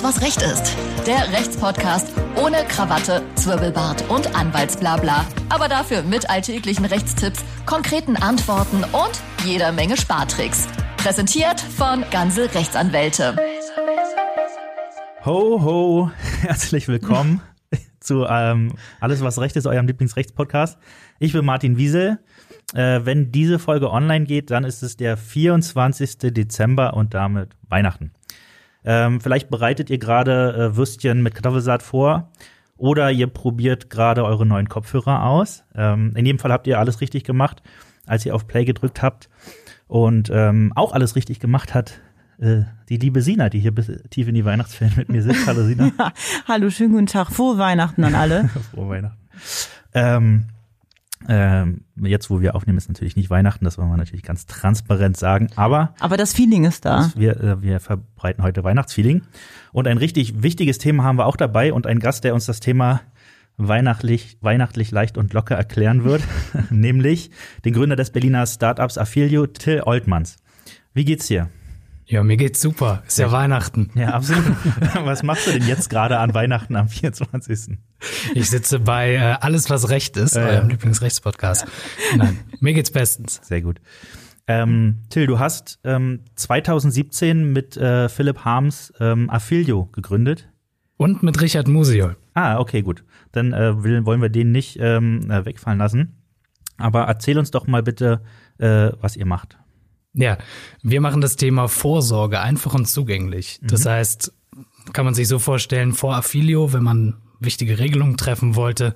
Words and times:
Alles, 0.00 0.16
was 0.16 0.22
Recht 0.22 0.42
ist. 0.42 0.76
Der 1.06 1.30
Rechtspodcast 1.32 2.14
ohne 2.36 2.64
Krawatte, 2.68 3.22
Zwirbelbart 3.34 4.08
und 4.08 4.34
Anwaltsblabla. 4.34 5.26
Aber 5.50 5.68
dafür 5.68 6.02
mit 6.02 6.30
alltäglichen 6.30 6.86
Rechtstipps, 6.86 7.44
konkreten 7.66 8.16
Antworten 8.16 8.82
und 8.84 9.22
jeder 9.44 9.72
Menge 9.72 9.98
Spartricks. 9.98 10.68
Präsentiert 10.96 11.60
von 11.60 12.04
Ganze 12.10 12.54
Rechtsanwälte. 12.54 13.36
Ho, 15.26 15.62
ho, 15.62 16.10
herzlich 16.40 16.88
willkommen 16.88 17.42
zu 18.00 18.24
ähm, 18.26 18.72
Alles, 19.00 19.22
was 19.22 19.38
Recht 19.38 19.56
ist, 19.56 19.66
eurem 19.66 19.86
Lieblingsrechtspodcast. 19.86 20.78
Ich 21.18 21.34
bin 21.34 21.44
Martin 21.44 21.76
Wiesel. 21.76 22.20
Äh, 22.72 23.00
wenn 23.04 23.32
diese 23.32 23.58
Folge 23.58 23.90
online 23.90 24.24
geht, 24.24 24.50
dann 24.50 24.64
ist 24.64 24.82
es 24.82 24.96
der 24.96 25.18
24. 25.18 26.32
Dezember 26.32 26.94
und 26.94 27.12
damit 27.12 27.50
Weihnachten. 27.68 28.12
Ähm, 28.84 29.20
vielleicht 29.20 29.50
bereitet 29.50 29.90
ihr 29.90 29.98
gerade 29.98 30.54
äh, 30.72 30.76
Würstchen 30.76 31.22
mit 31.22 31.34
Kartoffelsaat 31.34 31.82
vor 31.82 32.30
oder 32.76 33.10
ihr 33.10 33.26
probiert 33.26 33.90
gerade 33.90 34.24
eure 34.24 34.46
neuen 34.46 34.68
Kopfhörer 34.68 35.24
aus. 35.24 35.64
Ähm, 35.74 36.12
in 36.16 36.24
jedem 36.24 36.38
Fall 36.38 36.52
habt 36.52 36.66
ihr 36.66 36.78
alles 36.78 37.00
richtig 37.00 37.24
gemacht, 37.24 37.62
als 38.06 38.24
ihr 38.24 38.34
auf 38.34 38.46
Play 38.46 38.64
gedrückt 38.64 39.02
habt. 39.02 39.28
Und 39.86 40.30
ähm, 40.32 40.72
auch 40.76 40.92
alles 40.92 41.16
richtig 41.16 41.40
gemacht 41.40 41.74
hat 41.74 42.00
äh, 42.40 42.62
die 42.88 42.96
liebe 42.96 43.22
Sina, 43.22 43.50
die 43.50 43.58
hier 43.58 43.74
bis 43.74 43.90
tief 44.08 44.28
in 44.28 44.34
die 44.34 44.44
Weihnachtsferien 44.44 44.96
mit 44.96 45.08
mir 45.10 45.22
sitzt. 45.22 45.46
Hallo 45.46 45.64
Sina. 45.64 45.90
Hallo, 46.48 46.70
schönen 46.70 46.92
guten 46.92 47.06
Tag. 47.06 47.30
Frohe 47.30 47.58
Weihnachten 47.58 48.04
an 48.04 48.14
alle. 48.14 48.48
Frohe 48.74 48.88
Weihnachten. 48.88 49.18
Ähm, 51.28 51.84
jetzt, 52.00 52.30
wo 52.30 52.40
wir 52.40 52.54
aufnehmen, 52.54 52.78
ist 52.78 52.88
natürlich 52.88 53.16
nicht 53.16 53.30
Weihnachten, 53.30 53.64
das 53.64 53.76
wollen 53.76 53.90
wir 53.90 53.96
natürlich 53.96 54.22
ganz 54.22 54.46
transparent 54.46 55.16
sagen, 55.16 55.48
aber. 55.54 55.94
Aber 56.00 56.16
das 56.16 56.32
Feeling 56.32 56.64
ist 56.64 56.84
da. 56.84 57.12
Wir, 57.14 57.38
äh, 57.40 57.62
wir 57.62 57.78
verbreiten 57.80 58.42
heute 58.42 58.64
Weihnachtsfeeling. 58.64 59.22
Und 59.72 59.86
ein 59.86 59.98
richtig 59.98 60.42
wichtiges 60.42 60.78
Thema 60.78 61.04
haben 61.04 61.18
wir 61.18 61.26
auch 61.26 61.36
dabei 61.36 61.72
und 61.72 61.86
ein 61.86 61.98
Gast, 61.98 62.24
der 62.24 62.34
uns 62.34 62.46
das 62.46 62.60
Thema 62.60 63.02
weihnachtlich, 63.58 64.38
weihnachtlich 64.40 64.90
leicht 64.90 65.18
und 65.18 65.32
locker 65.34 65.54
erklären 65.54 66.04
wird, 66.04 66.22
nämlich 66.70 67.30
den 67.64 67.74
Gründer 67.74 67.96
des 67.96 68.10
Berliner 68.10 68.46
Startups 68.46 68.96
Affilio, 68.96 69.46
Till 69.46 69.82
Oltmanns. 69.84 70.36
Wie 70.94 71.04
geht's 71.04 71.26
dir? 71.26 71.50
Ja, 72.10 72.24
mir 72.24 72.36
geht's 72.36 72.60
super. 72.60 73.04
Ist 73.06 73.20
ja, 73.20 73.26
ja 73.26 73.32
Weihnachten. 73.32 73.88
Ja, 73.94 74.08
absolut. 74.08 74.44
was 75.04 75.22
machst 75.22 75.46
du 75.46 75.52
denn 75.52 75.68
jetzt 75.68 75.88
gerade 75.88 76.18
an 76.18 76.34
Weihnachten 76.34 76.74
am 76.74 76.88
24.? 76.88 77.78
Ich 78.34 78.50
sitze 78.50 78.80
bei 78.80 79.14
äh, 79.14 79.36
Alles, 79.40 79.70
was 79.70 79.90
Recht 79.90 80.16
ist, 80.16 80.34
äh, 80.34 80.40
eurem 80.40 80.70
Lieblingsrechtspodcast. 80.70 81.66
Nein, 82.16 82.40
mir 82.58 82.74
geht's 82.74 82.90
bestens. 82.90 83.40
Sehr 83.44 83.62
gut. 83.62 83.80
Ähm, 84.48 85.02
Till, 85.08 85.28
du 85.28 85.38
hast 85.38 85.78
ähm, 85.84 86.24
2017 86.34 87.52
mit 87.52 87.76
äh, 87.76 88.08
Philipp 88.08 88.44
Harms 88.44 88.92
ähm, 88.98 89.30
Affilio 89.30 89.84
gegründet. 89.92 90.48
Und 90.96 91.22
mit 91.22 91.40
Richard 91.40 91.68
Musiol. 91.68 92.16
Ah, 92.34 92.58
okay, 92.58 92.82
gut. 92.82 93.04
Dann 93.30 93.52
äh, 93.52 93.84
will, 93.84 94.04
wollen 94.04 94.20
wir 94.20 94.30
den 94.30 94.50
nicht 94.50 94.78
ähm, 94.80 95.30
äh, 95.30 95.44
wegfallen 95.44 95.78
lassen. 95.78 96.16
Aber 96.76 97.04
erzähl 97.04 97.38
uns 97.38 97.52
doch 97.52 97.68
mal 97.68 97.84
bitte, 97.84 98.20
äh, 98.58 98.90
was 99.00 99.14
ihr 99.14 99.26
macht. 99.26 99.59
Ja, 100.12 100.38
wir 100.82 101.00
machen 101.00 101.20
das 101.20 101.36
Thema 101.36 101.68
Vorsorge 101.68 102.40
einfach 102.40 102.74
und 102.74 102.86
zugänglich. 102.86 103.60
Das 103.62 103.84
mhm. 103.84 103.90
heißt, 103.90 104.32
kann 104.92 105.04
man 105.04 105.14
sich 105.14 105.28
so 105.28 105.38
vorstellen, 105.38 105.92
vor 105.92 106.16
Affilio, 106.16 106.72
wenn 106.72 106.82
man 106.82 107.16
wichtige 107.38 107.78
Regelungen 107.78 108.16
treffen 108.16 108.56
wollte, 108.56 108.94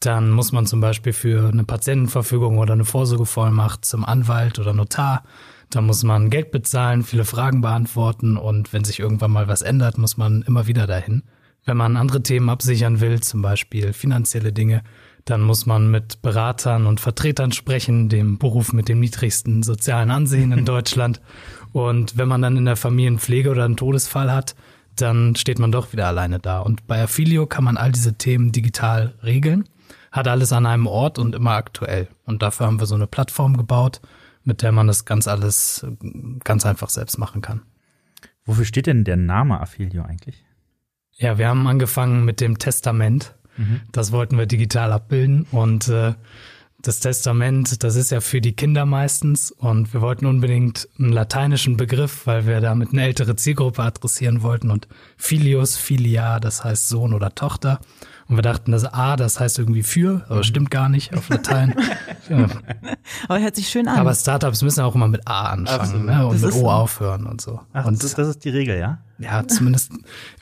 dann 0.00 0.30
muss 0.30 0.52
man 0.52 0.66
zum 0.66 0.80
Beispiel 0.80 1.12
für 1.12 1.48
eine 1.48 1.64
Patientenverfügung 1.64 2.58
oder 2.58 2.72
eine 2.72 2.84
Vorsorgevollmacht 2.84 3.84
zum 3.84 4.04
Anwalt 4.04 4.58
oder 4.58 4.72
Notar. 4.72 5.24
Da 5.70 5.80
muss 5.80 6.02
man 6.02 6.28
Geld 6.28 6.50
bezahlen, 6.50 7.02
viele 7.02 7.24
Fragen 7.24 7.60
beantworten 7.60 8.36
und 8.36 8.72
wenn 8.72 8.84
sich 8.84 8.98
irgendwann 8.98 9.30
mal 9.30 9.48
was 9.48 9.62
ändert, 9.62 9.98
muss 9.98 10.16
man 10.16 10.42
immer 10.42 10.66
wieder 10.66 10.86
dahin. 10.86 11.22
Wenn 11.64 11.76
man 11.76 11.96
andere 11.96 12.22
Themen 12.22 12.50
absichern 12.50 13.00
will, 13.00 13.20
zum 13.20 13.42
Beispiel 13.42 13.92
finanzielle 13.92 14.52
Dinge, 14.52 14.82
dann 15.24 15.42
muss 15.42 15.66
man 15.66 15.90
mit 15.90 16.22
Beratern 16.22 16.86
und 16.86 17.00
Vertretern 17.00 17.52
sprechen, 17.52 18.08
dem 18.08 18.38
Beruf 18.38 18.72
mit 18.72 18.88
dem 18.88 19.00
niedrigsten 19.00 19.62
sozialen 19.62 20.10
Ansehen 20.10 20.52
in 20.52 20.64
Deutschland. 20.64 21.20
Und 21.72 22.16
wenn 22.16 22.28
man 22.28 22.42
dann 22.42 22.56
in 22.56 22.64
der 22.64 22.76
Familienpflege 22.76 23.50
oder 23.50 23.64
einen 23.64 23.76
Todesfall 23.76 24.32
hat, 24.32 24.54
dann 24.96 25.36
steht 25.36 25.58
man 25.58 25.72
doch 25.72 25.92
wieder 25.92 26.06
alleine 26.06 26.38
da. 26.38 26.60
Und 26.60 26.86
bei 26.86 27.02
Affilio 27.02 27.46
kann 27.46 27.64
man 27.64 27.76
all 27.76 27.92
diese 27.92 28.14
Themen 28.14 28.52
digital 28.52 29.14
regeln, 29.22 29.64
hat 30.10 30.28
alles 30.28 30.52
an 30.52 30.66
einem 30.66 30.86
Ort 30.86 31.18
und 31.18 31.34
immer 31.34 31.52
aktuell. 31.52 32.08
Und 32.24 32.42
dafür 32.42 32.66
haben 32.66 32.80
wir 32.80 32.86
so 32.86 32.94
eine 32.94 33.06
Plattform 33.06 33.56
gebaut, 33.56 34.00
mit 34.44 34.62
der 34.62 34.72
man 34.72 34.86
das 34.86 35.04
ganz 35.04 35.28
alles 35.28 35.86
ganz 36.44 36.66
einfach 36.66 36.90
selbst 36.90 37.18
machen 37.18 37.40
kann. 37.40 37.62
Wofür 38.44 38.64
steht 38.64 38.86
denn 38.86 39.04
der 39.04 39.16
Name 39.16 39.60
Affilio 39.60 40.02
eigentlich? 40.02 40.44
Ja, 41.12 41.38
wir 41.38 41.48
haben 41.48 41.66
angefangen 41.66 42.24
mit 42.24 42.40
dem 42.40 42.58
Testament. 42.58 43.34
Das 43.92 44.12
wollten 44.12 44.38
wir 44.38 44.46
digital 44.46 44.92
abbilden 44.92 45.46
und 45.50 45.88
äh, 45.88 46.14
das 46.82 46.98
Testament, 46.98 47.84
das 47.84 47.94
ist 47.94 48.10
ja 48.10 48.20
für 48.20 48.40
die 48.40 48.54
Kinder 48.54 48.84
meistens 48.86 49.52
und 49.52 49.94
wir 49.94 50.00
wollten 50.00 50.26
unbedingt 50.26 50.88
einen 50.98 51.12
lateinischen 51.12 51.76
Begriff, 51.76 52.26
weil 52.26 52.46
wir 52.46 52.60
damit 52.60 52.92
eine 52.92 53.04
ältere 53.04 53.36
Zielgruppe 53.36 53.82
adressieren 53.82 54.42
wollten 54.42 54.70
und 54.70 54.88
Filius, 55.16 55.76
Filia, 55.76 56.40
das 56.40 56.64
heißt 56.64 56.88
Sohn 56.88 57.14
oder 57.14 57.34
Tochter. 57.34 57.80
Und 58.32 58.38
wir 58.38 58.42
dachten, 58.42 58.72
das 58.72 58.86
A, 58.86 59.16
das 59.16 59.40
heißt 59.40 59.58
irgendwie 59.58 59.82
für, 59.82 60.24
aber 60.24 60.36
mhm. 60.36 60.42
stimmt 60.44 60.70
gar 60.70 60.88
nicht 60.88 61.14
auf 61.14 61.28
Latein. 61.28 61.74
ja. 62.30 62.46
Aber 63.28 63.40
hört 63.42 63.56
sich 63.56 63.68
schön 63.68 63.88
an. 63.88 63.98
Aber 63.98 64.14
Startups 64.14 64.62
müssen 64.62 64.80
auch 64.80 64.94
immer 64.94 65.06
mit 65.06 65.28
A 65.28 65.50
anfangen 65.50 66.06
ne? 66.06 66.26
und 66.26 66.42
das 66.42 66.54
mit 66.54 66.64
O 66.64 66.70
aufhören 66.70 67.26
und 67.26 67.42
so. 67.42 67.60
Ach, 67.74 67.84
und 67.84 68.02
das, 68.02 68.14
das, 68.14 68.28
ist 68.28 68.42
die 68.46 68.48
Regel, 68.48 68.78
ja? 68.78 69.02
Ja, 69.18 69.46
zumindest 69.46 69.92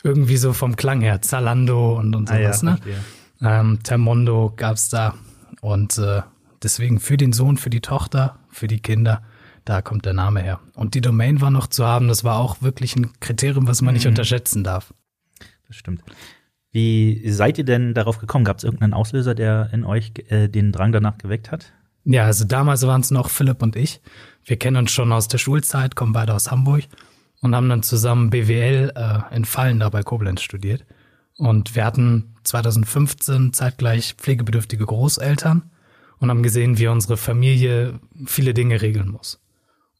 irgendwie 0.04 0.36
so 0.36 0.52
vom 0.52 0.76
Klang 0.76 1.00
her. 1.00 1.20
Zalando 1.20 1.98
und, 1.98 2.14
und 2.14 2.28
sowas. 2.28 2.62
Ah, 2.62 2.78
ja, 2.84 2.94
ne? 3.40 3.60
Ähm, 3.60 3.80
Termondo 3.82 4.52
gab's 4.54 4.88
da. 4.88 5.14
Und 5.60 5.98
äh, 5.98 6.22
deswegen 6.62 7.00
für 7.00 7.16
den 7.16 7.32
Sohn, 7.32 7.56
für 7.56 7.70
die 7.70 7.80
Tochter, 7.80 8.38
für 8.50 8.68
die 8.68 8.78
Kinder, 8.78 9.20
da 9.64 9.82
kommt 9.82 10.06
der 10.06 10.14
Name 10.14 10.42
her. 10.42 10.60
Und 10.74 10.94
die 10.94 11.00
Domain 11.00 11.40
war 11.40 11.50
noch 11.50 11.66
zu 11.66 11.84
haben, 11.84 12.06
das 12.06 12.22
war 12.22 12.38
auch 12.38 12.62
wirklich 12.62 12.94
ein 12.94 13.10
Kriterium, 13.18 13.66
was 13.66 13.82
man 13.82 13.94
nicht 13.94 14.04
mhm. 14.04 14.10
unterschätzen 14.10 14.62
darf. 14.62 14.94
Das 15.66 15.74
stimmt. 15.74 16.04
Wie 16.72 17.28
seid 17.30 17.58
ihr 17.58 17.64
denn 17.64 17.94
darauf 17.94 18.18
gekommen? 18.18 18.44
Gab 18.44 18.58
es 18.58 18.64
irgendeinen 18.64 18.94
Auslöser, 18.94 19.34
der 19.34 19.70
in 19.72 19.84
euch 19.84 20.12
äh, 20.28 20.48
den 20.48 20.72
Drang 20.72 20.92
danach 20.92 21.18
geweckt 21.18 21.50
hat? 21.50 21.72
Ja, 22.04 22.24
also 22.24 22.44
damals 22.44 22.86
waren 22.86 23.00
es 23.00 23.10
noch 23.10 23.28
Philipp 23.28 23.62
und 23.62 23.76
ich. 23.76 24.00
Wir 24.44 24.56
kennen 24.56 24.76
uns 24.76 24.90
schon 24.90 25.12
aus 25.12 25.28
der 25.28 25.38
Schulzeit, 25.38 25.96
kommen 25.96 26.12
beide 26.12 26.34
aus 26.34 26.50
Hamburg 26.50 26.84
und 27.40 27.54
haben 27.54 27.68
dann 27.68 27.82
zusammen 27.82 28.30
BWL 28.30 28.92
äh, 28.94 29.34
in 29.34 29.44
Fallen 29.44 29.80
da 29.80 29.88
bei 29.88 30.02
Koblenz 30.02 30.42
studiert. 30.42 30.84
Und 31.36 31.74
wir 31.74 31.84
hatten 31.84 32.36
2015 32.44 33.52
zeitgleich 33.52 34.14
pflegebedürftige 34.14 34.84
Großeltern 34.84 35.70
und 36.18 36.30
haben 36.30 36.42
gesehen, 36.42 36.78
wie 36.78 36.88
unsere 36.88 37.16
Familie 37.16 37.98
viele 38.26 38.54
Dinge 38.54 38.82
regeln 38.82 39.08
muss. 39.10 39.40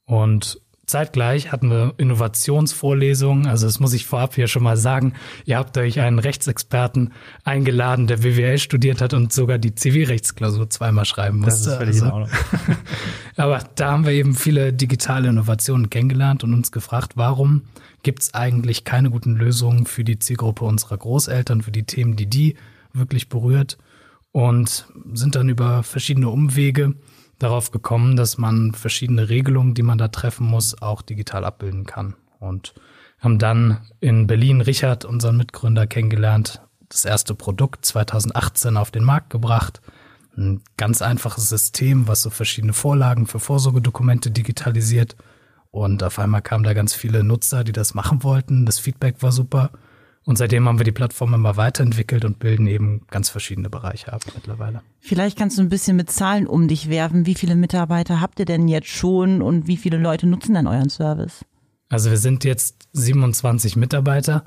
Und 0.05 0.61
Zeitgleich 0.91 1.53
hatten 1.53 1.69
wir 1.69 1.93
Innovationsvorlesungen. 1.95 3.47
Also 3.47 3.65
das 3.65 3.79
muss 3.79 3.93
ich 3.93 4.05
vorab 4.05 4.35
hier 4.35 4.47
schon 4.47 4.61
mal 4.61 4.75
sagen. 4.75 5.13
Ihr 5.45 5.57
habt 5.57 5.77
euch 5.77 6.01
einen 6.01 6.19
Rechtsexperten 6.19 7.13
eingeladen, 7.45 8.07
der 8.07 8.17
BWL 8.17 8.57
studiert 8.57 8.99
hat 8.99 9.13
und 9.13 9.31
sogar 9.31 9.57
die 9.57 9.73
Zivilrechtsklausur 9.73 10.69
zweimal 10.69 11.05
schreiben 11.05 11.39
musste. 11.39 11.69
Das 11.79 11.87
ist 11.87 12.03
also, 12.03 12.27
aber 13.37 13.63
da 13.75 13.91
haben 13.91 14.05
wir 14.05 14.11
eben 14.11 14.35
viele 14.35 14.73
digitale 14.73 15.29
Innovationen 15.29 15.89
kennengelernt 15.89 16.43
und 16.43 16.53
uns 16.53 16.73
gefragt, 16.73 17.13
warum 17.15 17.61
gibt 18.03 18.23
es 18.23 18.33
eigentlich 18.33 18.83
keine 18.83 19.11
guten 19.11 19.37
Lösungen 19.37 19.85
für 19.85 20.03
die 20.03 20.19
Zielgruppe 20.19 20.65
unserer 20.65 20.97
Großeltern, 20.97 21.61
für 21.61 21.71
die 21.71 21.83
Themen, 21.83 22.17
die 22.17 22.25
die 22.25 22.55
wirklich 22.91 23.29
berührt 23.29 23.77
und 24.33 24.87
sind 25.13 25.35
dann 25.35 25.47
über 25.47 25.83
verschiedene 25.83 26.27
Umwege 26.27 26.95
darauf 27.41 27.71
gekommen, 27.71 28.15
dass 28.15 28.37
man 28.37 28.73
verschiedene 28.73 29.29
Regelungen, 29.29 29.73
die 29.73 29.83
man 29.83 29.97
da 29.97 30.07
treffen 30.07 30.45
muss, 30.45 30.81
auch 30.81 31.01
digital 31.01 31.45
abbilden 31.45 31.85
kann. 31.85 32.15
Und 32.39 32.73
haben 33.19 33.37
dann 33.37 33.87
in 33.99 34.27
Berlin 34.27 34.61
Richard, 34.61 35.05
unseren 35.05 35.37
Mitgründer, 35.37 35.87
kennengelernt, 35.87 36.61
das 36.89 37.05
erste 37.05 37.35
Produkt 37.35 37.85
2018 37.85 38.77
auf 38.77 38.91
den 38.91 39.03
Markt 39.03 39.29
gebracht. 39.29 39.81
Ein 40.35 40.61
ganz 40.77 41.01
einfaches 41.01 41.47
System, 41.47 42.07
was 42.07 42.21
so 42.21 42.29
verschiedene 42.29 42.73
Vorlagen 42.73 43.27
für 43.27 43.39
Vorsorgedokumente 43.39 44.31
digitalisiert. 44.31 45.15
Und 45.69 46.03
auf 46.03 46.19
einmal 46.19 46.41
kamen 46.41 46.63
da 46.63 46.73
ganz 46.73 46.93
viele 46.93 47.23
Nutzer, 47.23 47.63
die 47.63 47.71
das 47.71 47.93
machen 47.93 48.23
wollten. 48.23 48.65
Das 48.65 48.79
Feedback 48.79 49.21
war 49.21 49.31
super. 49.31 49.71
Und 50.25 50.37
seitdem 50.37 50.67
haben 50.67 50.79
wir 50.79 50.83
die 50.83 50.91
Plattform 50.91 51.33
immer 51.33 51.57
weiterentwickelt 51.57 52.25
und 52.25 52.37
bilden 52.37 52.67
eben 52.67 53.01
ganz 53.09 53.29
verschiedene 53.29 53.69
Bereiche 53.69 54.13
ab 54.13 54.21
mittlerweile. 54.35 54.81
Vielleicht 54.99 55.37
kannst 55.37 55.57
du 55.57 55.63
ein 55.63 55.69
bisschen 55.69 55.97
mit 55.97 56.11
Zahlen 56.11 56.45
um 56.45 56.67
dich 56.67 56.89
werfen. 56.89 57.25
Wie 57.25 57.33
viele 57.33 57.55
Mitarbeiter 57.55 58.21
habt 58.21 58.39
ihr 58.39 58.45
denn 58.45 58.67
jetzt 58.67 58.89
schon 58.89 59.41
und 59.41 59.67
wie 59.67 59.77
viele 59.77 59.97
Leute 59.97 60.27
nutzen 60.27 60.53
denn 60.53 60.67
euren 60.67 60.89
Service? 60.89 61.43
Also 61.89 62.11
wir 62.11 62.17
sind 62.17 62.43
jetzt 62.43 62.87
27 62.93 63.75
Mitarbeiter. 63.75 64.45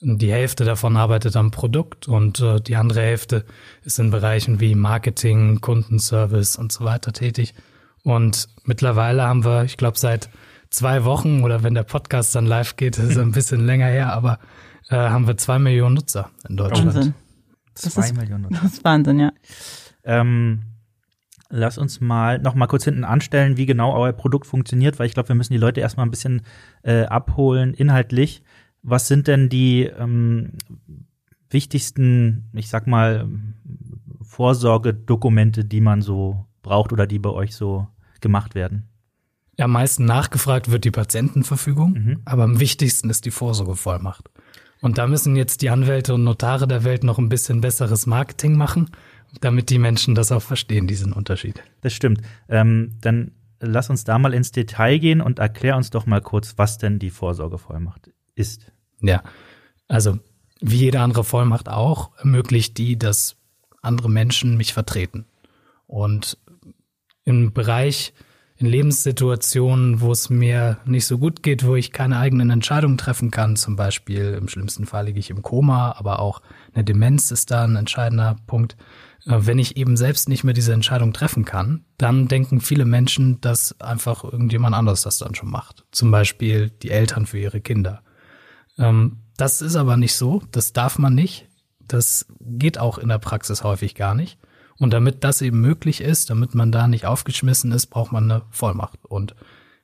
Die 0.00 0.32
Hälfte 0.32 0.64
davon 0.64 0.96
arbeitet 0.96 1.36
am 1.36 1.52
Produkt 1.52 2.08
und 2.08 2.40
äh, 2.40 2.60
die 2.60 2.74
andere 2.74 3.02
Hälfte 3.02 3.44
ist 3.84 4.00
in 4.00 4.10
Bereichen 4.10 4.58
wie 4.58 4.74
Marketing, 4.74 5.60
Kundenservice 5.60 6.56
und 6.56 6.72
so 6.72 6.84
weiter 6.84 7.12
tätig. 7.12 7.54
Und 8.02 8.48
mittlerweile 8.64 9.22
haben 9.22 9.44
wir, 9.44 9.64
ich 9.64 9.76
glaube, 9.76 9.98
seit 9.98 10.28
zwei 10.68 11.04
Wochen 11.04 11.42
oder 11.42 11.62
wenn 11.62 11.74
der 11.74 11.84
Podcast 11.84 12.34
dann 12.34 12.44
live 12.44 12.76
geht, 12.76 12.98
ist 12.98 13.12
es 13.12 13.18
ein 13.18 13.32
bisschen 13.32 13.64
länger 13.64 13.86
her, 13.86 14.12
aber 14.12 14.40
äh, 14.90 14.96
haben 14.96 15.26
wir 15.26 15.36
zwei 15.36 15.58
Millionen 15.58 15.94
Nutzer 15.94 16.30
in 16.48 16.56
Deutschland. 16.56 16.94
Wahnsinn. 16.94 17.14
Zwei 17.74 18.06
ist- 18.06 18.16
Millionen. 18.16 18.48
Das 18.50 18.64
ist 18.64 18.84
Wahnsinn, 18.84 19.18
ja. 19.20 19.32
Ähm, 20.04 20.62
lass 21.50 21.78
uns 21.78 22.00
mal 22.00 22.38
noch 22.38 22.54
mal 22.54 22.66
kurz 22.66 22.84
hinten 22.84 23.04
anstellen, 23.04 23.56
wie 23.56 23.66
genau 23.66 23.94
euer 23.94 24.12
Produkt 24.12 24.46
funktioniert, 24.46 24.98
weil 24.98 25.06
ich 25.06 25.14
glaube, 25.14 25.28
wir 25.30 25.36
müssen 25.36 25.52
die 25.54 25.58
Leute 25.58 25.80
erstmal 25.80 26.06
ein 26.06 26.10
bisschen 26.10 26.42
äh, 26.82 27.04
abholen 27.04 27.74
inhaltlich. 27.74 28.42
Was 28.82 29.08
sind 29.08 29.26
denn 29.28 29.48
die 29.48 29.84
ähm, 29.84 30.52
wichtigsten, 31.50 32.50
ich 32.52 32.68
sag 32.68 32.86
mal, 32.86 33.28
Vorsorgedokumente, 34.22 35.64
die 35.64 35.80
man 35.80 36.02
so 36.02 36.44
braucht 36.62 36.92
oder 36.92 37.06
die 37.06 37.18
bei 37.18 37.30
euch 37.30 37.54
so 37.54 37.86
gemacht 38.20 38.54
werden? 38.54 38.88
Ja, 39.58 39.66
am 39.66 39.72
meisten 39.72 40.04
nachgefragt 40.04 40.70
wird 40.70 40.84
die 40.84 40.90
Patientenverfügung, 40.90 41.92
Mhm. 41.92 42.20
aber 42.24 42.42
am 42.42 42.58
wichtigsten 42.58 43.08
ist 43.08 43.24
die 43.24 43.30
Vorsorgevollmacht. 43.30 44.28
Und 44.84 44.98
da 44.98 45.06
müssen 45.06 45.34
jetzt 45.34 45.62
die 45.62 45.70
Anwälte 45.70 46.12
und 46.12 46.24
Notare 46.24 46.68
der 46.68 46.84
Welt 46.84 47.04
noch 47.04 47.18
ein 47.18 47.30
bisschen 47.30 47.62
besseres 47.62 48.04
Marketing 48.04 48.54
machen, 48.54 48.90
damit 49.40 49.70
die 49.70 49.78
Menschen 49.78 50.14
das 50.14 50.30
auch 50.30 50.42
verstehen, 50.42 50.86
diesen 50.86 51.14
Unterschied. 51.14 51.62
Das 51.80 51.94
stimmt. 51.94 52.20
Ähm, 52.50 52.90
dann 53.00 53.30
lass 53.60 53.88
uns 53.88 54.04
da 54.04 54.18
mal 54.18 54.34
ins 54.34 54.52
Detail 54.52 54.98
gehen 54.98 55.22
und 55.22 55.38
erklär 55.38 55.78
uns 55.78 55.88
doch 55.88 56.04
mal 56.04 56.20
kurz, 56.20 56.58
was 56.58 56.76
denn 56.76 56.98
die 56.98 57.08
Vorsorgevollmacht 57.08 58.10
ist. 58.34 58.70
Ja, 59.00 59.22
also 59.88 60.18
wie 60.60 60.76
jede 60.76 61.00
andere 61.00 61.24
Vollmacht 61.24 61.70
auch, 61.70 62.10
ermöglicht 62.18 62.76
die, 62.76 62.98
dass 62.98 63.36
andere 63.80 64.10
Menschen 64.10 64.58
mich 64.58 64.74
vertreten. 64.74 65.24
Und 65.86 66.36
im 67.24 67.54
Bereich, 67.54 68.12
in 68.64 68.70
Lebenssituationen, 68.70 70.00
wo 70.00 70.10
es 70.10 70.30
mir 70.30 70.78
nicht 70.86 71.06
so 71.06 71.18
gut 71.18 71.42
geht, 71.42 71.66
wo 71.66 71.76
ich 71.76 71.92
keine 71.92 72.18
eigenen 72.18 72.48
Entscheidungen 72.48 72.96
treffen 72.96 73.30
kann, 73.30 73.56
zum 73.56 73.76
Beispiel 73.76 74.38
im 74.40 74.48
schlimmsten 74.48 74.86
Fall 74.86 75.04
liege 75.04 75.18
ich 75.18 75.28
im 75.28 75.42
Koma, 75.42 75.94
aber 75.98 76.18
auch 76.18 76.40
eine 76.72 76.82
Demenz 76.82 77.30
ist 77.30 77.50
da 77.50 77.64
ein 77.64 77.76
entscheidender 77.76 78.36
Punkt. 78.46 78.76
Äh, 79.26 79.36
Wenn 79.40 79.58
ich 79.58 79.76
eben 79.76 79.98
selbst 79.98 80.30
nicht 80.30 80.44
mehr 80.44 80.54
diese 80.54 80.72
Entscheidung 80.72 81.12
treffen 81.12 81.44
kann, 81.44 81.84
dann 81.98 82.26
denken 82.26 82.62
viele 82.62 82.86
Menschen, 82.86 83.38
dass 83.42 83.78
einfach 83.82 84.24
irgendjemand 84.24 84.74
anderes 84.74 85.02
das 85.02 85.18
dann 85.18 85.34
schon 85.34 85.50
macht. 85.50 85.84
Zum 85.92 86.10
Beispiel 86.10 86.70
die 86.70 86.90
Eltern 86.90 87.26
für 87.26 87.38
ihre 87.38 87.60
Kinder. 87.60 88.02
Ähm, 88.78 89.18
das 89.36 89.60
ist 89.60 89.76
aber 89.76 89.98
nicht 89.98 90.14
so, 90.14 90.42
das 90.52 90.72
darf 90.72 90.98
man 90.98 91.14
nicht. 91.14 91.48
Das 91.86 92.26
geht 92.40 92.78
auch 92.78 92.96
in 92.96 93.10
der 93.10 93.18
Praxis 93.18 93.62
häufig 93.62 93.94
gar 93.94 94.14
nicht. 94.14 94.38
Und 94.78 94.92
damit 94.92 95.24
das 95.24 95.40
eben 95.40 95.60
möglich 95.60 96.00
ist, 96.00 96.30
damit 96.30 96.54
man 96.54 96.72
da 96.72 96.88
nicht 96.88 97.06
aufgeschmissen 97.06 97.72
ist, 97.72 97.86
braucht 97.86 98.12
man 98.12 98.30
eine 98.30 98.42
Vollmacht. 98.50 99.04
Und 99.04 99.34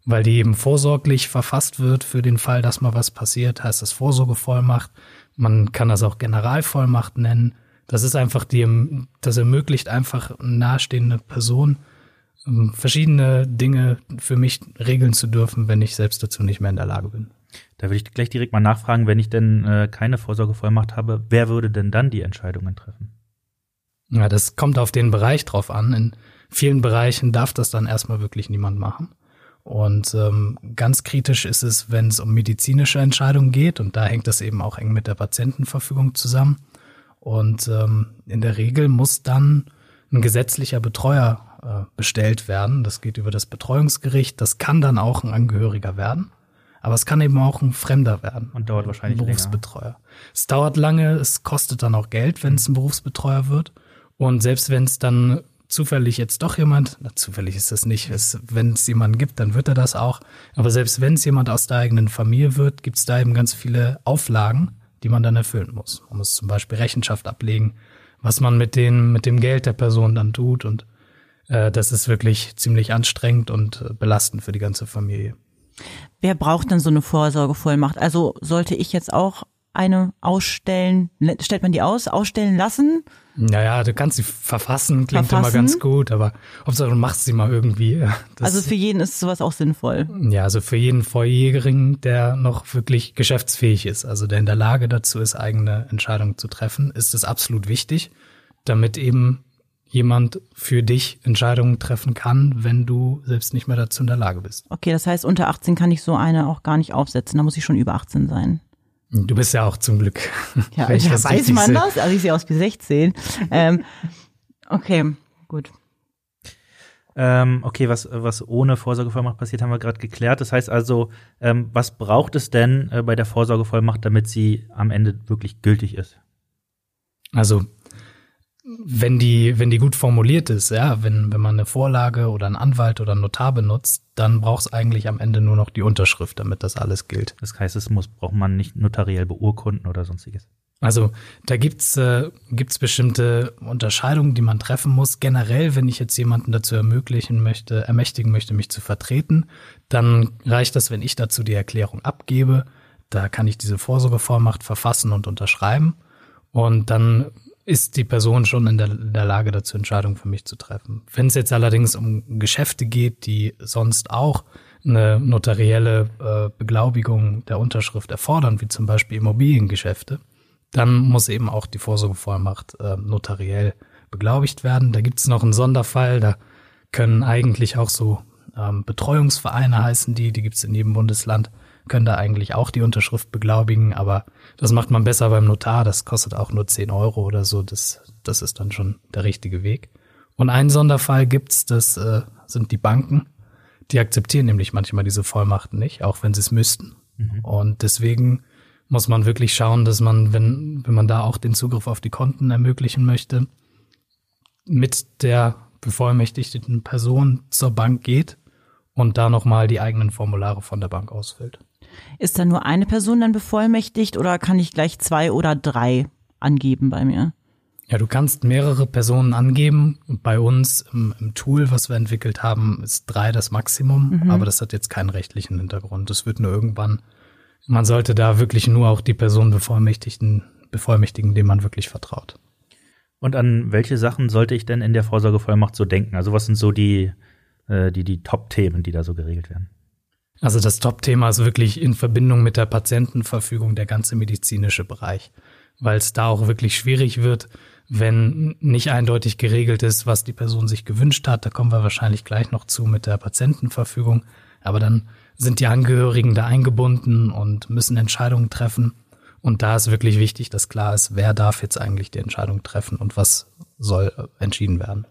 weil 0.04 0.22
die 0.22 0.38
eben 0.38 0.54
vorsorglich 0.54 1.28
verfasst 1.28 1.78
wird 1.78 2.04
für 2.04 2.22
den 2.22 2.38
Fall, 2.38 2.62
dass 2.62 2.80
mal 2.80 2.94
was 2.94 3.10
passiert, 3.10 3.62
heißt 3.62 3.82
das 3.82 3.92
Vorsorgevollmacht. 3.92 4.90
Man 5.36 5.72
kann 5.72 5.88
das 5.88 6.02
auch 6.02 6.18
Generalvollmacht 6.18 7.18
nennen. 7.18 7.54
Das 7.86 8.02
ist 8.02 8.16
einfach 8.16 8.44
die, 8.44 8.66
das 9.20 9.36
ermöglicht 9.36 9.88
einfach 9.88 10.36
nahestehende 10.40 11.18
Person, 11.18 11.78
ähm, 12.46 12.72
verschiedene 12.72 13.46
Dinge 13.46 13.98
für 14.18 14.36
mich 14.36 14.60
regeln 14.78 15.12
zu 15.12 15.26
dürfen, 15.26 15.68
wenn 15.68 15.82
ich 15.82 15.96
selbst 15.96 16.22
dazu 16.22 16.42
nicht 16.42 16.60
mehr 16.60 16.70
in 16.70 16.76
der 16.76 16.86
Lage 16.86 17.08
bin. 17.08 17.30
Da 17.78 17.88
würde 17.88 17.96
ich 17.96 18.04
gleich 18.04 18.30
direkt 18.30 18.52
mal 18.52 18.60
nachfragen, 18.60 19.06
wenn 19.06 19.18
ich 19.18 19.28
denn 19.28 19.64
äh, 19.64 19.88
keine 19.90 20.18
Vorsorgevollmacht 20.18 20.96
habe, 20.96 21.24
wer 21.30 21.48
würde 21.48 21.70
denn 21.70 21.90
dann 21.90 22.10
die 22.10 22.22
Entscheidungen 22.22 22.76
treffen? 22.76 23.12
Ja, 24.10 24.28
das 24.28 24.56
kommt 24.56 24.78
auf 24.78 24.92
den 24.92 25.10
Bereich 25.10 25.44
drauf 25.44 25.70
an. 25.70 25.92
In 25.92 26.12
vielen 26.48 26.82
Bereichen 26.82 27.32
darf 27.32 27.52
das 27.52 27.70
dann 27.70 27.86
erstmal 27.86 28.20
wirklich 28.20 28.50
niemand 28.50 28.78
machen. 28.78 29.08
Und 29.62 30.14
ähm, 30.14 30.58
ganz 30.74 31.04
kritisch 31.04 31.44
ist 31.44 31.62
es, 31.62 31.90
wenn 31.90 32.08
es 32.08 32.18
um 32.18 32.32
medizinische 32.32 32.98
Entscheidungen 32.98 33.52
geht. 33.52 33.78
Und 33.78 33.96
da 33.96 34.04
hängt 34.04 34.26
das 34.26 34.40
eben 34.40 34.62
auch 34.62 34.78
eng 34.78 34.92
mit 34.92 35.06
der 35.06 35.14
Patientenverfügung 35.14 36.14
zusammen. 36.14 36.58
Und 37.20 37.68
ähm, 37.68 38.14
in 38.26 38.40
der 38.40 38.56
Regel 38.56 38.88
muss 38.88 39.22
dann 39.22 39.66
ein 40.12 40.22
gesetzlicher 40.22 40.80
Betreuer 40.80 41.44
äh, 41.62 41.84
bestellt 41.96 42.48
werden. 42.48 42.82
Das 42.82 43.00
geht 43.00 43.18
über 43.18 43.30
das 43.30 43.46
Betreuungsgericht. 43.46 44.40
Das 44.40 44.58
kann 44.58 44.80
dann 44.80 44.98
auch 44.98 45.22
ein 45.22 45.32
Angehöriger 45.32 45.96
werden. 45.96 46.32
Aber 46.80 46.94
es 46.94 47.04
kann 47.04 47.20
eben 47.20 47.38
auch 47.38 47.60
ein 47.60 47.72
Fremder 47.72 48.22
werden. 48.22 48.50
Und 48.54 48.70
dauert 48.70 48.86
wahrscheinlich 48.86 49.20
ein 49.20 49.26
Berufsbetreuer. 49.26 49.98
Es 50.34 50.46
dauert 50.46 50.78
lange, 50.78 51.12
es 51.12 51.42
kostet 51.42 51.82
dann 51.82 51.94
auch 51.94 52.08
Geld, 52.08 52.42
wenn 52.42 52.54
es 52.54 52.66
ein 52.68 52.74
Berufsbetreuer 52.74 53.48
wird. 53.48 53.72
Und 54.20 54.42
selbst 54.42 54.68
wenn 54.68 54.84
es 54.84 54.98
dann 54.98 55.40
zufällig 55.66 56.18
jetzt 56.18 56.42
doch 56.42 56.58
jemand, 56.58 56.98
na, 57.00 57.08
zufällig 57.14 57.56
ist 57.56 57.72
das 57.72 57.86
nicht, 57.86 58.10
wenn 58.52 58.74
es 58.74 58.86
jemanden 58.86 59.16
gibt, 59.16 59.40
dann 59.40 59.54
wird 59.54 59.68
er 59.68 59.72
das 59.72 59.96
auch. 59.96 60.20
Aber 60.54 60.70
selbst 60.70 61.00
wenn 61.00 61.14
es 61.14 61.24
jemand 61.24 61.48
aus 61.48 61.66
der 61.68 61.78
eigenen 61.78 62.08
Familie 62.08 62.56
wird, 62.56 62.82
gibt 62.82 62.98
es 62.98 63.06
da 63.06 63.18
eben 63.18 63.32
ganz 63.32 63.54
viele 63.54 63.98
Auflagen, 64.04 64.72
die 65.02 65.08
man 65.08 65.22
dann 65.22 65.36
erfüllen 65.36 65.74
muss. 65.74 66.02
Man 66.10 66.18
muss 66.18 66.34
zum 66.34 66.48
Beispiel 66.48 66.76
Rechenschaft 66.76 67.26
ablegen, 67.26 67.76
was 68.20 68.42
man 68.42 68.58
mit, 68.58 68.76
den, 68.76 69.10
mit 69.10 69.24
dem 69.24 69.40
Geld 69.40 69.64
der 69.64 69.72
Person 69.72 70.14
dann 70.14 70.34
tut. 70.34 70.66
Und 70.66 70.84
äh, 71.48 71.70
das 71.70 71.90
ist 71.90 72.06
wirklich 72.06 72.54
ziemlich 72.56 72.92
anstrengend 72.92 73.50
und 73.50 73.80
äh, 73.80 73.94
belastend 73.94 74.44
für 74.44 74.52
die 74.52 74.58
ganze 74.58 74.86
Familie. 74.86 75.34
Wer 76.20 76.34
braucht 76.34 76.70
denn 76.70 76.80
so 76.80 76.90
eine 76.90 77.00
Vorsorgevollmacht? 77.00 77.96
Also 77.96 78.34
sollte 78.42 78.74
ich 78.74 78.92
jetzt 78.92 79.14
auch 79.14 79.44
eine 79.72 80.12
ausstellen, 80.20 81.10
stellt 81.40 81.62
man 81.62 81.72
die 81.72 81.80
aus, 81.82 82.08
ausstellen 82.08 82.56
lassen? 82.56 83.04
Naja, 83.40 83.82
du 83.84 83.94
kannst 83.94 84.16
sie 84.16 84.22
verfassen, 84.22 85.06
klingt 85.06 85.26
Verfassen? 85.26 85.54
immer 85.54 85.62
ganz 85.62 85.78
gut, 85.78 86.10
aber 86.10 86.32
Hauptsache 86.66 86.90
du 86.90 86.94
machst 86.94 87.24
sie 87.24 87.32
mal 87.32 87.50
irgendwie. 87.50 88.06
Das, 88.36 88.54
also 88.54 88.68
für 88.68 88.74
jeden 88.74 89.00
ist 89.00 89.20
sowas 89.20 89.40
auch 89.40 89.52
sinnvoll. 89.52 90.08
ja, 90.30 90.44
also 90.44 90.60
für 90.60 90.76
jeden 90.76 91.02
Volljährigen, 91.02 92.00
der 92.00 92.36
noch 92.36 92.74
wirklich 92.74 93.14
geschäftsfähig 93.14 93.84
ist, 93.86 94.04
also 94.04 94.26
der 94.26 94.38
in 94.38 94.46
der 94.46 94.54
Lage 94.56 94.88
dazu 94.88 95.20
ist, 95.20 95.34
eigene 95.34 95.86
Entscheidungen 95.90 96.38
zu 96.38 96.48
treffen, 96.48 96.90
ist 96.90 97.12
es 97.12 97.24
absolut 97.24 97.68
wichtig, 97.68 98.10
damit 98.64 98.96
eben 98.96 99.44
jemand 99.90 100.40
für 100.54 100.82
dich 100.82 101.18
Entscheidungen 101.24 101.78
treffen 101.78 102.14
kann, 102.14 102.54
wenn 102.56 102.86
du 102.86 103.22
selbst 103.26 103.52
nicht 103.52 103.66
mehr 103.66 103.76
dazu 103.76 104.02
in 104.02 104.06
der 104.06 104.16
Lage 104.16 104.40
bist. 104.40 104.64
Okay, 104.70 104.92
das 104.92 105.06
heißt, 105.06 105.24
unter 105.24 105.48
18 105.48 105.74
kann 105.74 105.90
ich 105.90 106.02
so 106.02 106.14
eine 106.14 106.48
auch 106.48 106.62
gar 106.62 106.78
nicht 106.78 106.94
aufsetzen. 106.94 107.36
Da 107.36 107.42
muss 107.42 107.56
ich 107.56 107.64
schon 107.64 107.76
über 107.76 107.94
18 107.94 108.28
sein. 108.28 108.60
Du 109.12 109.34
bist 109.34 109.52
ja 109.54 109.66
auch 109.66 109.76
zum 109.76 109.98
Glück. 109.98 110.20
Ja, 110.76 110.90
ich 110.90 111.04
ja 111.04 111.12
weiß 111.12 111.48
man 111.50 111.66
sehe. 111.66 111.74
das? 111.74 111.98
Also 111.98 112.14
ich 112.14 112.22
sehe 112.22 112.34
aus 112.34 112.48
wie 112.48 112.54
16. 112.54 113.14
ähm, 113.50 113.84
okay, 114.68 115.16
gut. 115.48 115.70
Ähm, 117.16 117.60
okay, 117.62 117.88
was, 117.88 118.08
was 118.10 118.46
ohne 118.46 118.76
Vorsorgevollmacht 118.76 119.36
passiert, 119.36 119.62
haben 119.62 119.70
wir 119.70 119.78
gerade 119.78 119.98
geklärt. 119.98 120.40
Das 120.40 120.52
heißt 120.52 120.70
also, 120.70 121.10
ähm, 121.40 121.70
was 121.72 121.98
braucht 121.98 122.36
es 122.36 122.50
denn 122.50 122.88
äh, 122.92 123.02
bei 123.02 123.16
der 123.16 123.26
Vorsorgevollmacht, 123.26 124.04
damit 124.04 124.28
sie 124.28 124.66
am 124.74 124.90
Ende 124.90 125.18
wirklich 125.26 125.60
gültig 125.60 125.96
ist? 125.96 126.18
Also 127.32 127.64
wenn 128.64 129.18
die, 129.18 129.58
wenn 129.58 129.70
die 129.70 129.78
gut 129.78 129.96
formuliert 129.96 130.50
ist, 130.50 130.70
ja, 130.70 131.02
wenn, 131.02 131.32
wenn 131.32 131.40
man 131.40 131.56
eine 131.56 131.66
Vorlage 131.66 132.28
oder 132.28 132.46
einen 132.46 132.56
Anwalt 132.56 133.00
oder 133.00 133.12
einen 133.12 133.22
Notar 133.22 133.52
benutzt, 133.52 134.04
dann 134.20 134.42
braucht 134.42 134.66
es 134.66 134.72
eigentlich 134.72 135.08
am 135.08 135.18
Ende 135.18 135.40
nur 135.40 135.56
noch 135.56 135.70
die 135.70 135.82
Unterschrift, 135.82 136.38
damit 136.38 136.62
das 136.62 136.76
alles 136.76 137.08
gilt. 137.08 137.34
Das 137.40 137.58
heißt, 137.58 137.74
es 137.74 137.88
muss, 137.88 138.06
braucht 138.06 138.34
man 138.34 138.56
nicht 138.56 138.76
notariell 138.76 139.24
beurkunden 139.24 139.86
oder 139.86 140.04
sonstiges. 140.04 140.46
Also 140.82 141.12
da 141.46 141.56
gibt's 141.56 141.96
äh, 141.96 142.30
gibt's 142.50 142.78
bestimmte 142.78 143.52
Unterscheidungen, 143.60 144.34
die 144.34 144.42
man 144.42 144.58
treffen 144.58 144.92
muss. 144.92 145.20
Generell, 145.20 145.74
wenn 145.74 145.88
ich 145.88 145.98
jetzt 145.98 146.16
jemanden 146.16 146.52
dazu 146.52 146.74
ermöglichen 146.74 147.42
möchte, 147.42 147.86
ermächtigen 147.86 148.30
möchte, 148.30 148.54
mich 148.54 148.70
zu 148.70 148.80
vertreten, 148.80 149.46
dann 149.88 150.32
reicht 150.46 150.76
das, 150.76 150.90
wenn 150.90 151.02
ich 151.02 151.16
dazu 151.16 151.42
die 151.42 151.52
Erklärung 151.52 152.02
abgebe. 152.02 152.64
Da 153.10 153.28
kann 153.28 153.46
ich 153.46 153.58
diese 153.58 153.76
Vorsorgevollmacht 153.76 154.62
verfassen 154.62 155.12
und 155.12 155.26
unterschreiben. 155.26 155.96
Und 156.52 156.90
dann 156.90 157.30
ist 157.70 157.96
die 157.96 158.04
Person 158.04 158.46
schon 158.46 158.66
in 158.66 158.78
der, 158.78 158.90
in 158.90 159.12
der 159.12 159.24
Lage 159.24 159.52
dazu, 159.52 159.76
Entscheidungen 159.76 160.16
für 160.16 160.26
mich 160.26 160.44
zu 160.44 160.56
treffen. 160.56 161.02
Wenn 161.14 161.28
es 161.28 161.34
jetzt 161.34 161.52
allerdings 161.52 161.94
um 161.94 162.40
Geschäfte 162.40 162.84
geht, 162.84 163.26
die 163.26 163.54
sonst 163.60 164.10
auch 164.10 164.42
eine 164.84 165.20
notarielle 165.20 166.10
äh, 166.18 166.50
Beglaubigung 166.58 167.44
der 167.44 167.60
Unterschrift 167.60 168.10
erfordern, 168.10 168.60
wie 168.60 168.66
zum 168.66 168.86
Beispiel 168.86 169.18
Immobiliengeschäfte, 169.18 170.18
dann 170.72 170.96
muss 170.96 171.28
eben 171.28 171.48
auch 171.48 171.66
die 171.66 171.78
Vorsorgevollmacht 171.78 172.74
äh, 172.80 172.96
notariell 172.96 173.74
beglaubigt 174.10 174.64
werden. 174.64 174.90
Da 174.92 175.00
gibt 175.00 175.20
es 175.20 175.28
noch 175.28 175.44
einen 175.44 175.52
Sonderfall, 175.52 176.18
da 176.18 176.38
können 176.90 177.22
eigentlich 177.22 177.76
auch 177.76 177.88
so 177.88 178.20
ähm, 178.56 178.84
Betreuungsvereine 178.84 179.80
heißen 179.80 180.16
die, 180.16 180.32
die 180.32 180.42
gibt 180.42 180.56
es 180.56 180.64
in 180.64 180.74
jedem 180.74 180.94
Bundesland, 180.94 181.52
können 181.86 182.04
da 182.04 182.16
eigentlich 182.16 182.56
auch 182.56 182.72
die 182.72 182.82
Unterschrift 182.82 183.30
beglaubigen, 183.30 183.94
aber 183.94 184.24
das 184.60 184.72
macht 184.72 184.90
man 184.90 185.04
besser 185.04 185.30
beim 185.30 185.46
Notar, 185.46 185.84
das 185.84 186.04
kostet 186.04 186.34
auch 186.34 186.52
nur 186.52 186.66
10 186.66 186.90
Euro 186.90 187.22
oder 187.24 187.46
so, 187.46 187.62
das, 187.62 188.02
das 188.22 188.42
ist 188.42 188.60
dann 188.60 188.70
schon 188.70 189.00
der 189.14 189.24
richtige 189.24 189.62
Weg. 189.62 189.88
Und 190.36 190.50
einen 190.50 190.68
Sonderfall 190.68 191.26
gibt's, 191.26 191.64
das 191.64 191.96
äh, 191.96 192.20
sind 192.46 192.70
die 192.70 192.76
Banken, 192.76 193.30
die 193.90 193.98
akzeptieren 193.98 194.44
nämlich 194.44 194.74
manchmal 194.74 195.02
diese 195.02 195.24
Vollmachten 195.24 195.78
nicht, 195.78 196.04
auch 196.04 196.22
wenn 196.22 196.34
sie 196.34 196.40
es 196.40 196.50
müssten. 196.50 196.94
Und 197.42 197.82
deswegen 197.82 198.42
muss 198.88 199.08
man 199.08 199.24
wirklich 199.24 199.54
schauen, 199.54 199.84
dass 199.86 200.00
man, 200.00 200.34
wenn, 200.34 200.82
wenn 200.86 200.94
man 200.94 201.08
da 201.08 201.22
auch 201.22 201.38
den 201.38 201.54
Zugriff 201.54 201.86
auf 201.86 202.00
die 202.00 202.10
Konten 202.10 202.50
ermöglichen 202.50 203.04
möchte, 203.04 203.46
mit 204.66 205.22
der 205.22 205.56
bevollmächtigten 205.80 206.82
Person 206.82 207.44
zur 207.48 207.70
Bank 207.70 208.04
geht 208.04 208.36
und 208.92 209.16
da 209.16 209.30
nochmal 209.30 209.68
die 209.68 209.80
eigenen 209.80 210.10
Formulare 210.10 210.60
von 210.60 210.80
der 210.80 210.88
Bank 210.88 211.12
ausfüllt. 211.12 211.58
Ist 212.18 212.38
da 212.38 212.44
nur 212.44 212.66
eine 212.66 212.86
Person 212.86 213.20
dann 213.20 213.32
bevollmächtigt 213.32 214.16
oder 214.16 214.38
kann 214.38 214.58
ich 214.58 214.72
gleich 214.72 214.98
zwei 214.98 215.32
oder 215.32 215.54
drei 215.56 216.06
angeben 216.38 216.90
bei 216.90 217.04
mir? 217.04 217.32
Ja, 217.90 217.98
du 217.98 218.06
kannst 218.06 218.44
mehrere 218.44 218.86
Personen 218.86 219.34
angeben. 219.34 219.98
Bei 220.06 220.38
uns 220.38 220.84
im, 220.92 221.12
im 221.18 221.34
Tool, 221.34 221.72
was 221.72 221.88
wir 221.88 221.96
entwickelt 221.96 222.40
haben, 222.40 222.80
ist 222.84 223.06
drei 223.06 223.32
das 223.32 223.50
Maximum, 223.50 224.20
mhm. 224.22 224.30
aber 224.30 224.44
das 224.44 224.60
hat 224.60 224.72
jetzt 224.72 224.90
keinen 224.90 225.10
rechtlichen 225.10 225.58
Hintergrund. 225.58 226.08
Das 226.08 226.24
wird 226.24 226.38
nur 226.38 226.52
irgendwann, 226.52 227.02
man 227.66 227.84
sollte 227.84 228.14
da 228.14 228.38
wirklich 228.38 228.68
nur 228.68 228.88
auch 228.88 229.00
die 229.00 229.14
Person 229.14 229.50
bevollmächtigen, 229.50 230.44
bevollmächtigen, 230.70 231.34
dem 231.34 231.46
man 231.46 231.64
wirklich 231.64 231.88
vertraut. 231.88 232.36
Und 233.18 233.34
an 233.34 233.72
welche 233.72 233.98
Sachen 233.98 234.28
sollte 234.28 234.54
ich 234.54 234.64
denn 234.64 234.82
in 234.82 234.92
der 234.92 235.02
Vorsorgevollmacht 235.02 235.74
so 235.74 235.84
denken? 235.84 236.14
Also 236.14 236.32
was 236.32 236.46
sind 236.46 236.54
so 236.54 236.70
die, 236.70 237.12
äh, 237.66 237.90
die, 237.90 238.04
die 238.04 238.22
Top-Themen, 238.22 238.84
die 238.84 238.92
da 238.92 239.02
so 239.02 239.14
geregelt 239.14 239.50
werden? 239.50 239.68
Also 240.40 240.58
das 240.58 240.78
Top-Thema 240.78 241.28
ist 241.28 241.44
wirklich 241.44 241.80
in 241.80 241.94
Verbindung 241.94 242.42
mit 242.42 242.56
der 242.56 242.66
Patientenverfügung 242.66 243.74
der 243.74 243.86
ganze 243.86 244.16
medizinische 244.16 244.84
Bereich, 244.84 245.30
weil 245.80 245.98
es 245.98 246.12
da 246.14 246.28
auch 246.28 246.46
wirklich 246.46 246.76
schwierig 246.76 247.22
wird, 247.22 247.48
wenn 247.90 248.54
nicht 248.60 248.90
eindeutig 248.90 249.36
geregelt 249.36 249.82
ist, 249.82 250.06
was 250.06 250.24
die 250.24 250.32
Person 250.32 250.68
sich 250.68 250.84
gewünscht 250.84 251.26
hat. 251.28 251.44
Da 251.44 251.50
kommen 251.50 251.72
wir 251.72 251.82
wahrscheinlich 251.82 252.24
gleich 252.24 252.52
noch 252.52 252.64
zu 252.64 252.86
mit 252.86 253.06
der 253.06 253.18
Patientenverfügung. 253.18 254.24
Aber 254.62 254.78
dann 254.78 255.08
sind 255.36 255.60
die 255.60 255.66
Angehörigen 255.66 256.34
da 256.34 256.46
eingebunden 256.46 257.30
und 257.30 257.68
müssen 257.68 257.96
Entscheidungen 257.96 258.48
treffen. 258.48 258.94
Und 259.42 259.62
da 259.62 259.74
ist 259.76 259.90
wirklich 259.90 260.18
wichtig, 260.18 260.50
dass 260.50 260.68
klar 260.68 260.94
ist, 260.94 261.16
wer 261.16 261.34
darf 261.34 261.62
jetzt 261.62 261.80
eigentlich 261.80 262.10
die 262.10 262.18
Entscheidung 262.18 262.62
treffen 262.62 262.96
und 262.96 263.16
was 263.16 263.50
soll 263.78 264.28
entschieden 264.38 264.78
werden. 264.78 265.06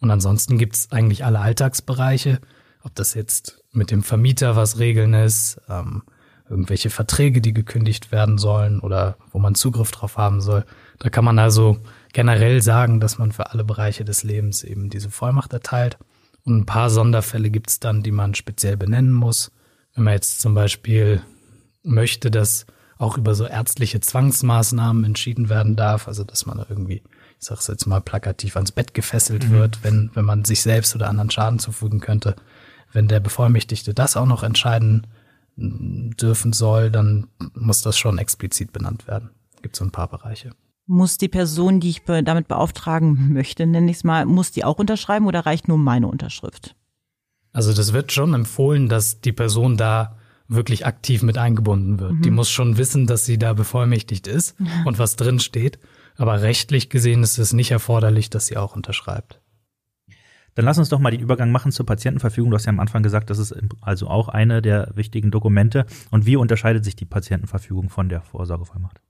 Und 0.00 0.10
ansonsten 0.10 0.58
gibt's 0.58 0.90
eigentlich 0.90 1.24
alle 1.24 1.40
Alltagsbereiche, 1.40 2.40
ob 2.82 2.94
das 2.94 3.14
jetzt 3.14 3.62
mit 3.76 3.90
dem 3.90 4.02
Vermieter 4.02 4.56
was 4.56 4.78
regeln 4.78 5.14
ist, 5.14 5.60
ähm, 5.68 6.02
irgendwelche 6.48 6.90
Verträge, 6.90 7.40
die 7.40 7.52
gekündigt 7.52 8.12
werden 8.12 8.38
sollen 8.38 8.80
oder 8.80 9.16
wo 9.32 9.38
man 9.38 9.54
Zugriff 9.54 9.90
drauf 9.90 10.16
haben 10.16 10.40
soll. 10.40 10.64
Da 10.98 11.10
kann 11.10 11.24
man 11.24 11.38
also 11.38 11.78
generell 12.12 12.62
sagen, 12.62 13.00
dass 13.00 13.18
man 13.18 13.32
für 13.32 13.50
alle 13.50 13.64
Bereiche 13.64 14.04
des 14.04 14.22
Lebens 14.22 14.62
eben 14.62 14.88
diese 14.88 15.10
Vollmacht 15.10 15.52
erteilt. 15.52 15.98
Und 16.44 16.58
ein 16.58 16.66
paar 16.66 16.90
Sonderfälle 16.90 17.50
gibt 17.50 17.70
es 17.70 17.80
dann, 17.80 18.02
die 18.02 18.12
man 18.12 18.34
speziell 18.34 18.76
benennen 18.76 19.12
muss. 19.12 19.50
Wenn 19.94 20.04
man 20.04 20.14
jetzt 20.14 20.40
zum 20.40 20.54
Beispiel 20.54 21.22
möchte, 21.82 22.30
dass 22.30 22.66
auch 22.98 23.18
über 23.18 23.34
so 23.34 23.46
ärztliche 23.46 24.00
Zwangsmaßnahmen 24.00 25.04
entschieden 25.04 25.48
werden 25.48 25.76
darf, 25.76 26.08
also 26.08 26.24
dass 26.24 26.46
man 26.46 26.64
irgendwie, 26.68 27.02
ich 27.38 27.46
sag's 27.46 27.66
jetzt 27.66 27.86
mal 27.86 28.00
plakativ, 28.00 28.56
ans 28.56 28.72
Bett 28.72 28.94
gefesselt 28.94 29.48
mhm. 29.48 29.52
wird, 29.52 29.78
wenn, 29.82 30.10
wenn 30.14 30.24
man 30.24 30.44
sich 30.44 30.62
selbst 30.62 30.94
oder 30.94 31.08
anderen 31.08 31.30
Schaden 31.30 31.58
zufügen 31.58 32.00
könnte. 32.00 32.36
Wenn 32.92 33.08
der 33.08 33.20
Bevollmächtigte 33.20 33.94
das 33.94 34.16
auch 34.16 34.26
noch 34.26 34.42
entscheiden 34.42 35.06
dürfen 35.56 36.52
soll, 36.52 36.90
dann 36.90 37.28
muss 37.54 37.82
das 37.82 37.98
schon 37.98 38.18
explizit 38.18 38.72
benannt 38.72 39.06
werden. 39.06 39.30
Gibt 39.62 39.76
so 39.76 39.84
ein 39.84 39.90
paar 39.90 40.08
Bereiche 40.08 40.52
muss 40.86 41.18
die 41.18 41.28
Person, 41.28 41.80
die 41.80 41.90
ich 41.90 42.02
damit 42.04 42.48
beauftragen 42.48 43.32
möchte, 43.32 43.66
nenne 43.66 43.90
ich 43.90 43.98
es 43.98 44.04
mal, 44.04 44.24
muss 44.24 44.52
die 44.52 44.64
auch 44.64 44.78
unterschreiben 44.78 45.26
oder 45.26 45.40
reicht 45.40 45.68
nur 45.68 45.78
meine 45.78 46.06
Unterschrift? 46.06 46.76
Also 47.52 47.72
das 47.72 47.92
wird 47.92 48.12
schon 48.12 48.34
empfohlen, 48.34 48.88
dass 48.88 49.20
die 49.20 49.32
Person 49.32 49.76
da 49.76 50.16
wirklich 50.48 50.86
aktiv 50.86 51.22
mit 51.22 51.38
eingebunden 51.38 51.98
wird. 51.98 52.12
Mhm. 52.12 52.22
Die 52.22 52.30
muss 52.30 52.50
schon 52.50 52.78
wissen, 52.78 53.06
dass 53.06 53.24
sie 53.24 53.38
da 53.38 53.52
bevollmächtigt 53.52 54.26
ist 54.26 54.54
und 54.84 54.98
was 54.98 55.16
drin 55.16 55.40
steht. 55.40 55.78
Aber 56.16 56.42
rechtlich 56.42 56.88
gesehen 56.88 57.22
ist 57.22 57.38
es 57.38 57.52
nicht 57.52 57.72
erforderlich, 57.72 58.30
dass 58.30 58.46
sie 58.46 58.56
auch 58.56 58.76
unterschreibt. 58.76 59.40
Dann 60.56 60.64
lass 60.64 60.78
uns 60.78 60.88
doch 60.88 60.98
mal 60.98 61.10
den 61.10 61.20
Übergang 61.20 61.52
machen 61.52 61.70
zur 61.70 61.84
Patientenverfügung. 61.86 62.50
Du 62.50 62.56
hast 62.56 62.64
ja 62.64 62.70
am 62.70 62.80
Anfang 62.80 63.02
gesagt, 63.02 63.28
das 63.28 63.38
ist 63.38 63.54
also 63.82 64.08
auch 64.08 64.28
eine 64.28 64.62
der 64.62 64.90
wichtigen 64.94 65.30
Dokumente. 65.30 65.84
Und 66.10 66.24
wie 66.24 66.36
unterscheidet 66.36 66.82
sich 66.82 66.96
die 66.96 67.04
Patientenverfügung 67.04 67.90
von 67.90 68.08
der 68.08 68.22
Vorsorgevollmacht? 68.22 69.00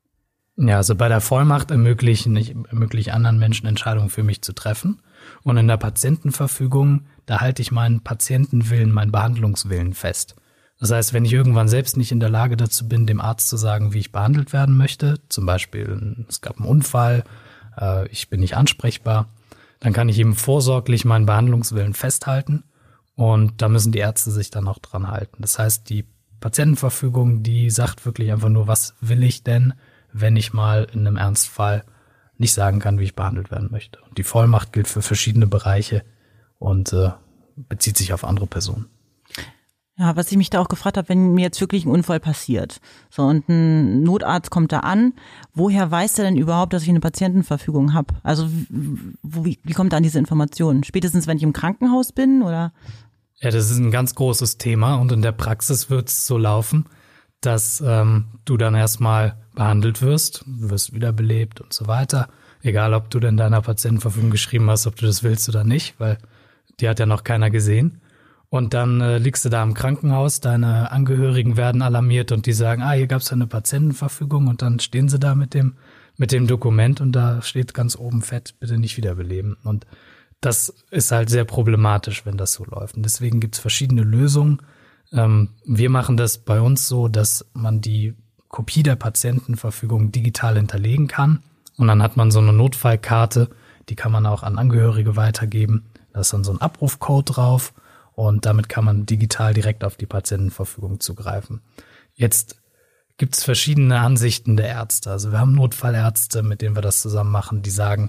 Ja, 0.56 0.78
also 0.78 0.96
bei 0.96 1.08
der 1.08 1.20
Vollmacht 1.20 1.70
ermöglichen, 1.70 2.34
ich 2.34 2.50
ermögliche 2.50 3.14
anderen 3.14 3.38
Menschen 3.38 3.66
Entscheidungen 3.68 4.10
für 4.10 4.24
mich 4.24 4.42
zu 4.42 4.54
treffen. 4.54 5.00
Und 5.44 5.56
in 5.56 5.68
der 5.68 5.76
Patientenverfügung, 5.76 7.06
da 7.26 7.40
halte 7.40 7.62
ich 7.62 7.70
meinen 7.70 8.00
Patientenwillen, 8.02 8.90
meinen 8.90 9.12
Behandlungswillen 9.12 9.94
fest. 9.94 10.34
Das 10.80 10.90
heißt, 10.90 11.12
wenn 11.12 11.24
ich 11.24 11.32
irgendwann 11.32 11.68
selbst 11.68 11.96
nicht 11.96 12.10
in 12.10 12.20
der 12.20 12.28
Lage 12.28 12.56
dazu 12.56 12.88
bin, 12.88 13.06
dem 13.06 13.20
Arzt 13.20 13.48
zu 13.48 13.56
sagen, 13.56 13.92
wie 13.92 14.00
ich 14.00 14.12
behandelt 14.12 14.52
werden 14.52 14.76
möchte, 14.76 15.20
zum 15.28 15.46
Beispiel 15.46 16.26
es 16.28 16.40
gab 16.40 16.58
einen 16.58 16.68
Unfall, 16.68 17.22
äh, 17.78 18.08
ich 18.08 18.28
bin 18.28 18.40
nicht 18.40 18.56
ansprechbar, 18.56 19.28
dann 19.80 19.92
kann 19.92 20.08
ich 20.08 20.18
eben 20.18 20.34
vorsorglich 20.34 21.04
meinen 21.04 21.26
Behandlungswillen 21.26 21.94
festhalten 21.94 22.64
und 23.14 23.62
da 23.62 23.68
müssen 23.68 23.92
die 23.92 23.98
Ärzte 23.98 24.30
sich 24.30 24.50
dann 24.50 24.68
auch 24.68 24.78
dran 24.78 25.08
halten. 25.08 25.36
Das 25.40 25.58
heißt, 25.58 25.88
die 25.88 26.06
Patientenverfügung, 26.40 27.42
die 27.42 27.70
sagt 27.70 28.04
wirklich 28.04 28.32
einfach 28.32 28.48
nur, 28.48 28.66
was 28.68 28.94
will 29.00 29.22
ich 29.22 29.42
denn? 29.42 29.74
wenn 30.20 30.36
ich 30.36 30.52
mal 30.52 30.86
in 30.92 31.06
einem 31.06 31.16
Ernstfall 31.16 31.84
nicht 32.38 32.52
sagen 32.52 32.80
kann, 32.80 32.98
wie 32.98 33.04
ich 33.04 33.14
behandelt 33.14 33.50
werden 33.50 33.70
möchte. 33.70 33.98
Und 34.08 34.18
die 34.18 34.22
Vollmacht 34.22 34.72
gilt 34.72 34.88
für 34.88 35.02
verschiedene 35.02 35.46
Bereiche 35.46 36.04
und 36.58 36.92
äh, 36.92 37.10
bezieht 37.56 37.96
sich 37.96 38.12
auf 38.12 38.24
andere 38.24 38.46
Personen. 38.46 38.86
Ja, 39.98 40.14
was 40.14 40.30
ich 40.30 40.36
mich 40.36 40.50
da 40.50 40.60
auch 40.60 40.68
gefragt 40.68 40.98
habe, 40.98 41.08
wenn 41.08 41.32
mir 41.32 41.42
jetzt 41.42 41.60
wirklich 41.60 41.86
ein 41.86 41.90
Unfall 41.90 42.20
passiert, 42.20 42.80
so 43.08 43.22
und 43.22 43.48
ein 43.48 44.02
Notarzt 44.02 44.50
kommt 44.50 44.70
da 44.70 44.80
an, 44.80 45.14
woher 45.54 45.90
weiß 45.90 46.18
er 46.18 46.26
denn 46.26 46.36
überhaupt, 46.36 46.74
dass 46.74 46.82
ich 46.82 46.90
eine 46.90 47.00
Patientenverfügung 47.00 47.94
habe? 47.94 48.14
Also 48.22 48.46
wo, 49.22 49.46
wie, 49.46 49.58
wie 49.62 49.72
kommt 49.72 49.94
da 49.94 49.96
an 49.96 50.02
diese 50.02 50.18
Information? 50.18 50.84
Spätestens, 50.84 51.26
wenn 51.26 51.38
ich 51.38 51.42
im 51.42 51.54
Krankenhaus 51.54 52.12
bin 52.12 52.42
oder? 52.42 52.74
Ja, 53.40 53.50
das 53.50 53.70
ist 53.70 53.78
ein 53.78 53.90
ganz 53.90 54.14
großes 54.14 54.58
Thema 54.58 54.96
und 54.96 55.12
in 55.12 55.22
der 55.22 55.32
Praxis 55.32 55.88
wird 55.88 56.08
es 56.08 56.26
so 56.26 56.36
laufen, 56.36 56.84
dass 57.40 57.82
ähm, 57.84 58.26
du 58.44 58.58
dann 58.58 58.74
erstmal 58.74 59.38
behandelt 59.54 60.02
wirst, 60.02 60.44
wirst 60.46 60.92
wiederbelebt 60.92 61.62
und 61.62 61.72
so 61.72 61.86
weiter. 61.86 62.28
Egal, 62.62 62.92
ob 62.92 63.08
du 63.08 63.18
denn 63.18 63.38
deiner 63.38 63.62
Patientenverfügung 63.62 64.30
geschrieben 64.30 64.68
hast, 64.68 64.86
ob 64.86 64.96
du 64.96 65.06
das 65.06 65.22
willst 65.22 65.48
oder 65.48 65.64
nicht, 65.64 65.98
weil 65.98 66.18
die 66.80 66.88
hat 66.88 66.98
ja 66.98 67.06
noch 67.06 67.24
keiner 67.24 67.48
gesehen. 67.48 68.02
Und 68.56 68.74
dann 68.74 69.00
äh, 69.00 69.18
liegst 69.18 69.44
du 69.44 69.48
da 69.48 69.62
im 69.62 69.74
Krankenhaus, 69.74 70.40
deine 70.40 70.90
Angehörigen 70.90 71.56
werden 71.56 71.82
alarmiert 71.82 72.32
und 72.32 72.46
die 72.46 72.52
sagen, 72.52 72.82
ah, 72.82 72.92
hier 72.92 73.06
gab 73.06 73.20
es 73.20 73.32
eine 73.32 73.46
Patientenverfügung 73.46 74.48
und 74.48 74.62
dann 74.62 74.80
stehen 74.80 75.08
sie 75.08 75.18
da 75.18 75.34
mit 75.34 75.54
dem, 75.54 75.74
mit 76.16 76.32
dem 76.32 76.46
Dokument 76.46 77.00
und 77.00 77.12
da 77.12 77.42
steht 77.42 77.74
ganz 77.74 77.96
oben 77.96 78.22
fett, 78.22 78.54
bitte 78.58 78.78
nicht 78.78 78.96
wiederbeleben. 78.96 79.56
Und 79.62 79.86
das 80.40 80.74
ist 80.90 81.12
halt 81.12 81.30
sehr 81.30 81.44
problematisch, 81.44 82.26
wenn 82.26 82.36
das 82.36 82.54
so 82.54 82.64
läuft. 82.64 82.96
Und 82.96 83.02
deswegen 83.04 83.40
gibt 83.40 83.56
es 83.56 83.60
verschiedene 83.60 84.02
Lösungen. 84.02 84.62
Ähm, 85.12 85.50
wir 85.64 85.90
machen 85.90 86.16
das 86.16 86.38
bei 86.38 86.60
uns 86.60 86.88
so, 86.88 87.08
dass 87.08 87.46
man 87.52 87.80
die 87.80 88.14
Kopie 88.48 88.82
der 88.82 88.96
Patientenverfügung 88.96 90.12
digital 90.12 90.56
hinterlegen 90.56 91.08
kann. 91.08 91.42
Und 91.76 91.88
dann 91.88 92.02
hat 92.02 92.16
man 92.16 92.30
so 92.30 92.38
eine 92.38 92.52
Notfallkarte, 92.52 93.50
die 93.88 93.96
kann 93.96 94.12
man 94.12 94.24
auch 94.24 94.42
an 94.42 94.58
Angehörige 94.58 95.16
weitergeben. 95.16 95.84
Da 96.12 96.20
ist 96.20 96.32
dann 96.32 96.44
so 96.44 96.52
ein 96.52 96.60
Abrufcode 96.60 97.36
drauf 97.36 97.74
und 98.16 98.46
damit 98.46 98.70
kann 98.70 98.84
man 98.84 99.04
digital 99.06 99.52
direkt 99.52 99.84
auf 99.84 99.96
die 99.96 100.06
Patientenverfügung 100.06 101.00
zugreifen. 101.00 101.60
Jetzt 102.14 102.56
gibt 103.18 103.36
es 103.36 103.44
verschiedene 103.44 104.00
Ansichten 104.00 104.56
der 104.56 104.68
Ärzte. 104.68 105.10
Also 105.10 105.32
wir 105.32 105.38
haben 105.38 105.54
Notfallärzte, 105.54 106.42
mit 106.42 106.62
denen 106.62 106.74
wir 106.74 106.82
das 106.82 107.02
zusammen 107.02 107.30
machen, 107.30 107.60
die 107.60 107.70
sagen, 107.70 108.08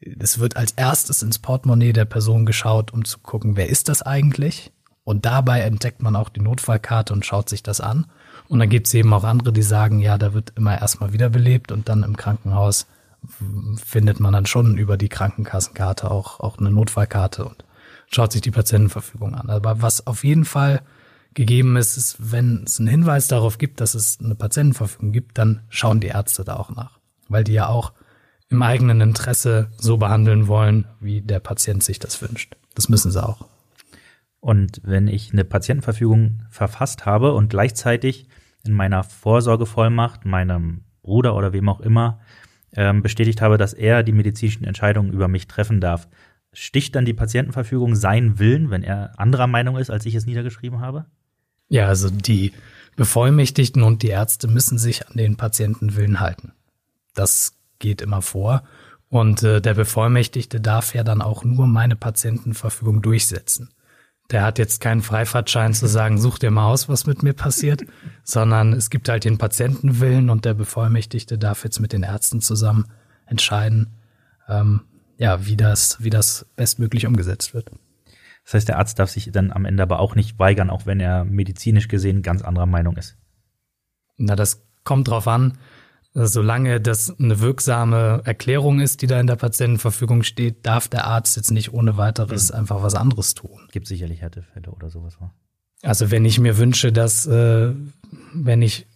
es 0.00 0.38
wird 0.38 0.56
als 0.56 0.72
erstes 0.72 1.22
ins 1.22 1.38
Portemonnaie 1.38 1.92
der 1.92 2.06
Person 2.06 2.46
geschaut, 2.46 2.92
um 2.92 3.04
zu 3.04 3.18
gucken, 3.18 3.56
wer 3.56 3.68
ist 3.68 3.90
das 3.90 4.00
eigentlich? 4.00 4.72
Und 5.04 5.26
dabei 5.26 5.60
entdeckt 5.60 6.02
man 6.02 6.16
auch 6.16 6.30
die 6.30 6.40
Notfallkarte 6.40 7.12
und 7.12 7.26
schaut 7.26 7.50
sich 7.50 7.62
das 7.62 7.82
an. 7.82 8.06
Und 8.48 8.60
dann 8.60 8.70
gibt 8.70 8.86
es 8.86 8.94
eben 8.94 9.12
auch 9.12 9.24
andere, 9.24 9.52
die 9.52 9.62
sagen, 9.62 9.98
ja, 10.00 10.16
da 10.16 10.32
wird 10.32 10.54
immer 10.56 10.80
erstmal 10.80 11.12
wiederbelebt 11.12 11.70
und 11.70 11.90
dann 11.90 12.02
im 12.02 12.16
Krankenhaus 12.16 12.86
findet 13.76 14.20
man 14.20 14.32
dann 14.32 14.46
schon 14.46 14.78
über 14.78 14.96
die 14.96 15.08
Krankenkassenkarte 15.10 16.10
auch, 16.10 16.40
auch 16.40 16.58
eine 16.58 16.70
Notfallkarte 16.70 17.44
und 17.44 17.63
schaut 18.14 18.32
sich 18.32 18.40
die 18.40 18.50
Patientenverfügung 18.50 19.34
an. 19.34 19.50
Aber 19.50 19.82
was 19.82 20.06
auf 20.06 20.24
jeden 20.24 20.44
Fall 20.44 20.82
gegeben 21.34 21.76
ist, 21.76 21.96
ist, 21.96 22.32
wenn 22.32 22.62
es 22.64 22.78
einen 22.78 22.88
Hinweis 22.88 23.28
darauf 23.28 23.58
gibt, 23.58 23.80
dass 23.80 23.94
es 23.94 24.18
eine 24.20 24.34
Patientenverfügung 24.34 25.12
gibt, 25.12 25.36
dann 25.38 25.62
schauen 25.68 26.00
die 26.00 26.08
Ärzte 26.08 26.44
da 26.44 26.56
auch 26.56 26.70
nach. 26.70 26.98
Weil 27.28 27.44
die 27.44 27.52
ja 27.52 27.68
auch 27.68 27.92
im 28.48 28.62
eigenen 28.62 29.00
Interesse 29.00 29.70
so 29.76 29.96
behandeln 29.96 30.46
wollen, 30.46 30.86
wie 31.00 31.22
der 31.22 31.40
Patient 31.40 31.82
sich 31.82 31.98
das 31.98 32.22
wünscht. 32.22 32.56
Das 32.74 32.88
müssen 32.88 33.10
sie 33.10 33.22
auch. 33.22 33.48
Und 34.40 34.80
wenn 34.84 35.08
ich 35.08 35.32
eine 35.32 35.44
Patientenverfügung 35.44 36.42
verfasst 36.50 37.06
habe 37.06 37.32
und 37.32 37.48
gleichzeitig 37.48 38.28
in 38.64 38.72
meiner 38.72 39.02
Vorsorgevollmacht 39.02 40.24
meinem 40.24 40.84
Bruder 41.02 41.34
oder 41.34 41.52
wem 41.52 41.68
auch 41.68 41.80
immer 41.80 42.20
ähm, 42.76 43.02
bestätigt 43.02 43.40
habe, 43.40 43.58
dass 43.58 43.72
er 43.72 44.02
die 44.02 44.12
medizinischen 44.12 44.64
Entscheidungen 44.64 45.12
über 45.12 45.28
mich 45.28 45.46
treffen 45.46 45.80
darf, 45.80 46.08
sticht 46.54 46.94
dann 46.94 47.04
die 47.04 47.14
Patientenverfügung 47.14 47.94
seinen 47.94 48.38
Willen, 48.38 48.70
wenn 48.70 48.82
er 48.82 49.18
anderer 49.18 49.46
Meinung 49.46 49.76
ist, 49.76 49.90
als 49.90 50.06
ich 50.06 50.14
es 50.14 50.26
niedergeschrieben 50.26 50.80
habe? 50.80 51.06
Ja, 51.68 51.88
also 51.88 52.10
die 52.10 52.52
Bevollmächtigten 52.96 53.82
und 53.82 54.02
die 54.02 54.08
Ärzte 54.08 54.48
müssen 54.48 54.78
sich 54.78 55.06
an 55.06 55.16
den 55.16 55.36
Patientenwillen 55.36 56.20
halten. 56.20 56.52
Das 57.14 57.56
geht 57.78 58.00
immer 58.00 58.22
vor. 58.22 58.62
Und 59.08 59.42
äh, 59.42 59.60
der 59.60 59.74
Bevollmächtigte 59.74 60.60
darf 60.60 60.94
ja 60.94 61.04
dann 61.04 61.22
auch 61.22 61.44
nur 61.44 61.66
meine 61.66 61.96
Patientenverfügung 61.96 63.02
durchsetzen. 63.02 63.70
Der 64.30 64.42
hat 64.42 64.58
jetzt 64.58 64.80
keinen 64.80 65.02
Freifahrtschein 65.02 65.74
zu 65.74 65.86
sagen, 65.86 66.18
such 66.18 66.38
dir 66.38 66.50
mal 66.50 66.66
aus, 66.66 66.88
was 66.88 67.06
mit 67.06 67.22
mir 67.22 67.34
passiert, 67.34 67.82
sondern 68.24 68.72
es 68.72 68.90
gibt 68.90 69.08
halt 69.08 69.24
den 69.24 69.38
Patientenwillen 69.38 70.30
und 70.30 70.44
der 70.44 70.54
Bevollmächtigte 70.54 71.38
darf 71.38 71.64
jetzt 71.64 71.80
mit 71.80 71.92
den 71.92 72.02
Ärzten 72.02 72.40
zusammen 72.40 72.86
entscheiden, 73.26 73.88
ähm, 74.48 74.80
ja, 75.18 75.46
wie 75.46 75.56
das, 75.56 76.02
wie 76.02 76.10
das 76.10 76.46
bestmöglich 76.56 77.06
umgesetzt 77.06 77.54
wird. 77.54 77.70
Das 78.44 78.54
heißt, 78.54 78.68
der 78.68 78.78
Arzt 78.78 78.98
darf 78.98 79.10
sich 79.10 79.30
dann 79.32 79.52
am 79.52 79.64
Ende 79.64 79.82
aber 79.82 80.00
auch 80.00 80.14
nicht 80.14 80.38
weigern, 80.38 80.70
auch 80.70 80.86
wenn 80.86 81.00
er 81.00 81.24
medizinisch 81.24 81.88
gesehen 81.88 82.22
ganz 82.22 82.42
anderer 82.42 82.66
Meinung 82.66 82.96
ist. 82.96 83.16
Na, 84.16 84.36
das 84.36 84.62
kommt 84.84 85.08
drauf 85.08 85.26
an. 85.26 85.58
Solange 86.16 86.80
das 86.80 87.18
eine 87.18 87.40
wirksame 87.40 88.22
Erklärung 88.24 88.80
ist, 88.80 89.02
die 89.02 89.08
da 89.08 89.18
in 89.18 89.26
der 89.26 89.34
Patientenverfügung 89.34 90.22
steht, 90.22 90.64
darf 90.64 90.86
der 90.86 91.06
Arzt 91.06 91.36
jetzt 91.36 91.50
nicht 91.50 91.72
ohne 91.72 91.96
weiteres 91.96 92.52
mhm. 92.52 92.58
einfach 92.60 92.82
was 92.82 92.94
anderes 92.94 93.34
tun. 93.34 93.58
Gibt 93.72 93.88
sicherlich 93.88 94.20
Härtefälle 94.20 94.70
oder 94.70 94.90
sowas. 94.90 95.18
Also 95.82 96.12
wenn 96.12 96.24
ich 96.24 96.38
mir 96.38 96.56
wünsche, 96.56 96.92
dass 96.92 97.26
äh, 97.26 97.74
wenn 98.32 98.62
ich 98.62 98.86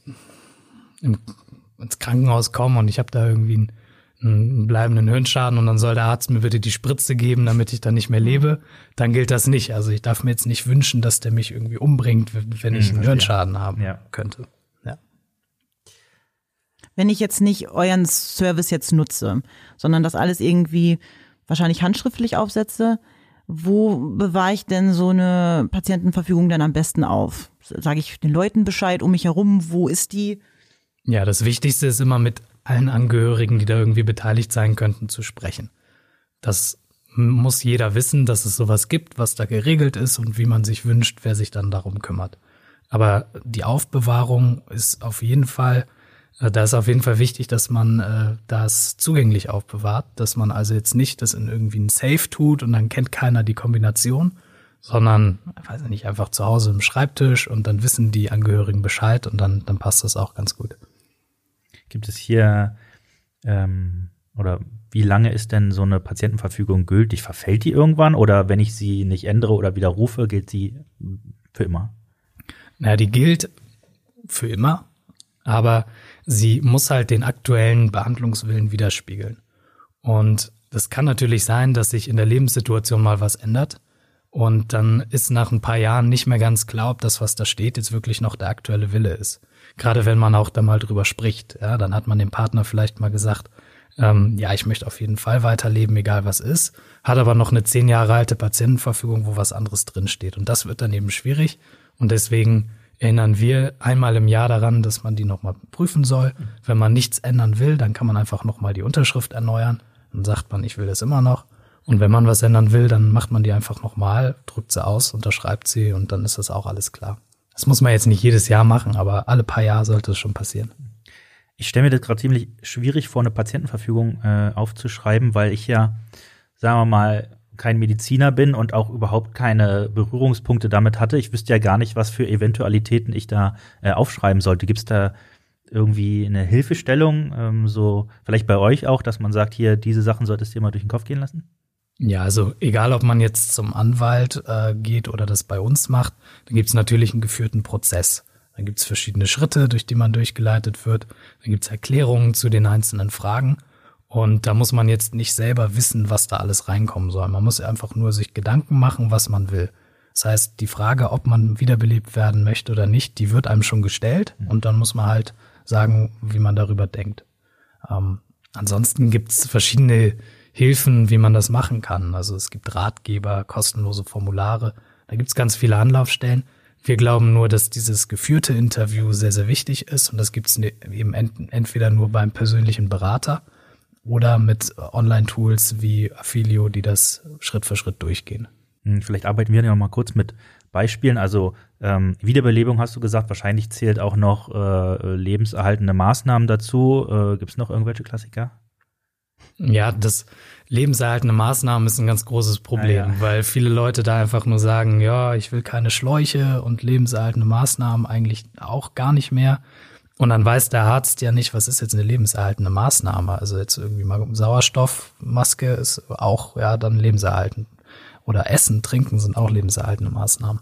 ins 1.01 1.99
Krankenhaus 1.99 2.53
komme 2.53 2.79
und 2.79 2.89
ich 2.89 3.01
habe 3.01 3.11
da 3.11 3.27
irgendwie 3.27 3.55
einen 3.55 3.73
einen 4.21 4.67
bleibenden 4.67 5.09
Hirnschaden 5.09 5.59
und 5.59 5.67
dann 5.67 5.79
soll 5.79 5.95
der 5.95 6.05
Arzt 6.05 6.31
mir 6.31 6.41
bitte 6.41 6.59
die 6.59 6.73
Spritze 6.73 7.15
geben, 7.15 7.47
damit 7.47 7.73
ich 7.73 7.81
dann 7.81 7.95
nicht 7.95 8.11
mehr 8.11 8.21
lebe, 8.21 8.61
dann 8.97 9.13
gilt 9.13 9.31
das 9.31 9.47
nicht. 9.47 9.75
Also 9.75 9.91
ich 9.91 10.03
darf 10.03 10.25
mir 10.25 10.31
jetzt 10.31 10.47
nicht 10.47 10.67
wünschen, 10.67 11.03
dass 11.03 11.21
der 11.21 11.33
mich 11.33 11.53
irgendwie 11.53 11.79
umbringt, 11.79 12.33
wenn 12.63 12.75
ich 12.75 12.91
einen 12.91 13.03
Hirnschaden 13.03 13.59
haben 13.59 13.81
ja. 13.81 14.01
könnte. 14.11 14.49
Ja. 14.85 14.99
Wenn 16.97 17.09
ich 17.09 17.21
jetzt 17.21 17.41
nicht 17.41 17.69
euren 17.69 18.07
Service 18.07 18.71
jetzt 18.71 18.93
nutze, 18.93 19.43
sondern 19.77 20.03
das 20.03 20.17
alles 20.17 20.41
irgendwie 20.41 20.99
wahrscheinlich 21.47 21.83
handschriftlich 21.83 22.37
aufsetze, 22.37 22.99
wo 23.47 23.97
bewahre 23.97 24.53
ich 24.53 24.67
denn 24.67 24.93
so 24.93 25.09
eine 25.09 25.69
Patientenverfügung 25.71 26.49
dann 26.49 26.61
am 26.61 26.73
besten 26.73 27.05
auf? 27.05 27.51
Sage 27.61 28.01
ich 28.01 28.21
den 28.21 28.31
Leuten 28.31 28.65
Bescheid 28.65 29.03
um 29.03 29.13
mich 29.13 29.25
herum, 29.25 29.71
wo 29.71 29.89
ist 29.89 30.13
die? 30.13 30.41
Ja, 31.05 31.25
das 31.25 31.45
Wichtigste 31.45 31.87
ist 31.87 32.01
immer 32.01 32.19
mit 32.19 32.43
allen 32.69 32.89
Angehörigen, 32.89 33.59
die 33.59 33.65
da 33.65 33.79
irgendwie 33.79 34.03
beteiligt 34.03 34.53
sein 34.53 34.77
könnten, 34.77 35.09
zu 35.09 35.23
sprechen. 35.23 35.71
Das 36.41 36.79
muss 37.15 37.63
jeder 37.63 37.95
wissen, 37.95 38.27
dass 38.27 38.45
es 38.45 38.57
sowas 38.57 38.89
gibt, 38.89 39.19
was 39.19 39.35
da 39.35 39.45
geregelt 39.45 39.97
ist 39.97 40.19
und 40.19 40.39
wie 40.39 40.47
man 40.47 40.65
sich 40.65 40.85
wünscht, 40.85 41.21
wer 41.23 41.35
sich 41.35 41.51
dann 41.51 41.71
darum 41.71 42.01
kümmert. 42.01 42.39
Aber 42.91 43.27
die 43.45 43.65
Aufbewahrung 43.65 44.63
ist 44.71 45.03
auf 45.03 45.23
jeden 45.23 45.45
Fall, 45.45 45.87
äh, 46.41 46.51
da 46.51 46.63
ist 46.63 46.75
auf 46.75 46.87
jeden 46.87 47.03
Fall 47.03 47.19
wichtig, 47.19 47.47
dass 47.49 47.71
man 47.71 48.01
äh, 48.01 48.37
das 48.47 48.97
zugänglich 48.97 49.51
aufbewahrt, 49.51 50.07
dass 50.17 50.37
man 50.37 50.51
also 50.51 50.75
jetzt 50.75 50.95
nicht 50.95 51.21
das 51.21 51.35
in 51.35 51.49
irgendwie 51.49 51.81
ein 51.81 51.89
Safe 51.89 52.31
tut 52.31 52.63
und 52.63 52.73
dann 52.73 52.89
kennt 52.89 53.13
keiner 53.13 53.43
die 53.43 53.55
Kombination, 53.55 54.39
sondern, 54.81 55.39
weiß 55.67 55.83
ich 55.83 55.89
nicht, 55.89 56.07
einfach 56.07 56.29
zu 56.29 56.45
Hause 56.45 56.71
im 56.71 56.81
Schreibtisch 56.81 57.49
und 57.49 57.67
dann 57.67 57.83
wissen 57.83 58.11
die 58.11 58.31
Angehörigen 58.31 58.81
Bescheid 58.81 59.27
und 59.27 59.41
dann, 59.41 59.65
dann 59.67 59.79
passt 59.79 60.05
das 60.05 60.17
auch 60.17 60.35
ganz 60.35 60.57
gut. 60.57 60.77
Gibt 61.89 62.09
es 62.09 62.17
hier 62.17 62.77
ähm, 63.45 64.11
oder 64.37 64.61
wie 64.91 65.03
lange 65.03 65.33
ist 65.33 65.53
denn 65.53 65.71
so 65.71 65.83
eine 65.83 66.01
Patientenverfügung 66.01 66.87
gültig? 66.87 67.23
Verfällt 67.23 67.65
die 67.65 67.73
irgendwann 67.73 68.15
oder 68.15 68.49
wenn 68.49 68.61
ich 68.61 68.75
sie 68.75 69.05
nicht 69.05 69.25
ändere 69.25 69.55
oder 69.55 69.77
widerrufe, 69.77 70.29
gilt 70.29 70.49
sie 70.49 70.79
für 71.53 71.65
immer? 71.65 71.95
Naja, 72.79 72.97
die 72.97 73.11
gilt 73.11 73.51
für 74.27 74.49
immer, 74.49 74.87
aber 75.45 75.87
sie 76.25 76.61
muss 76.61 76.91
halt 76.91 77.11
den 77.11 77.23
aktuellen 77.23 77.91
Behandlungswillen 77.91 78.71
widerspiegeln. 78.71 79.43
Und 80.01 80.53
das 80.71 80.91
kann 80.91 81.05
natürlich 81.05 81.45
sein, 81.45 81.75
dass 81.75 81.91
sich 81.91 82.09
in 82.09 82.17
der 82.17 82.27
Lebenssituation 82.27 83.03
mal 83.03 83.21
was 83.21 83.35
ändert. 83.35 83.81
Und 84.31 84.75
dann 84.75 85.05
ist 85.11 85.31
nach 85.31 85.51
ein 85.53 85.63
paar 85.63 85.79
Jahren 85.79 86.09
nicht 86.09 86.27
mehr 86.27 86.39
ganz 86.39 86.67
klar, 86.67 86.91
ob 86.91 87.01
das, 87.01 87.21
was 87.21 87.35
da 87.35 87.45
steht, 87.45 87.77
jetzt 87.77 87.93
wirklich 87.93 88.21
noch 88.21 88.37
der 88.37 88.49
aktuelle 88.49 88.93
Wille 88.93 89.15
ist. 89.15 89.41
Gerade 89.77 90.07
wenn 90.07 90.19
man 90.19 90.35
auch 90.35 90.49
da 90.49 90.63
mal 90.63 90.79
drüber 90.79 91.05
spricht, 91.05 91.59
ja, 91.61 91.79
dann 91.79 91.95
hat 91.95 92.07
man 92.07 92.19
dem 92.19 92.31
Partner 92.31 92.65
vielleicht 92.65 93.01
mal 93.01 93.11
gesagt, 93.11 93.51
ähm, 93.99 94.39
ja, 94.39 94.53
ich 94.53 94.67
möchte 94.67 94.87
auf 94.87 95.01
jeden 95.01 95.17
Fall 95.17 95.43
weiterleben, 95.43 95.97
egal 95.97 96.25
was 96.25 96.41
ist, 96.41 96.73
hat 97.03 97.19
aber 97.19 97.35
noch 97.35 97.51
eine 97.51 97.65
zehn 97.65 97.89
Jahre 97.89 98.15
alte 98.15 98.37
Patientenverfügung, 98.37 99.27
wo 99.27 99.37
was 99.37 99.53
anderes 99.53 99.85
drinsteht. 99.85 100.37
Und 100.37 100.49
das 100.49 100.67
wird 100.67 100.81
dann 100.81 100.93
eben 100.93 101.11
schwierig. 101.11 101.59
Und 101.99 102.13
deswegen 102.13 102.71
erinnern 102.99 103.39
wir 103.39 103.75
einmal 103.79 104.17
im 104.17 104.29
Jahr 104.29 104.49
daran, 104.49 104.83
dass 104.83 105.03
man 105.03 105.17
die 105.17 105.25
nochmal 105.25 105.55
prüfen 105.71 106.05
soll. 106.05 106.33
Wenn 106.65 106.79
man 106.79 106.93
nichts 106.93 107.19
ändern 107.19 107.59
will, 107.59 107.77
dann 107.77 107.93
kann 107.93 108.07
man 108.07 108.17
einfach 108.17 108.45
nochmal 108.45 108.73
die 108.73 108.83
Unterschrift 108.83 109.33
erneuern. 109.33 109.83
Dann 110.13 110.25
sagt 110.25 110.51
man, 110.53 110.65
ich 110.65 110.79
will 110.79 110.87
das 110.87 111.03
immer 111.03 111.21
noch. 111.21 111.45
Und 111.85 112.01
wenn 112.01 112.11
man 112.11 112.27
was 112.27 112.43
ändern 112.43 112.73
will, 112.73 112.87
dann 112.87 113.13
macht 113.13 113.31
man 113.31 113.43
die 113.43 113.53
einfach 113.53 113.83
nochmal, 113.83 114.37
drückt 114.47 114.73
sie 114.73 114.85
aus, 114.85 115.15
unterschreibt 115.15 115.69
sie 115.69 115.93
und 115.93 116.13
dann 116.13 116.25
ist 116.25 116.37
das 116.39 116.51
auch 116.51 116.67
alles 116.67 116.93
klar. 116.93 117.19
Das 117.59 117.67
muss 117.67 117.81
man 117.81 117.91
jetzt 117.91 118.07
nicht 118.07 118.23
jedes 118.23 118.47
Jahr 118.47 118.63
machen, 118.63 118.95
aber 118.95 119.29
alle 119.29 119.43
paar 119.43 119.65
Jahre 119.65 119.85
sollte 119.85 120.13
es 120.13 120.19
schon 120.19 120.33
passieren. 120.33 120.71
Ich 121.57 121.69
stelle 121.69 121.83
mir 121.83 121.91
das 121.91 122.03
gerade 122.03 122.21
ziemlich 122.21 122.51
schwierig 122.63 123.09
vor, 123.09 123.21
eine 123.21 123.33
Patientenverfügung 123.33 124.23
äh, 124.23 124.53
aufzuschreiben, 124.55 125.35
weil 125.35 125.53
ich 125.53 125.67
ja, 125.67 125.97
sagen 126.55 126.79
wir 126.79 126.85
mal, 126.85 127.37
kein 127.57 127.81
Mediziner 127.81 128.31
bin 128.31 128.55
und 128.55 128.75
auch 128.75 128.91
überhaupt 128.91 129.35
keine 129.35 129.89
Berührungspunkte 129.89 130.69
damit 130.69 131.01
hatte. 131.01 131.19
Ich 131.19 131.33
wüsste 131.33 131.53
ja 131.53 131.59
gar 131.59 131.79
nicht, 131.79 131.97
was 131.97 132.11
für 132.11 132.29
Eventualitäten 132.29 133.13
ich 133.13 133.27
da 133.27 133.57
äh, 133.83 133.91
aufschreiben 133.91 134.41
sollte. 134.41 134.65
Gibt 134.67 134.79
es 134.79 134.85
da 134.85 135.15
irgendwie 135.69 136.27
eine 136.27 136.45
Hilfestellung, 136.45 137.35
ähm, 137.37 137.67
so 137.67 138.07
vielleicht 138.23 138.47
bei 138.47 138.57
euch 138.57 138.87
auch, 138.87 139.03
dass 139.03 139.19
man 139.19 139.33
sagt, 139.33 139.53
hier, 139.53 139.77
diese 139.77 140.03
Sachen 140.03 140.27
solltest 140.27 140.55
du 140.55 140.61
dir 140.61 140.63
mal 140.63 140.71
durch 140.71 140.85
den 140.85 140.89
Kopf 140.89 141.03
gehen 141.03 141.19
lassen? 141.19 141.51
Ja, 141.99 142.23
also 142.23 142.55
egal, 142.61 142.93
ob 142.93 143.03
man 143.03 143.21
jetzt 143.21 143.53
zum 143.55 143.75
Anwalt 143.75 144.43
äh, 144.47 144.75
geht 144.75 145.09
oder 145.09 145.27
das 145.27 145.43
bei 145.43 145.59
uns 145.59 145.89
macht, 145.89 146.15
dann 146.47 146.55
gibt 146.55 146.69
es 146.69 146.75
natürlich 146.75 147.13
einen 147.13 147.21
geführten 147.21 147.65
Prozess. 147.65 148.25
Dann 148.57 148.65
gibt 148.65 148.79
es 148.79 148.85
verschiedene 148.85 149.27
Schritte, 149.27 149.69
durch 149.69 149.85
die 149.85 149.97
man 149.97 150.13
durchgeleitet 150.13 150.87
wird. 150.87 151.07
Dann 151.43 151.51
gibt 151.51 151.65
es 151.65 151.71
Erklärungen 151.71 152.35
zu 152.35 152.49
den 152.49 152.67
einzelnen 152.67 153.11
Fragen. 153.11 153.59
Und 154.07 154.47
da 154.47 154.55
muss 154.55 154.73
man 154.73 154.89
jetzt 154.89 155.15
nicht 155.15 155.35
selber 155.35 155.77
wissen, 155.77 156.09
was 156.09 156.29
da 156.29 156.39
alles 156.39 156.69
reinkommen 156.69 157.11
soll. 157.11 157.29
Man 157.29 157.45
muss 157.45 157.61
einfach 157.61 157.95
nur 157.95 158.13
sich 158.13 158.33
Gedanken 158.33 158.79
machen, 158.79 159.11
was 159.11 159.29
man 159.29 159.51
will. 159.51 159.71
Das 160.15 160.25
heißt, 160.25 160.61
die 160.61 160.67
Frage, 160.67 161.13
ob 161.13 161.27
man 161.27 161.61
wiederbelebt 161.61 162.17
werden 162.17 162.43
möchte 162.43 162.73
oder 162.73 162.87
nicht, 162.87 163.19
die 163.19 163.31
wird 163.31 163.47
einem 163.47 163.63
schon 163.63 163.83
gestellt. 163.83 164.35
Mhm. 164.39 164.49
Und 164.49 164.65
dann 164.65 164.77
muss 164.77 164.95
man 164.95 165.07
halt 165.07 165.35
sagen, 165.65 166.17
wie 166.23 166.39
man 166.39 166.57
darüber 166.57 166.87
denkt. 166.87 167.25
Ähm, 167.89 168.21
ansonsten 168.55 169.11
gibt 169.11 169.31
es 169.31 169.47
verschiedene 169.47 170.17
Hilfen, 170.59 171.09
wie 171.09 171.19
man 171.19 171.35
das 171.35 171.51
machen 171.51 171.83
kann. 171.83 172.17
Also 172.17 172.35
es 172.35 172.51
gibt 172.51 172.75
Ratgeber, 172.75 173.45
kostenlose 173.45 174.03
Formulare, 174.03 174.75
da 175.07 175.15
gibt 175.15 175.29
es 175.29 175.37
ganz 175.37 175.55
viele 175.55 175.77
Anlaufstellen. 175.77 176.43
Wir 176.83 176.97
glauben 176.97 177.33
nur, 177.33 177.49
dass 177.49 177.71
dieses 177.71 178.09
geführte 178.09 178.55
Interview 178.55 179.13
sehr, 179.13 179.31
sehr 179.31 179.47
wichtig 179.47 179.87
ist 179.87 180.11
und 180.11 180.19
das 180.19 180.33
gibt 180.33 180.49
es 180.49 180.59
ne, 180.59 180.73
eben 180.91 181.15
entweder 181.15 181.91
nur 181.91 182.09
beim 182.09 182.33
persönlichen 182.33 182.89
Berater 182.89 183.43
oder 184.05 184.41
mit 184.41 184.75
Online-Tools 184.77 185.81
wie 185.81 186.13
Affilio, 186.13 186.69
die 186.69 186.83
das 186.83 187.23
Schritt 187.39 187.65
für 187.65 187.77
Schritt 187.77 188.03
durchgehen. 188.03 188.49
Hm, 188.83 189.01
vielleicht 189.03 189.27
arbeiten 189.27 189.53
wir 189.53 189.63
ja 189.63 189.71
noch 189.71 189.77
mal 189.77 189.87
kurz 189.87 190.17
mit 190.17 190.35
Beispielen. 190.73 191.19
Also 191.19 191.55
ähm, 191.81 192.17
Wiederbelebung 192.21 192.81
hast 192.81 192.97
du 192.97 193.01
gesagt, 193.01 193.31
wahrscheinlich 193.31 193.71
zählt 193.71 194.01
auch 194.01 194.17
noch 194.17 194.53
äh, 194.53 195.15
lebenserhaltende 195.15 195.95
Maßnahmen 195.95 196.49
dazu. 196.49 197.07
Äh, 197.09 197.37
Gibt 197.37 197.53
es 197.53 197.59
noch 197.59 197.71
irgendwelche 197.71 198.03
Klassiker? 198.03 198.51
Ja, 199.59 199.93
das 199.93 200.27
lebenserhaltende 200.69 201.35
Maßnahmen 201.35 201.87
ist 201.87 201.99
ein 201.99 202.07
ganz 202.07 202.25
großes 202.25 202.61
Problem, 202.61 203.05
ah, 203.05 203.09
ja. 203.09 203.21
weil 203.21 203.43
viele 203.43 203.69
Leute 203.69 204.03
da 204.03 204.21
einfach 204.21 204.47
nur 204.47 204.59
sagen, 204.59 205.01
ja, 205.01 205.35
ich 205.35 205.51
will 205.51 205.63
keine 205.63 205.91
Schläuche 205.91 206.63
und 206.63 206.83
lebenserhaltende 206.83 207.47
Maßnahmen 207.47 208.07
eigentlich 208.07 208.45
auch 208.59 208.95
gar 208.95 209.13
nicht 209.13 209.33
mehr. 209.33 209.61
Und 210.19 210.31
dann 210.31 210.45
weiß 210.45 210.69
der 210.69 210.83
Arzt 210.83 211.21
ja 211.23 211.33
nicht, 211.33 211.55
was 211.55 211.69
ist 211.69 211.81
jetzt 211.81 211.95
eine 211.95 212.03
lebenserhaltende 212.03 212.71
Maßnahme. 212.71 213.39
Also 213.39 213.57
jetzt 213.57 213.79
irgendwie 213.79 214.05
mal 214.05 214.27
Sauerstoffmaske 214.33 215.73
ist 215.75 216.03
auch 216.11 216.57
ja 216.57 216.77
dann 216.77 216.99
lebenserhaltend. 216.99 217.69
Oder 218.25 218.51
Essen, 218.51 218.83
Trinken 218.83 219.21
sind 219.21 219.37
auch 219.37 219.49
lebenserhaltende 219.49 220.13
Maßnahmen. 220.13 220.61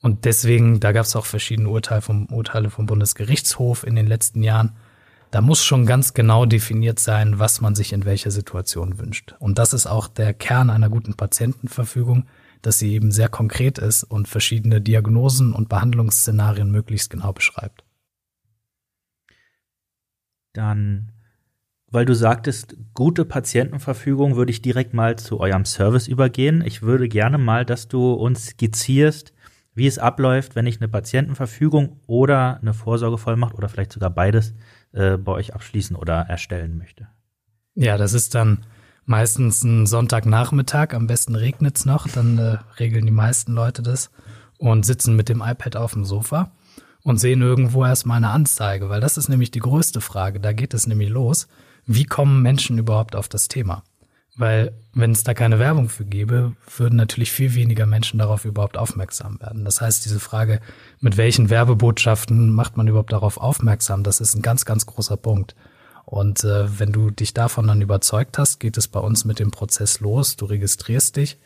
Und 0.00 0.24
deswegen, 0.24 0.80
da 0.80 0.92
gab 0.92 1.06
es 1.06 1.16
auch 1.16 1.26
verschiedene 1.26 1.68
Urteile 1.68 2.02
vom, 2.02 2.26
Urteile 2.26 2.70
vom 2.70 2.86
Bundesgerichtshof 2.86 3.84
in 3.84 3.96
den 3.96 4.06
letzten 4.06 4.42
Jahren 4.42 4.76
da 5.30 5.40
muss 5.40 5.64
schon 5.64 5.84
ganz 5.84 6.14
genau 6.14 6.46
definiert 6.46 6.98
sein, 6.98 7.38
was 7.38 7.60
man 7.60 7.74
sich 7.74 7.92
in 7.92 8.04
welcher 8.04 8.30
Situation 8.30 8.98
wünscht. 8.98 9.34
Und 9.38 9.58
das 9.58 9.72
ist 9.72 9.86
auch 9.86 10.08
der 10.08 10.32
Kern 10.32 10.70
einer 10.70 10.88
guten 10.88 11.14
Patientenverfügung, 11.14 12.26
dass 12.62 12.78
sie 12.78 12.92
eben 12.92 13.12
sehr 13.12 13.28
konkret 13.28 13.78
ist 13.78 14.04
und 14.04 14.26
verschiedene 14.26 14.80
Diagnosen 14.80 15.52
und 15.52 15.68
Behandlungsszenarien 15.68 16.70
möglichst 16.70 17.10
genau 17.10 17.32
beschreibt. 17.32 17.84
Dann, 20.54 21.12
weil 21.90 22.04
du 22.04 22.14
sagtest, 22.14 22.76
gute 22.94 23.24
Patientenverfügung, 23.24 24.36
würde 24.36 24.50
ich 24.50 24.62
direkt 24.62 24.94
mal 24.94 25.16
zu 25.16 25.38
eurem 25.40 25.64
Service 25.64 26.08
übergehen. 26.08 26.62
Ich 26.66 26.82
würde 26.82 27.08
gerne 27.08 27.38
mal, 27.38 27.64
dass 27.64 27.86
du 27.86 28.12
uns 28.14 28.46
skizzierst, 28.46 29.32
wie 29.74 29.86
es 29.86 29.98
abläuft, 29.98 30.56
wenn 30.56 30.66
ich 30.66 30.80
eine 30.80 30.88
Patientenverfügung 30.88 32.00
oder 32.08 32.58
eine 32.60 32.74
Vorsorgevollmacht 32.74 33.54
oder 33.54 33.68
vielleicht 33.68 33.92
sogar 33.92 34.10
beides 34.10 34.54
äh, 34.92 35.16
bei 35.16 35.32
euch 35.32 35.54
abschließen 35.54 35.96
oder 35.96 36.14
erstellen 36.14 36.78
möchte. 36.78 37.08
Ja, 37.74 37.96
das 37.96 38.12
ist 38.12 38.34
dann 38.34 38.64
meistens 39.04 39.64
einen 39.64 39.86
Sonntagnachmittag, 39.86 40.94
am 40.94 41.06
besten 41.06 41.34
regnet's 41.34 41.84
noch, 41.84 42.08
dann 42.08 42.38
äh, 42.38 42.58
regeln 42.78 43.06
die 43.06 43.12
meisten 43.12 43.52
Leute 43.52 43.82
das 43.82 44.10
und 44.58 44.84
sitzen 44.84 45.16
mit 45.16 45.28
dem 45.28 45.40
iPad 45.40 45.76
auf 45.76 45.92
dem 45.92 46.04
Sofa 46.04 46.52
und 47.04 47.18
sehen 47.18 47.40
irgendwo 47.40 47.84
erstmal 47.84 48.18
eine 48.18 48.30
Anzeige, 48.30 48.88
weil 48.88 49.00
das 49.00 49.16
ist 49.16 49.28
nämlich 49.28 49.50
die 49.50 49.60
größte 49.60 50.00
Frage. 50.00 50.40
Da 50.40 50.52
geht 50.52 50.74
es 50.74 50.86
nämlich 50.86 51.08
los. 51.08 51.48
Wie 51.86 52.04
kommen 52.04 52.42
Menschen 52.42 52.76
überhaupt 52.76 53.16
auf 53.16 53.28
das 53.28 53.48
Thema? 53.48 53.82
Weil 54.38 54.72
wenn 54.94 55.10
es 55.10 55.24
da 55.24 55.34
keine 55.34 55.58
Werbung 55.58 55.88
für 55.88 56.04
gäbe, 56.04 56.52
würden 56.76 56.94
natürlich 56.94 57.32
viel 57.32 57.54
weniger 57.54 57.86
Menschen 57.86 58.18
darauf 58.18 58.44
überhaupt 58.44 58.78
aufmerksam 58.78 59.40
werden. 59.40 59.64
Das 59.64 59.80
heißt, 59.80 60.04
diese 60.04 60.20
Frage, 60.20 60.60
mit 61.00 61.16
welchen 61.16 61.50
Werbebotschaften 61.50 62.52
macht 62.52 62.76
man 62.76 62.86
überhaupt 62.86 63.12
darauf 63.12 63.36
aufmerksam, 63.38 64.04
das 64.04 64.20
ist 64.20 64.36
ein 64.36 64.42
ganz, 64.42 64.64
ganz 64.64 64.86
großer 64.86 65.16
Punkt. 65.16 65.56
Und 66.04 66.44
äh, 66.44 66.78
wenn 66.78 66.92
du 66.92 67.10
dich 67.10 67.34
davon 67.34 67.66
dann 67.66 67.82
überzeugt 67.82 68.38
hast, 68.38 68.60
geht 68.60 68.78
es 68.78 68.86
bei 68.86 69.00
uns 69.00 69.24
mit 69.24 69.40
dem 69.40 69.50
Prozess 69.50 69.98
los. 69.98 70.36
Du 70.36 70.46
registrierst 70.46 71.16
dich 71.16 71.38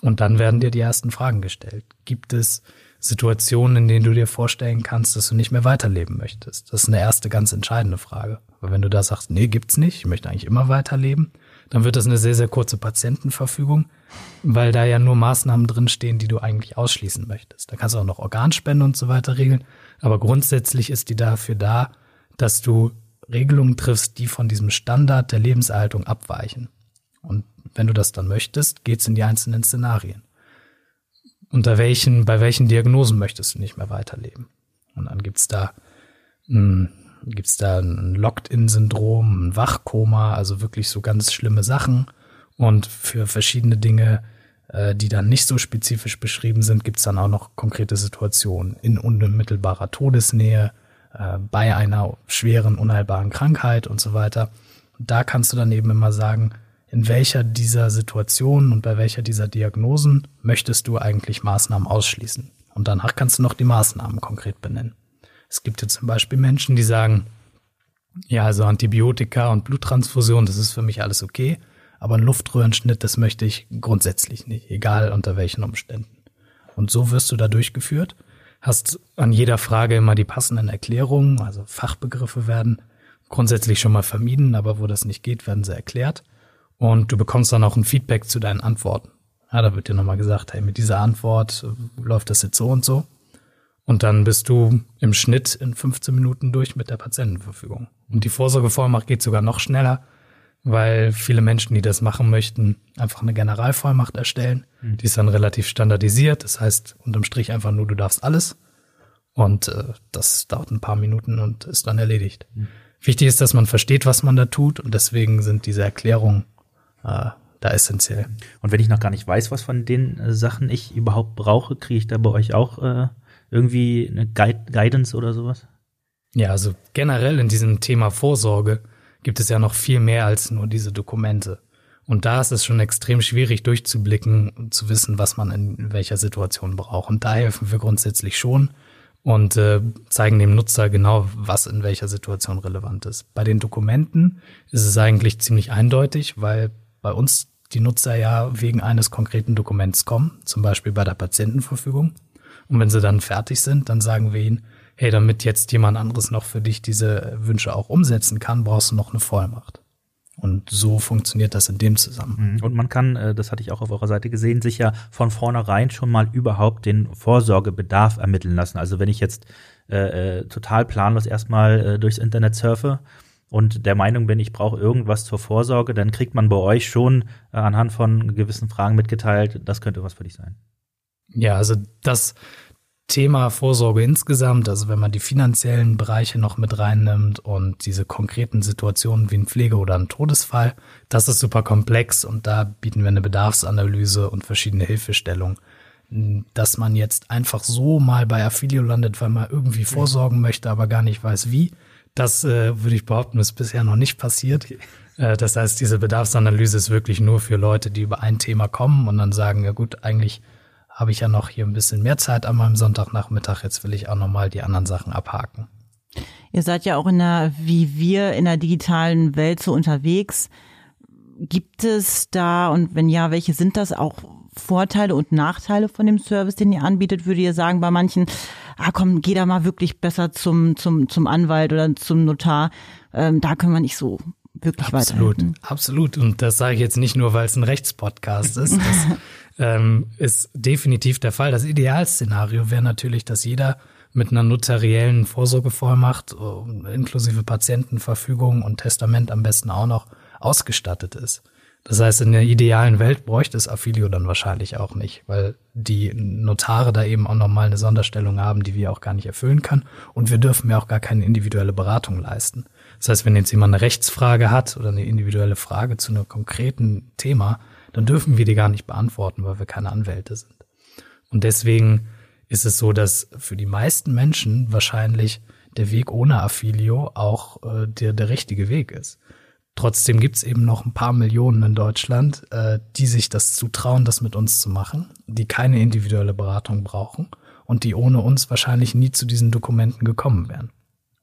und 0.00 0.20
dann 0.20 0.38
werden 0.38 0.58
dir 0.58 0.70
die 0.70 0.80
ersten 0.80 1.10
Fragen 1.10 1.42
gestellt. 1.42 1.84
Gibt 2.06 2.32
es 2.32 2.62
Situationen, 2.98 3.76
in 3.76 3.88
denen 3.88 4.04
du 4.06 4.14
dir 4.14 4.26
vorstellen 4.26 4.82
kannst, 4.82 5.16
dass 5.16 5.28
du 5.28 5.34
nicht 5.34 5.52
mehr 5.52 5.64
weiterleben 5.64 6.16
möchtest? 6.16 6.72
Das 6.72 6.84
ist 6.84 6.88
eine 6.88 6.98
erste 6.98 7.28
ganz 7.28 7.52
entscheidende 7.52 7.98
Frage. 7.98 8.40
Weil 8.60 8.70
wenn 8.72 8.82
du 8.82 8.88
da 8.88 9.02
sagst, 9.02 9.30
nee, 9.30 9.48
gibt's 9.48 9.76
nicht, 9.76 9.98
ich 9.98 10.06
möchte 10.06 10.30
eigentlich 10.30 10.46
immer 10.46 10.68
weiterleben, 10.68 11.32
dann 11.72 11.84
wird 11.84 11.96
das 11.96 12.04
eine 12.04 12.18
sehr, 12.18 12.34
sehr 12.34 12.48
kurze 12.48 12.76
Patientenverfügung, 12.76 13.86
weil 14.42 14.72
da 14.72 14.84
ja 14.84 14.98
nur 14.98 15.16
Maßnahmen 15.16 15.66
drinstehen, 15.66 16.18
die 16.18 16.28
du 16.28 16.38
eigentlich 16.38 16.76
ausschließen 16.76 17.26
möchtest. 17.26 17.72
Da 17.72 17.76
kannst 17.76 17.94
du 17.94 17.98
auch 17.98 18.04
noch 18.04 18.18
Organspende 18.18 18.84
und 18.84 18.94
so 18.94 19.08
weiter 19.08 19.38
regeln. 19.38 19.64
Aber 20.02 20.20
grundsätzlich 20.20 20.90
ist 20.90 21.08
die 21.08 21.16
dafür 21.16 21.54
da, 21.54 21.92
dass 22.36 22.60
du 22.60 22.92
Regelungen 23.32 23.78
triffst, 23.78 24.18
die 24.18 24.26
von 24.26 24.48
diesem 24.48 24.68
Standard 24.68 25.32
der 25.32 25.38
Lebenserhaltung 25.38 26.06
abweichen. 26.06 26.68
Und 27.22 27.44
wenn 27.74 27.86
du 27.86 27.94
das 27.94 28.12
dann 28.12 28.28
möchtest, 28.28 28.84
geht's 28.84 29.08
in 29.08 29.14
die 29.14 29.22
einzelnen 29.22 29.62
Szenarien. 29.62 30.24
Unter 31.48 31.78
welchen, 31.78 32.26
bei 32.26 32.38
welchen 32.40 32.68
Diagnosen 32.68 33.18
möchtest 33.18 33.54
du 33.54 33.60
nicht 33.60 33.78
mehr 33.78 33.88
weiterleben? 33.88 34.50
Und 34.94 35.06
dann 35.06 35.22
gibt's 35.22 35.48
da, 35.48 35.72
mh, 36.48 36.90
gibt's 37.26 37.56
da 37.56 37.78
ein 37.78 38.14
Locked-in-Syndrom, 38.14 39.48
ein 39.48 39.56
Wachkoma, 39.56 40.34
also 40.34 40.60
wirklich 40.60 40.88
so 40.88 41.00
ganz 41.00 41.32
schlimme 41.32 41.62
Sachen. 41.62 42.06
Und 42.56 42.86
für 42.86 43.26
verschiedene 43.26 43.76
Dinge, 43.76 44.22
äh, 44.68 44.94
die 44.94 45.08
dann 45.08 45.28
nicht 45.28 45.46
so 45.46 45.58
spezifisch 45.58 46.20
beschrieben 46.20 46.62
sind, 46.62 46.84
gibt's 46.84 47.02
dann 47.02 47.18
auch 47.18 47.28
noch 47.28 47.56
konkrete 47.56 47.96
Situationen 47.96 48.76
in 48.82 48.98
unmittelbarer 48.98 49.90
Todesnähe, 49.90 50.72
äh, 51.14 51.38
bei 51.38 51.74
einer 51.74 52.16
schweren, 52.26 52.76
unheilbaren 52.76 53.30
Krankheit 53.30 53.86
und 53.86 54.00
so 54.00 54.14
weiter. 54.14 54.50
Und 54.98 55.10
da 55.10 55.24
kannst 55.24 55.52
du 55.52 55.56
dann 55.56 55.72
eben 55.72 55.90
immer 55.90 56.12
sagen, 56.12 56.52
in 56.88 57.08
welcher 57.08 57.42
dieser 57.42 57.90
Situationen 57.90 58.72
und 58.72 58.82
bei 58.82 58.98
welcher 58.98 59.22
dieser 59.22 59.48
Diagnosen 59.48 60.28
möchtest 60.42 60.88
du 60.88 60.98
eigentlich 60.98 61.42
Maßnahmen 61.42 61.88
ausschließen. 61.88 62.50
Und 62.74 62.88
danach 62.88 63.14
kannst 63.14 63.38
du 63.38 63.42
noch 63.42 63.54
die 63.54 63.64
Maßnahmen 63.64 64.20
konkret 64.20 64.60
benennen. 64.60 64.94
Es 65.52 65.62
gibt 65.62 65.82
ja 65.82 65.88
zum 65.88 66.06
Beispiel 66.06 66.38
Menschen, 66.38 66.76
die 66.76 66.82
sagen, 66.82 67.26
ja, 68.26 68.44
also 68.44 68.64
Antibiotika 68.64 69.48
und 69.48 69.64
Bluttransfusion, 69.64 70.46
das 70.46 70.56
ist 70.56 70.72
für 70.72 70.82
mich 70.82 71.02
alles 71.02 71.22
okay, 71.22 71.58
aber 72.00 72.16
ein 72.16 72.22
Luftröhrenschnitt, 72.22 73.04
das 73.04 73.16
möchte 73.16 73.44
ich 73.44 73.66
grundsätzlich 73.80 74.46
nicht, 74.46 74.70
egal 74.70 75.12
unter 75.12 75.36
welchen 75.36 75.62
Umständen. 75.62 76.16
Und 76.76 76.90
so 76.90 77.10
wirst 77.10 77.30
du 77.30 77.36
da 77.36 77.48
durchgeführt 77.48 78.16
hast 78.62 79.00
an 79.16 79.32
jeder 79.32 79.58
Frage 79.58 79.96
immer 79.96 80.14
die 80.14 80.24
passenden 80.24 80.68
Erklärungen, 80.68 81.40
also 81.40 81.64
Fachbegriffe 81.66 82.46
werden 82.46 82.80
grundsätzlich 83.28 83.80
schon 83.80 83.92
mal 83.92 84.02
vermieden, 84.02 84.54
aber 84.54 84.78
wo 84.78 84.86
das 84.86 85.04
nicht 85.04 85.22
geht, 85.22 85.46
werden 85.46 85.64
sie 85.64 85.74
erklärt. 85.74 86.22
Und 86.78 87.12
du 87.12 87.16
bekommst 87.16 87.52
dann 87.52 87.64
auch 87.64 87.76
ein 87.76 87.84
Feedback 87.84 88.28
zu 88.28 88.40
deinen 88.40 88.60
Antworten. 88.60 89.10
Ja, 89.52 89.62
da 89.62 89.74
wird 89.74 89.88
dir 89.88 89.94
nochmal 89.94 90.16
gesagt, 90.16 90.52
hey, 90.52 90.60
mit 90.60 90.78
dieser 90.78 91.00
Antwort 91.00 91.64
äh, 91.64 92.02
läuft 92.02 92.30
das 92.30 92.42
jetzt 92.42 92.56
so 92.56 92.68
und 92.68 92.84
so. 92.84 93.04
Und 93.84 94.02
dann 94.02 94.24
bist 94.24 94.48
du 94.48 94.80
im 95.00 95.12
Schnitt 95.12 95.54
in 95.54 95.74
15 95.74 96.14
Minuten 96.14 96.52
durch 96.52 96.76
mit 96.76 96.88
der 96.88 96.96
Patientenverfügung. 96.96 97.88
Und 98.08 98.24
die 98.24 98.28
Vorsorgevollmacht 98.28 99.06
geht 99.06 99.22
sogar 99.22 99.42
noch 99.42 99.58
schneller 99.58 100.04
weil 100.64 101.12
viele 101.12 101.40
Menschen, 101.40 101.74
die 101.74 101.82
das 101.82 102.02
machen 102.02 102.30
möchten, 102.30 102.76
einfach 102.96 103.22
eine 103.22 103.34
Generalvollmacht 103.34 104.16
erstellen. 104.16 104.66
Mhm. 104.80 104.96
Die 104.98 105.06
ist 105.06 105.18
dann 105.18 105.28
relativ 105.28 105.66
standardisiert. 105.66 106.44
Das 106.44 106.60
heißt, 106.60 106.96
unterm 106.98 107.24
Strich 107.24 107.52
einfach 107.52 107.72
nur, 107.72 107.86
du 107.86 107.94
darfst 107.94 108.22
alles. 108.22 108.56
Und 109.32 109.68
äh, 109.68 109.84
das 110.12 110.46
dauert 110.46 110.70
ein 110.70 110.80
paar 110.80 110.96
Minuten 110.96 111.38
und 111.38 111.64
ist 111.64 111.86
dann 111.86 111.98
erledigt. 111.98 112.46
Mhm. 112.54 112.68
Wichtig 113.00 113.26
ist, 113.26 113.40
dass 113.40 113.54
man 113.54 113.66
versteht, 113.66 114.06
was 114.06 114.22
man 114.22 114.36
da 114.36 114.46
tut. 114.46 114.78
Und 114.78 114.94
deswegen 114.94 115.42
sind 115.42 115.66
diese 115.66 115.82
Erklärungen 115.82 116.44
äh, 117.02 117.30
da 117.58 117.70
essentiell. 117.70 118.26
Und 118.60 118.70
wenn 118.70 118.80
ich 118.80 118.88
noch 118.88 119.00
gar 119.00 119.10
nicht 119.10 119.26
weiß, 119.26 119.50
was 119.50 119.62
von 119.62 119.84
den 119.84 120.18
äh, 120.20 120.32
Sachen 120.32 120.70
ich 120.70 120.94
überhaupt 120.94 121.34
brauche, 121.34 121.74
kriege 121.74 121.98
ich 121.98 122.06
da 122.06 122.18
bei 122.18 122.30
euch 122.30 122.54
auch 122.54 122.78
äh, 122.78 123.08
irgendwie 123.52 124.10
eine 124.10 124.26
Guidance 124.26 125.16
oder 125.16 125.32
sowas? 125.32 125.66
Ja, 126.34 126.50
also 126.50 126.74
generell 126.94 127.38
in 127.38 127.48
diesem 127.48 127.80
Thema 127.80 128.10
Vorsorge 128.10 128.80
gibt 129.22 129.38
es 129.38 129.48
ja 129.48 129.58
noch 129.58 129.74
viel 129.74 130.00
mehr 130.00 130.26
als 130.26 130.50
nur 130.50 130.66
diese 130.66 130.90
Dokumente. 130.90 131.60
Und 132.06 132.24
da 132.24 132.40
ist 132.40 132.50
es 132.50 132.64
schon 132.64 132.80
extrem 132.80 133.20
schwierig 133.20 133.62
durchzublicken 133.62 134.48
und 134.48 134.74
zu 134.74 134.88
wissen, 134.88 135.18
was 135.18 135.36
man 135.36 135.52
in 135.52 135.92
welcher 135.92 136.16
Situation 136.16 136.74
braucht. 136.74 137.10
Und 137.10 137.24
da 137.24 137.34
helfen 137.34 137.70
wir 137.70 137.78
grundsätzlich 137.78 138.38
schon 138.38 138.70
und 139.22 139.56
äh, 139.56 139.80
zeigen 140.08 140.38
dem 140.38 140.54
Nutzer 140.54 140.90
genau, 140.90 141.28
was 141.36 141.66
in 141.66 141.82
welcher 141.82 142.08
Situation 142.08 142.58
relevant 142.58 143.06
ist. 143.06 143.32
Bei 143.34 143.44
den 143.44 143.60
Dokumenten 143.60 144.40
ist 144.70 144.84
es 144.84 144.98
eigentlich 144.98 145.38
ziemlich 145.38 145.70
eindeutig, 145.70 146.40
weil 146.40 146.70
bei 147.02 147.12
uns 147.12 147.48
die 147.72 147.80
Nutzer 147.80 148.16
ja 148.16 148.50
wegen 148.60 148.80
eines 148.80 149.10
konkreten 149.10 149.54
Dokuments 149.54 150.04
kommen, 150.04 150.40
zum 150.44 150.62
Beispiel 150.62 150.92
bei 150.92 151.04
der 151.04 151.14
Patientenverfügung. 151.14 152.14
Und 152.68 152.80
wenn 152.80 152.90
sie 152.90 153.00
dann 153.00 153.20
fertig 153.20 153.60
sind, 153.60 153.88
dann 153.88 154.00
sagen 154.00 154.32
wir 154.32 154.40
ihnen, 154.40 154.64
hey, 154.96 155.10
damit 155.10 155.44
jetzt 155.44 155.72
jemand 155.72 155.96
anderes 155.96 156.30
noch 156.30 156.44
für 156.44 156.60
dich 156.60 156.82
diese 156.82 157.36
Wünsche 157.38 157.74
auch 157.74 157.88
umsetzen 157.88 158.38
kann, 158.38 158.64
brauchst 158.64 158.90
du 158.90 158.94
noch 158.94 159.10
eine 159.10 159.20
Vollmacht. 159.20 159.82
Und 160.36 160.70
so 160.70 160.98
funktioniert 160.98 161.54
das 161.54 161.68
in 161.68 161.78
dem 161.78 161.96
Zusammenhang. 161.96 162.54
Mhm. 162.54 162.62
Und 162.62 162.74
man 162.74 162.88
kann, 162.88 163.16
äh, 163.16 163.34
das 163.34 163.52
hatte 163.52 163.62
ich 163.62 163.70
auch 163.70 163.82
auf 163.82 163.90
eurer 163.90 164.08
Seite 164.08 164.30
gesehen, 164.30 164.62
sich 164.62 164.78
ja 164.78 164.92
von 165.10 165.30
vornherein 165.30 165.90
schon 165.90 166.10
mal 166.10 166.28
überhaupt 166.32 166.86
den 166.86 167.14
Vorsorgebedarf 167.14 168.16
ermitteln 168.16 168.56
lassen. 168.56 168.78
Also 168.78 168.98
wenn 168.98 169.08
ich 169.08 169.20
jetzt 169.20 169.46
äh, 169.90 170.38
äh, 170.38 170.48
total 170.48 170.84
planlos 170.84 171.26
erstmal 171.26 171.80
äh, 171.80 171.98
durchs 171.98 172.18
Internet 172.18 172.54
surfe 172.54 173.00
und 173.50 173.84
der 173.84 173.94
Meinung 173.94 174.26
bin, 174.26 174.40
ich 174.40 174.52
brauche 174.52 174.78
irgendwas 174.80 175.26
zur 175.26 175.38
Vorsorge, 175.38 175.92
dann 175.92 176.10
kriegt 176.10 176.34
man 176.34 176.48
bei 176.48 176.56
euch 176.56 176.88
schon 176.88 177.24
äh, 177.52 177.58
anhand 177.58 177.92
von 177.92 178.34
gewissen 178.34 178.68
Fragen 178.70 178.96
mitgeteilt, 178.96 179.60
das 179.64 179.80
könnte 179.80 180.02
was 180.02 180.14
für 180.14 180.24
dich 180.24 180.34
sein. 180.34 180.56
Ja, 181.34 181.56
also 181.56 181.76
das, 182.02 182.34
Thema 183.12 183.50
Vorsorge 183.50 184.02
insgesamt, 184.02 184.70
also 184.70 184.88
wenn 184.88 184.98
man 184.98 185.12
die 185.12 185.20
finanziellen 185.20 185.98
Bereiche 185.98 186.38
noch 186.38 186.56
mit 186.56 186.78
reinnimmt 186.78 187.40
und 187.40 187.84
diese 187.84 188.06
konkreten 188.06 188.62
Situationen 188.62 189.30
wie 189.30 189.36
ein 189.36 189.46
Pflege 189.46 189.76
oder 189.76 189.96
ein 189.96 190.08
Todesfall, 190.08 190.74
das 191.10 191.28
ist 191.28 191.38
super 191.38 191.62
komplex 191.62 192.24
und 192.24 192.46
da 192.46 192.64
bieten 192.64 193.02
wir 193.02 193.08
eine 193.08 193.20
Bedarfsanalyse 193.20 194.30
und 194.30 194.46
verschiedene 194.46 194.84
Hilfestellungen. 194.84 195.58
Dass 196.54 196.78
man 196.78 196.96
jetzt 196.96 197.30
einfach 197.30 197.62
so 197.62 198.00
mal 198.00 198.24
bei 198.24 198.42
Affilio 198.44 198.82
landet, 198.82 199.20
weil 199.20 199.28
man 199.28 199.50
irgendwie 199.50 199.84
vorsorgen 199.84 200.40
möchte, 200.40 200.70
aber 200.70 200.86
gar 200.86 201.02
nicht 201.02 201.22
weiß 201.22 201.50
wie, 201.50 201.70
das 202.14 202.44
äh, 202.44 202.82
würde 202.82 202.96
ich 202.96 203.04
behaupten, 203.04 203.38
ist 203.38 203.52
bisher 203.52 203.84
noch 203.84 203.96
nicht 203.96 204.16
passiert. 204.16 204.70
Äh, 205.18 205.36
das 205.36 205.56
heißt, 205.56 205.78
diese 205.80 205.98
Bedarfsanalyse 205.98 206.78
ist 206.78 206.88
wirklich 206.88 207.20
nur 207.20 207.40
für 207.40 207.56
Leute, 207.56 207.90
die 207.90 208.02
über 208.02 208.22
ein 208.22 208.38
Thema 208.38 208.68
kommen 208.68 209.06
und 209.06 209.18
dann 209.18 209.32
sagen, 209.32 209.64
ja 209.64 209.72
gut, 209.72 210.02
eigentlich 210.02 210.40
habe 210.94 211.10
ich 211.10 211.20
ja 211.20 211.28
noch 211.28 211.48
hier 211.48 211.66
ein 211.66 211.72
bisschen 211.72 212.02
mehr 212.02 212.18
Zeit 212.18 212.46
an 212.46 212.56
meinem 212.56 212.76
Sonntagnachmittag. 212.76 213.62
Jetzt 213.62 213.82
will 213.84 213.94
ich 213.94 214.08
auch 214.08 214.14
nochmal 214.14 214.50
die 214.50 214.62
anderen 214.62 214.86
Sachen 214.86 215.12
abhaken. 215.12 215.68
Ihr 216.52 216.62
seid 216.62 216.84
ja 216.84 216.96
auch 216.96 217.06
in 217.06 217.18
der, 217.18 217.52
wie 217.58 217.96
wir 217.96 218.34
in 218.34 218.44
der 218.44 218.58
digitalen 218.58 219.34
Welt 219.36 219.62
so 219.62 219.72
unterwegs. 219.72 220.50
Gibt 221.38 221.82
es 221.82 222.28
da 222.30 222.68
und 222.68 222.94
wenn 222.94 223.08
ja, 223.08 223.30
welche 223.30 223.54
sind 223.54 223.76
das 223.76 223.92
auch 223.92 224.16
Vorteile 224.54 225.14
und 225.14 225.32
Nachteile 225.32 225.88
von 225.88 226.04
dem 226.04 226.18
Service, 226.18 226.56
den 226.56 226.72
ihr 226.72 226.82
anbietet? 226.82 227.24
Würde 227.24 227.40
ihr 227.40 227.54
sagen, 227.54 227.80
bei 227.80 227.90
manchen, 227.90 228.26
ah 228.76 228.90
komm, 228.92 229.22
geh 229.22 229.32
da 229.32 229.46
mal 229.46 229.64
wirklich 229.64 230.00
besser 230.00 230.32
zum, 230.32 230.76
zum, 230.76 231.08
zum 231.08 231.26
Anwalt 231.26 231.72
oder 231.72 231.96
zum 231.96 232.26
Notar. 232.26 232.70
Ähm, 233.14 233.40
da 233.40 233.56
können 233.56 233.72
wir 233.72 233.80
nicht 233.80 233.96
so 233.96 234.18
wirklich 234.52 234.86
absolut, 234.92 235.38
weiterhelfen. 235.38 235.54
Absolut. 235.62 236.18
Und 236.18 236.42
das 236.42 236.58
sage 236.58 236.74
ich 236.74 236.80
jetzt 236.80 236.98
nicht 236.98 237.16
nur, 237.16 237.32
weil 237.32 237.46
es 237.46 237.56
ein 237.56 237.64
Rechtspodcast 237.64 238.58
ist. 238.58 238.76
Das 238.76 239.06
ähm, 239.62 240.10
ist 240.18 240.50
definitiv 240.54 241.18
der 241.18 241.32
Fall. 241.32 241.50
Das 241.50 241.64
Idealszenario 241.64 242.70
wäre 242.70 242.82
natürlich, 242.82 243.24
dass 243.24 243.44
jeder 243.44 243.78
mit 244.12 244.30
einer 244.30 244.42
notariellen 244.42 245.24
Vorsorgevollmacht 245.24 246.34
äh, 246.34 246.94
inklusive 246.94 247.42
Patientenverfügung 247.42 248.62
und 248.62 248.78
Testament 248.78 249.30
am 249.30 249.42
besten 249.42 249.70
auch 249.70 249.86
noch 249.86 250.06
ausgestattet 250.40 251.14
ist. 251.14 251.42
Das 251.84 251.98
heißt, 251.98 252.20
in 252.20 252.30
der 252.30 252.42
idealen 252.42 253.00
Welt 253.00 253.26
bräuchte 253.26 253.56
es 253.56 253.66
Affilio 253.66 254.08
dann 254.08 254.28
wahrscheinlich 254.28 254.76
auch 254.76 254.94
nicht, 254.94 255.24
weil 255.26 255.56
die 255.74 256.12
Notare 256.14 256.92
da 256.92 257.02
eben 257.02 257.26
auch 257.26 257.34
nochmal 257.34 257.66
eine 257.66 257.76
Sonderstellung 257.76 258.38
haben, 258.38 258.62
die 258.62 258.74
wir 258.74 258.92
auch 258.92 259.00
gar 259.00 259.14
nicht 259.14 259.26
erfüllen 259.26 259.62
können. 259.62 259.84
Und 260.14 260.30
wir 260.30 260.38
dürfen 260.38 260.70
ja 260.70 260.78
auch 260.78 260.86
gar 260.86 261.00
keine 261.00 261.24
individuelle 261.24 261.72
Beratung 261.72 262.20
leisten. 262.20 262.66
Das 262.98 263.08
heißt, 263.08 263.26
wenn 263.26 263.34
jetzt 263.34 263.50
jemand 263.50 263.74
eine 263.74 263.80
Rechtsfrage 263.80 264.52
hat 264.52 264.76
oder 264.76 264.90
eine 264.90 265.04
individuelle 265.04 265.56
Frage 265.56 265.96
zu 265.96 266.12
einem 266.12 266.28
konkreten 266.28 267.10
Thema, 267.16 267.58
dann 267.92 268.06
dürfen 268.06 268.38
wir 268.38 268.44
die 268.44 268.54
gar 268.54 268.68
nicht 268.68 268.86
beantworten, 268.86 269.44
weil 269.44 269.58
wir 269.58 269.66
keine 269.66 269.90
Anwälte 269.90 270.36
sind. 270.36 270.54
Und 271.30 271.44
deswegen 271.44 272.08
ist 272.48 272.64
es 272.64 272.78
so, 272.78 272.92
dass 272.92 273.28
für 273.38 273.56
die 273.56 273.66
meisten 273.66 274.12
Menschen 274.12 274.72
wahrscheinlich 274.72 275.40
der 275.76 275.90
Weg 275.90 276.10
ohne 276.10 276.42
Affilio 276.42 277.10
auch 277.14 277.62
äh, 277.62 277.86
der, 277.86 278.12
der 278.12 278.28
richtige 278.28 278.68
Weg 278.68 278.92
ist. 278.92 279.18
Trotzdem 279.74 280.20
gibt's 280.20 280.42
eben 280.42 280.66
noch 280.66 280.84
ein 280.84 280.92
paar 280.92 281.14
Millionen 281.14 281.62
in 281.62 281.74
Deutschland, 281.74 282.42
äh, 282.50 282.78
die 282.96 283.06
sich 283.06 283.30
das 283.30 283.54
zutrauen, 283.54 284.04
das 284.04 284.20
mit 284.20 284.36
uns 284.36 284.60
zu 284.60 284.68
machen, 284.68 285.10
die 285.26 285.46
keine 285.46 285.80
individuelle 285.80 286.34
Beratung 286.34 286.84
brauchen 286.84 287.28
und 287.64 287.84
die 287.84 287.94
ohne 287.94 288.20
uns 288.20 288.50
wahrscheinlich 288.50 288.94
nie 288.94 289.12
zu 289.12 289.24
diesen 289.24 289.50
Dokumenten 289.50 290.04
gekommen 290.04 290.50
wären 290.50 290.70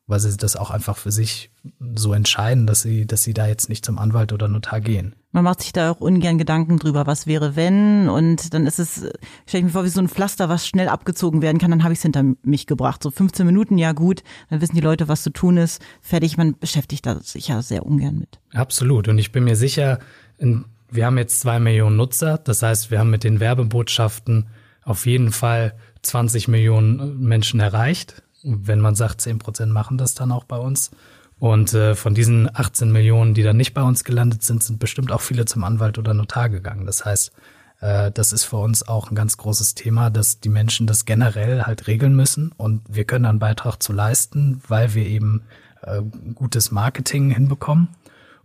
weil 0.10 0.20
sie 0.20 0.36
das 0.36 0.56
auch 0.56 0.72
einfach 0.72 0.98
für 0.98 1.12
sich 1.12 1.52
so 1.96 2.14
entscheiden, 2.14 2.66
dass 2.66 2.82
sie, 2.82 3.06
dass 3.06 3.22
sie 3.22 3.36
da 3.36 3.48
jetzt 3.48 3.70
nicht 3.70 3.86
zum 3.86 4.00
Anwalt 4.00 4.34
oder 4.34 4.48
Notar 4.48 4.82
gehen. 4.82 5.16
Man 5.32 5.44
macht 5.44 5.62
sich 5.62 5.72
da 5.72 5.92
auch 5.92 6.02
ungern 6.02 6.40
Gedanken 6.40 6.80
drüber, 6.80 7.06
was 7.06 7.28
wäre 7.28 7.56
wenn 7.56 8.10
und 8.10 8.56
dann 8.56 8.66
ist 8.66 8.80
es, 8.80 9.06
stelle 9.46 9.60
ich 9.60 9.64
mir 9.64 9.70
vor, 9.70 9.86
wie 9.86 9.90
so 9.90 10.02
ein 10.02 10.10
Pflaster, 10.10 10.50
was 10.50 10.68
schnell 10.68 10.90
abgezogen 10.90 11.44
werden 11.44 11.60
kann, 11.60 11.70
dann 11.70 11.84
habe 11.84 11.94
ich 11.94 12.00
es 12.00 12.04
hinter 12.04 12.24
mich 12.42 12.66
gebracht. 12.66 13.04
So 13.04 13.12
15 13.12 13.46
Minuten, 13.46 13.78
ja 13.78 13.92
gut, 13.92 14.24
dann 14.50 14.62
wissen 14.62 14.74
die 14.74 14.82
Leute, 14.82 15.08
was 15.08 15.22
zu 15.22 15.30
tun 15.30 15.58
ist, 15.58 15.80
fertig, 16.02 16.38
man 16.38 16.58
beschäftigt 16.58 17.06
da 17.06 17.20
sich 17.20 17.48
ja 17.48 17.62
sehr 17.62 17.86
ungern 17.86 18.18
mit. 18.18 18.40
Absolut 18.54 19.08
und 19.08 19.20
ich 19.20 19.32
bin 19.32 19.44
mir 19.44 19.56
sicher, 19.56 20.00
wir 20.40 21.06
haben 21.06 21.18
jetzt 21.20 21.40
zwei 21.40 21.60
Millionen 21.60 21.98
Nutzer, 21.98 22.40
das 22.40 22.64
heißt, 22.64 22.90
wir 22.90 22.98
haben 22.98 23.12
mit 23.12 23.24
den 23.24 23.40
Werbebotschaften 23.40 24.48
auf 24.84 25.06
jeden 25.06 25.32
Fall 25.32 25.76
20 26.02 26.48
Millionen 26.48 27.20
Menschen 27.20 27.60
erreicht 27.60 28.24
wenn 28.44 28.80
man 28.80 28.96
sagt, 28.96 29.22
10 29.22 29.40
Prozent 29.40 29.72
machen 29.72 29.98
das 29.98 30.14
dann 30.16 30.32
auch 30.32 30.44
bei 30.44 30.58
uns. 30.58 30.92
Und 31.40 31.74
äh, 31.74 31.96
von 31.96 32.14
diesen 32.14 32.50
18 32.54 32.92
Millionen, 32.92 33.34
die 33.34 33.44
dann 33.44 33.58
nicht 33.58 33.74
bei 33.74 33.82
uns 33.82 34.04
gelandet 34.04 34.44
sind, 34.44 34.62
sind 34.62 34.80
bestimmt 34.80 35.12
auch 35.12 35.22
viele 35.22 35.46
zum 35.46 35.64
Anwalt 35.64 35.98
oder 35.98 36.14
Notar 36.14 36.50
gegangen. 36.50 36.86
Das 36.86 37.06
heißt, 37.06 37.32
äh, 37.80 38.12
das 38.12 38.34
ist 38.34 38.44
für 38.44 38.58
uns 38.58 38.88
auch 38.88 39.10
ein 39.10 39.16
ganz 39.16 39.38
großes 39.38 39.74
Thema, 39.76 40.10
dass 40.10 40.42
die 40.42 40.50
Menschen 40.50 40.86
das 40.86 41.06
generell 41.06 41.64
halt 41.64 41.88
regeln 41.88 42.16
müssen. 42.16 42.52
Und 42.58 42.82
wir 42.90 43.06
können 43.06 43.26
einen 43.26 43.40
Beitrag 43.40 43.82
zu 43.82 43.94
leisten, 43.94 44.62
weil 44.68 44.94
wir 44.94 45.06
eben 45.06 45.44
äh, 45.82 46.02
gutes 46.36 46.72
Marketing 46.72 47.32
hinbekommen. 47.32 47.90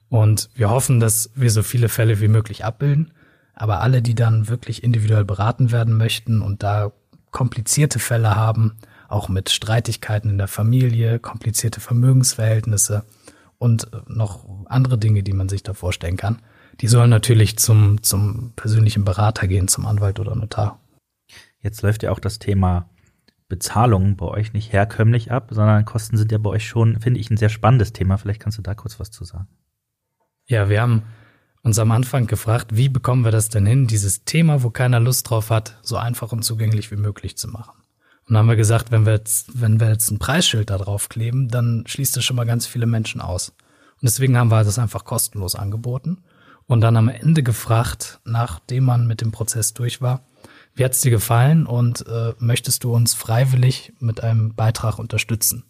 Und 0.09 0.49
wir 0.55 0.71
hoffen, 0.71 1.01
dass 1.01 1.31
wir 1.35 1.51
so 1.51 1.65
viele 1.65 1.89
Fälle 1.89 2.21
wie 2.21 2.29
möglich 2.29 2.65
abbilden. 2.65 3.11
Aber 3.57 3.81
alle, 3.81 4.03
die 4.03 4.15
dann 4.15 4.49
wirklich 4.49 4.85
individuell 4.85 5.25
beraten 5.25 5.73
werden 5.73 5.97
möchten 5.97 6.43
und 6.43 6.63
da 6.63 6.93
komplizierte 7.33 7.99
Fälle 7.99 8.37
haben, 8.37 8.77
auch 9.09 9.29
mit 9.29 9.51
Streitigkeiten 9.51 10.31
in 10.31 10.39
der 10.39 10.49
Familie, 10.49 11.19
komplizierte 11.19 11.81
Vermögensverhältnisse 11.81 13.05
und 13.59 13.89
noch 14.09 14.45
andere 14.67 14.99
Dinge, 14.99 15.23
die 15.23 15.33
man 15.33 15.49
sich 15.49 15.63
da 15.63 15.75
vorstellen 15.75 16.17
kann. 16.17 16.43
Die 16.81 16.89
sollen 16.89 17.11
natürlich 17.11 17.59
zum, 17.59 18.03
zum 18.03 18.53
persönlichen 18.57 19.05
Berater 19.05 19.47
gehen, 19.47 19.69
zum 19.69 19.87
Anwalt 19.87 20.19
oder 20.19 20.35
Notar. 20.35 20.81
Jetzt 21.61 21.83
läuft 21.83 22.03
ja 22.03 22.11
auch 22.11 22.19
das 22.19 22.39
Thema 22.39 22.91
Bezahlung 23.49 24.17
bei 24.17 24.27
euch 24.27 24.53
nicht 24.53 24.73
herkömmlich 24.73 25.31
ab, 25.31 25.49
sondern 25.51 25.85
Kosten 25.85 26.17
sind 26.17 26.33
ja 26.33 26.39
bei 26.39 26.51
euch 26.51 26.67
schon, 26.67 27.01
finde 27.01 27.21
ich, 27.21 27.31
ein 27.31 27.37
sehr 27.37 27.49
spannendes 27.49 27.93
Thema. 27.93 28.17
Vielleicht 28.17 28.41
kannst 28.41 28.59
du 28.59 28.63
da 28.63 28.75
kurz 28.75 28.99
was 28.99 29.11
zu 29.11 29.25
sagen. 29.25 29.49
Ja, 30.47 30.69
wir 30.69 30.83
haben 30.83 31.05
uns 31.63 31.79
am 31.79 31.91
Anfang 31.93 32.27
gefragt, 32.27 32.77
wie 32.77 32.89
bekommen 32.89 33.25
wir 33.25 33.31
das 33.31 33.49
denn 33.49 33.65
hin, 33.65 33.87
dieses 33.87 34.25
Thema, 34.25 34.63
wo 34.63 34.71
keiner 34.71 35.01
Lust 35.01 35.31
drauf 35.31 35.51
hat, 35.51 35.79
so 35.83 35.97
einfach 35.97 36.33
und 36.33 36.43
zugänglich 36.43 36.91
wie 36.91 36.97
möglich 36.97 37.39
zu 37.39 37.49
machen. 37.49 37.84
Und 38.27 38.35
dann 38.35 38.39
haben 38.39 38.49
wir 38.49 38.57
gesagt, 38.57 38.91
wenn 38.91 39.05
wir 39.05 39.13
jetzt, 39.13 39.61
wenn 39.61 39.81
wir 39.81 39.89
jetzt 39.91 40.11
ein 40.11 40.19
Preisschild 40.19 40.71
da 40.71 40.79
drauf 40.79 41.09
kleben, 41.09 41.49
dann 41.49 41.85
schließt 41.87 42.17
das 42.17 42.25
schon 42.25 42.37
mal 42.37 42.47
ganz 42.47 42.67
viele 42.67 42.87
Menschen 42.87 43.21
aus. 43.21 43.51
Und 43.51 44.03
deswegen 44.03 44.37
haben 44.39 44.51
wir 44.51 44.65
das 44.65 44.79
einfach 44.79 45.05
kostenlos 45.05 45.55
angeboten 45.55 46.25
und 46.67 46.81
dann 46.81 46.97
am 46.97 47.09
Ende 47.09 47.43
gefragt, 47.43 48.21
nachdem 48.25 48.85
man 48.85 49.07
mit 49.07 49.21
dem 49.21 49.31
Prozess 49.31 49.75
durch 49.75 50.01
war, 50.01 50.25
wie 50.75 50.85
hat's 50.85 51.03
dir 51.03 51.11
gefallen 51.11 51.67
und 51.67 52.07
äh, 52.09 52.33
möchtest 52.39 52.83
du 52.85 52.93
uns 52.93 53.15
freiwillig 53.15 53.93
mit 54.01 54.23
einem 54.23 54.55
Beitrag 54.55 54.99
unterstützen? 54.99 55.65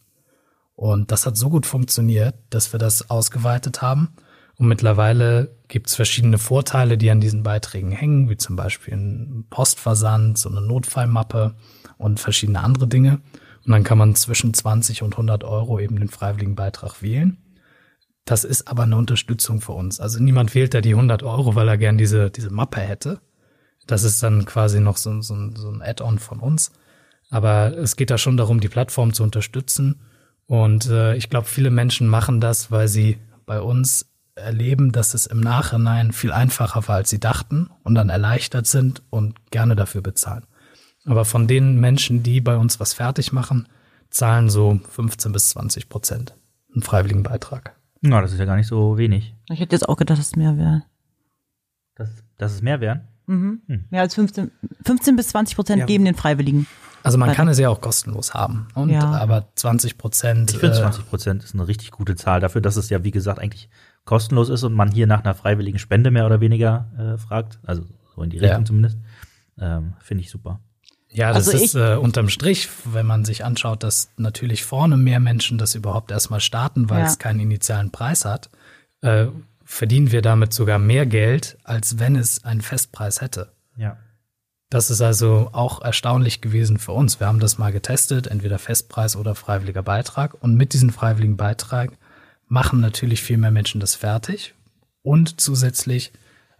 Und 0.77 1.13
das 1.13 1.27
hat 1.27 1.37
so 1.37 1.51
gut 1.51 1.67
funktioniert, 1.67 2.35
dass 2.51 2.73
wir 2.73 2.79
das 2.79 3.11
ausgeweitet 3.11 3.83
haben. 3.83 4.15
Und 4.57 4.67
mittlerweile 4.69 5.55
gibt's 5.69 5.95
verschiedene 5.95 6.39
Vorteile, 6.39 6.97
die 6.97 7.11
an 7.11 7.21
diesen 7.21 7.43
Beiträgen 7.43 7.93
hängen, 7.93 8.31
wie 8.31 8.37
zum 8.37 8.57
Beispiel 8.57 8.95
ein 8.95 9.47
Postversand, 9.51 10.39
so 10.39 10.49
eine 10.49 10.61
Notfallmappe 10.61 11.55
und 11.99 12.21
verschiedene 12.21 12.61
andere 12.61 12.87
Dinge. 12.87 13.21
Und 13.65 13.73
dann 13.73 13.85
kann 13.85 13.99
man 13.99 14.15
zwischen 14.15 14.53
20 14.53 15.03
und 15.03 15.15
100 15.15 15.45
Euro 15.45 15.81
eben 15.81 15.99
den 15.99 16.09
freiwilligen 16.09 16.55
Beitrag 16.55 17.03
wählen. 17.03 17.39
Das 18.25 18.45
ist 18.45 18.69
aber 18.69 18.85
eine 18.85 18.97
Unterstützung 18.97 19.61
für 19.61 19.73
uns. 19.73 20.01
Also 20.01 20.23
niemand 20.23 20.55
wählt 20.55 20.75
da 20.75 20.81
die 20.81 20.95
100 20.95 21.23
Euro, 21.23 21.55
weil 21.55 21.69
er 21.69 21.79
gern 21.79 21.99
diese, 21.99 22.31
diese 22.31 22.51
Mappe 22.51 22.81
hätte. 22.81 23.21
Das 23.87 24.03
ist 24.03 24.23
dann 24.23 24.45
quasi 24.47 24.81
noch 24.81 24.97
so, 24.97 25.21
so, 25.21 25.35
so 25.55 25.71
ein 25.71 25.83
Add-on 25.83 26.19
von 26.19 26.41
uns. 26.41 26.73
Aber 27.31 27.77
es 27.77 27.97
geht 27.97 28.11
da 28.11 28.19
schon 28.19 28.37
darum, 28.37 28.61
die 28.61 28.69
Plattform 28.69 29.13
zu 29.13 29.23
unterstützen. 29.23 30.01
Und 30.47 30.87
äh, 30.89 31.17
ich 31.17 31.31
glaube, 31.31 31.47
viele 31.47 31.71
Menschen 31.71 32.09
machen 32.09 32.41
das, 32.41 32.71
weil 32.71 32.89
sie 32.89 33.19
bei 33.47 33.61
uns 33.61 34.07
erleben, 34.35 34.93
dass 34.93 35.15
es 35.15 35.27
im 35.27 35.41
Nachhinein 35.41 36.13
viel 36.13 36.33
einfacher 36.33 36.87
war, 36.89 36.97
als 36.97 37.11
sie 37.11 37.21
dachten 37.21 37.71
und 37.83 37.95
dann 37.95 38.09
erleichtert 38.09 38.67
sind 38.67 39.03
und 39.11 39.51
gerne 39.51 39.77
dafür 39.77 40.03
bezahlen. 40.03 40.45
Aber 41.05 41.25
von 41.25 41.47
den 41.47 41.81
Menschen, 41.81 42.23
die 42.23 42.41
bei 42.41 42.57
uns 42.57 42.81
was 42.81 42.95
fertig 42.95 43.33
machen, 43.33 43.69
zahlen 44.11 44.49
so 44.49 44.81
15 44.91 45.33
bis 45.33 45.51
20 45.51 45.89
Prozent 45.89 46.35
einen 46.73 46.83
freiwilligen 46.83 47.23
Beitrag. 47.23 47.77
Na, 48.01 48.21
das 48.21 48.33
ist 48.33 48.39
ja 48.39 48.45
gar 48.45 48.57
nicht 48.57 48.67
so 48.67 48.99
wenig. 48.99 49.35
Ich 49.51 49.61
hätte 49.61 49.75
jetzt 49.75 49.89
auch 49.89 49.97
gedacht, 49.97 50.19
dass 50.19 50.27
es 50.27 50.37
mehr 50.37 50.57
wäre. 50.57 50.83
Dass, 51.95 52.11
dass 52.37 52.53
es 52.53 52.63
mehr 52.63 52.81
wären? 52.81 53.09
Mhm. 53.27 53.63
Hm. 53.67 53.85
Mehr 53.91 54.03
als 54.03 54.15
15, 54.15 54.51
15 54.85 55.17
bis 55.17 55.29
20 55.29 55.57
Prozent 55.57 55.81
ja. 55.81 55.87
geben 55.87 56.05
den 56.05 56.15
Freiwilligen. 56.15 56.67
Also 57.03 57.19
man 57.19 57.33
kann 57.33 57.49
es 57.49 57.59
ja 57.59 57.69
auch 57.69 57.81
kostenlos 57.81 58.33
haben. 58.33 58.69
Und, 58.75 58.89
ja. 58.89 59.03
Aber 59.03 59.49
20 59.55 59.99
Prozent. 59.99 60.53
Ich 60.53 60.59
finde 60.59 60.77
20 60.77 61.07
Prozent 61.09 61.45
ist 61.45 61.55
eine 61.55 61.69
richtig 61.69 61.91
gute 61.91 62.17
Zahl 62.17 62.41
dafür, 62.41 62.63
dass 62.63 62.77
es 62.77 62.89
ja, 62.89 63.05
wie 63.05 63.11
gesagt, 63.11 63.39
eigentlich 63.39 63.69
kostenlos 64.05 64.49
ist 64.49 64.63
und 64.65 64.73
man 64.73 64.91
hier 64.91 65.07
nach 65.07 65.23
einer 65.23 65.35
freiwilligen 65.35 65.79
Spende 65.79 66.11
mehr 66.11 66.25
oder 66.25 66.41
weniger 66.41 66.91
äh, 66.99 67.19
fragt. 67.19 67.59
Also 67.63 67.85
so 68.15 68.23
in 68.23 68.31
die 68.31 68.39
Richtung 68.39 68.61
ja. 68.61 68.65
zumindest. 68.65 68.99
Ähm, 69.59 69.95
finde 70.01 70.23
ich 70.23 70.31
super. 70.31 70.61
Ja, 71.15 71.33
das 71.33 71.49
also 71.49 71.65
ist 71.65 71.75
äh, 71.77 71.95
unterm 71.95 72.29
Strich, 72.29 72.69
wenn 72.85 73.07
man 73.07 73.25
sich 73.25 73.45
anschaut, 73.45 73.85
dass 73.85 74.11
natürlich 74.17 74.65
vorne 74.65 74.97
mehr 74.97 75.21
Menschen 75.21 75.59
das 75.59 75.77
überhaupt 75.77 76.11
erstmal 76.11 76.41
starten, 76.41 76.91
weil 76.91 77.01
ja. 77.01 77.07
es 77.07 77.19
keinen 77.19 77.39
initialen 77.39 77.93
Preis 77.93 78.25
hat, 78.25 78.51
äh, 79.01 79.27
verdienen 79.65 80.11
wir 80.11 80.23
damit 80.23 80.53
sogar 80.53 80.81
mehr 80.81 81.07
Geld, 81.07 81.57
als 81.63 82.01
wenn 82.01 82.17
es 82.17 82.45
einen 82.45 82.63
Festpreis 82.63 83.21
hätte. 83.21 83.53
Ja. 83.77 83.97
Das 84.71 84.91
ist 84.91 85.03
also 85.03 85.51
auch 85.53 85.83
erstaunlich 85.83 86.41
gewesen 86.41 86.79
für 86.79 86.91
uns. 86.91 87.21
Wir 87.21 87.29
haben 87.29 87.39
das 87.39 87.59
mal 87.59 87.71
getestet, 87.71 88.27
entweder 88.27 88.59
Festpreis 88.59 89.15
oder 89.15 89.37
freiwilliger 89.37 89.85
Beitrag. 89.85 90.35
Und 90.43 90.57
mit 90.57 90.73
diesem 90.73 90.91
freiwilligen 90.91 91.37
Beitrag 91.37 91.93
machen 92.49 92.81
natürlich 92.81 93.23
viel 93.23 93.37
mehr 93.37 93.53
Menschen 93.53 93.81
das 93.81 93.95
fertig. 93.95 94.55
Und 95.03 95.41
zusätzlich 95.41 96.13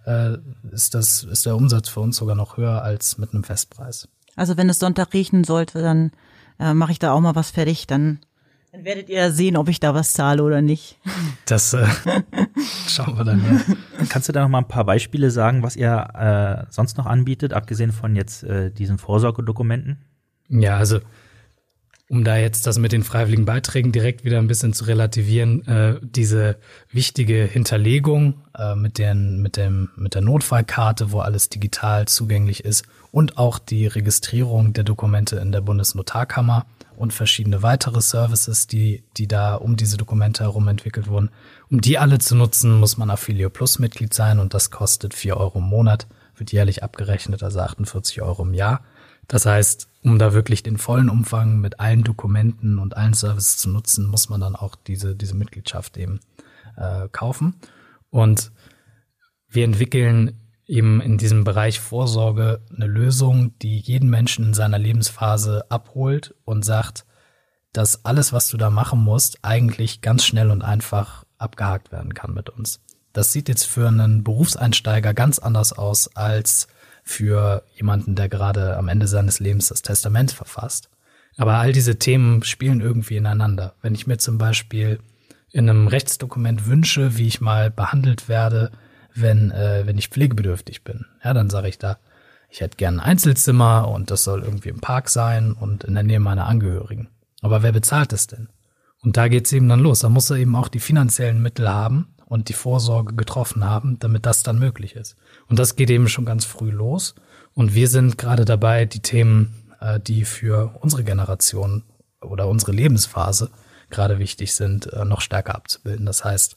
äh, 0.07 0.37
ist, 0.71 0.95
das, 0.95 1.25
ist 1.25 1.45
der 1.45 1.57
Umsatz 1.57 1.89
für 1.89 2.01
uns 2.01 2.17
sogar 2.17 2.37
noch 2.37 2.57
höher 2.57 2.83
als 2.83 3.19
mit 3.19 3.33
einem 3.33 3.43
Festpreis. 3.43 4.07
Also 4.37 4.57
wenn 4.57 4.69
es 4.69 4.79
Sonntag 4.79 5.15
regnen 5.15 5.45
sollte, 5.45 5.81
dann 5.81 6.13
äh, 6.59 6.75
mache 6.75 6.93
ich 6.93 6.99
da 6.99 7.13
auch 7.13 7.21
mal 7.21 7.35
was 7.35 7.51
fertig, 7.51 7.87
dann, 7.87 8.21
dann 8.73 8.85
werdet 8.85 9.09
ihr 9.09 9.31
sehen, 9.33 9.57
ob 9.57 9.69
ich 9.69 9.81
da 9.81 9.95
was 9.95 10.13
zahle 10.13 10.43
oder 10.43 10.63
nicht. 10.63 10.99
Das 11.47 11.75
äh, 11.75 11.87
schauen 12.89 13.19
wir 13.19 13.25
dann. 13.25 13.45
Ja. 13.45 14.07
Kannst 14.09 14.31
du 14.31 14.33
da 14.33 14.41
noch 14.41 14.49
mal 14.49 14.61
ein 14.61 14.69
paar 14.69 14.85
Beispiele 14.85 15.31
sagen, 15.31 15.63
was 15.63 15.77
ihr 15.77 16.09
äh, 16.15 16.73
sonst 16.73 16.97
noch 16.97 17.05
anbietet, 17.05 17.53
abgesehen 17.53 17.93
von 17.93 18.17
jetzt 18.17 18.45
äh, 18.45 18.71
diesen 18.71 18.97
Vorsorgedokumenten? 18.97 19.99
Ja, 20.49 20.79
also 20.79 21.01
um 22.09 22.23
da 22.23 22.37
jetzt 22.37 22.67
das 22.67 22.79
mit 22.79 22.93
den 22.93 23.03
freiwilligen 23.03 23.47
Beiträgen 23.47 23.91
direkt 23.91 24.25
wieder 24.25 24.39
ein 24.39 24.47
bisschen 24.47 24.75
zu 24.75 24.85
relativieren, 24.85 25.67
äh, 25.67 25.99
diese 26.03 26.57
wichtige 26.91 27.45
Hinterlegung 27.45 28.43
äh, 28.57 28.75
mit, 28.75 28.99
den, 28.99 29.41
mit, 29.41 29.57
dem, 29.57 29.91
mit 29.97 30.15
der 30.15 30.21
Notfallkarte, 30.21 31.13
wo 31.13 31.21
alles 31.21 31.49
digital 31.49 32.07
zugänglich 32.07 32.65
ist 32.65 32.85
und 33.11 33.39
auch 33.39 33.59
die 33.59 33.87
Registrierung 33.87 34.75
der 34.75 34.85
Dokumente 34.85 35.37
in 35.37 35.51
der 35.51 35.63
Bundesnotarkammer 35.63 36.67
und 36.97 37.13
verschiedene 37.13 37.63
weitere 37.63 38.03
Services, 38.03 38.67
die, 38.67 39.03
die 39.17 39.27
da 39.27 39.55
um 39.55 39.77
diese 39.77 39.97
Dokumente 39.97 40.45
herum 40.45 40.69
entwickelt 40.69 41.09
wurden. 41.09 41.31
Um 41.71 41.81
die 41.81 41.99
alle 41.99 42.19
zu 42.19 42.37
nutzen, 42.37 42.79
muss 42.79 42.99
man 42.99 43.11
Affilio 43.11 43.49
Plus 43.51 43.79
Mitglied 43.79 44.13
sein 44.13 44.41
und 44.41 44.53
das 44.53 44.71
kostet 44.71 45.15
vier 45.15 45.39
Euro 45.39 45.59
im 45.59 45.65
Monat, 45.65 46.07
wird 46.37 46.53
jährlich 46.53 46.83
abgerechnet, 46.83 47.43
also 47.43 47.61
48 47.61 48.21
Euro 48.21 48.43
im 48.43 48.53
Jahr. 48.53 48.83
Das 49.27 49.47
heißt, 49.47 49.89
um 50.05 50.19
da 50.19 50.35
wirklich 50.35 50.63
den 50.63 50.77
vollen 50.77 51.09
Umfang 51.09 51.61
mit 51.61 51.81
allen 51.81 52.05
Dokumenten 52.05 52.79
und 52.79 52.97
allen 52.97 53.15
Services 53.15 53.57
zu 53.57 53.71
nutzen, 53.71 54.07
muss 54.07 54.29
man 54.29 54.41
dann 54.41 54.55
auch 54.55 54.77
diese, 54.77 55.17
diese 55.17 55.35
Mitgliedschaft 55.35 55.97
eben 55.97 56.21
äh, 56.77 57.09
kaufen. 57.09 57.55
Und 58.11 58.53
wir 59.49 59.65
entwickeln 59.65 60.41
eben 60.67 61.01
in 61.01 61.17
diesem 61.17 61.45
Bereich 61.45 61.81
Vorsorge 61.81 62.61
eine 62.75 62.87
Lösung, 62.87 63.59
die 63.61 63.79
jeden 63.79 64.11
Menschen 64.11 64.47
in 64.47 64.55
seiner 64.55 64.79
Lebensphase 64.79 65.65
abholt 65.71 66.35
und 66.45 66.65
sagt, 66.65 67.07
dass 67.73 68.05
alles, 68.05 68.33
was 68.33 68.49
du 68.49 68.57
da 68.59 68.71
machen 68.71 69.01
musst, 69.01 69.39
eigentlich 69.43 70.03
ganz 70.03 70.25
schnell 70.25 70.51
und 70.51 70.63
einfach 70.63 71.25
abgehakt 71.39 71.93
werden 71.93 72.15
kann 72.15 72.35
mit 72.35 72.51
uns. 72.51 72.81
Das 73.15 73.33
sieht 73.33 73.49
jetzt 73.49 73.65
für 73.65 73.89
einen 73.89 74.23
Berufseinsteiger 74.23 75.15
ganz 75.15 75.39
anders 75.39 75.73
aus 75.73 76.15
als 76.15 76.69
für 77.05 77.63
jemanden, 77.75 78.17
der 78.17 78.29
gerade 78.29 78.77
am 78.77 78.89
Ende 78.89 79.07
seines 79.07 79.39
Lebens 79.39 79.69
das 79.69 79.83
Testament 79.83 80.33
verfasst. 80.33 80.89
Aber 81.37 81.55
all 81.55 81.73
diese 81.73 81.99
Themen 81.99 82.43
spielen 82.43 82.81
irgendwie 82.81 83.17
ineinander. 83.17 83.75
Wenn 83.83 83.95
ich 83.95 84.07
mir 84.07 84.19
zum 84.19 84.39
Beispiel 84.39 84.99
in 85.51 85.69
einem 85.69 85.87
Rechtsdokument 85.87 86.67
wünsche, 86.67 87.17
wie 87.17 87.27
ich 87.27 87.41
mal 87.41 87.71
behandelt 87.71 88.29
werde, 88.29 88.73
wenn, 89.15 89.51
äh, 89.51 89.83
wenn 89.87 89.99
ich 89.99 90.09
pflegebedürftig 90.09 90.83
bin, 90.83 91.07
ja, 91.23 91.35
dann 91.35 91.51
sage 91.51 91.69
ich 91.69 91.79
da, 91.79 91.99
ich 92.49 92.61
hätte 92.61 92.77
gern 92.77 93.01
ein 93.01 93.07
Einzelzimmer 93.07 93.89
und 93.89 94.11
das 94.11 94.25
soll 94.25 94.43
irgendwie 94.43 94.71
im 94.71 94.81
Park 94.81 95.11
sein 95.11 95.53
und 95.53 95.85
in 95.85 95.95
der 95.95 96.05
Nähe 96.05 96.21
meiner 96.21 96.47
Angehörigen. 96.47 97.09
Aber 97.43 97.63
wer 97.63 97.73
bezahlt 97.73 98.13
das 98.13 98.27
denn? 98.27 98.49
Und 99.03 99.17
da 99.17 99.29
geht's 99.29 99.53
eben 99.53 99.69
dann 99.69 99.81
los. 99.81 100.01
Da 100.01 100.09
muss 100.09 100.31
er 100.31 100.37
eben 100.37 100.57
auch 100.57 100.69
die 100.69 100.81
finanziellen 100.81 101.43
Mittel 101.43 101.69
haben 101.69 102.14
und 102.27 102.49
die 102.49 102.55
Vorsorge 102.55 103.15
getroffen 103.15 103.65
haben, 103.65 103.99
damit 103.99 104.27
das 104.27 104.43
dann 104.43 104.59
möglich 104.59 104.97
ist. 104.97 105.17
Und 105.49 105.59
das 105.59 105.77
geht 105.77 105.91
eben 105.91 106.09
schon 106.09 106.25
ganz 106.25 106.45
früh 106.45 106.71
los. 106.71 107.15
Und 107.55 107.75
wir 107.75 107.89
sind 107.89 108.19
gerade 108.19 108.45
dabei, 108.45 108.85
die 108.87 109.01
Themen 109.01 109.65
äh, 109.85 110.01
die 110.01 110.25
für 110.25 110.75
unsere 110.81 111.05
Generation 111.05 111.85
oder 112.21 112.49
unsere 112.49 112.73
Lebensphase 112.73 113.51
gerade 113.91 114.19
wichtig 114.19 114.55
sind, 114.55 114.93
äh, 114.93 115.05
noch 115.05 115.21
stärker 115.21 115.55
abzubilden. 115.55 116.07
Das 116.07 116.25
heißt, 116.25 116.57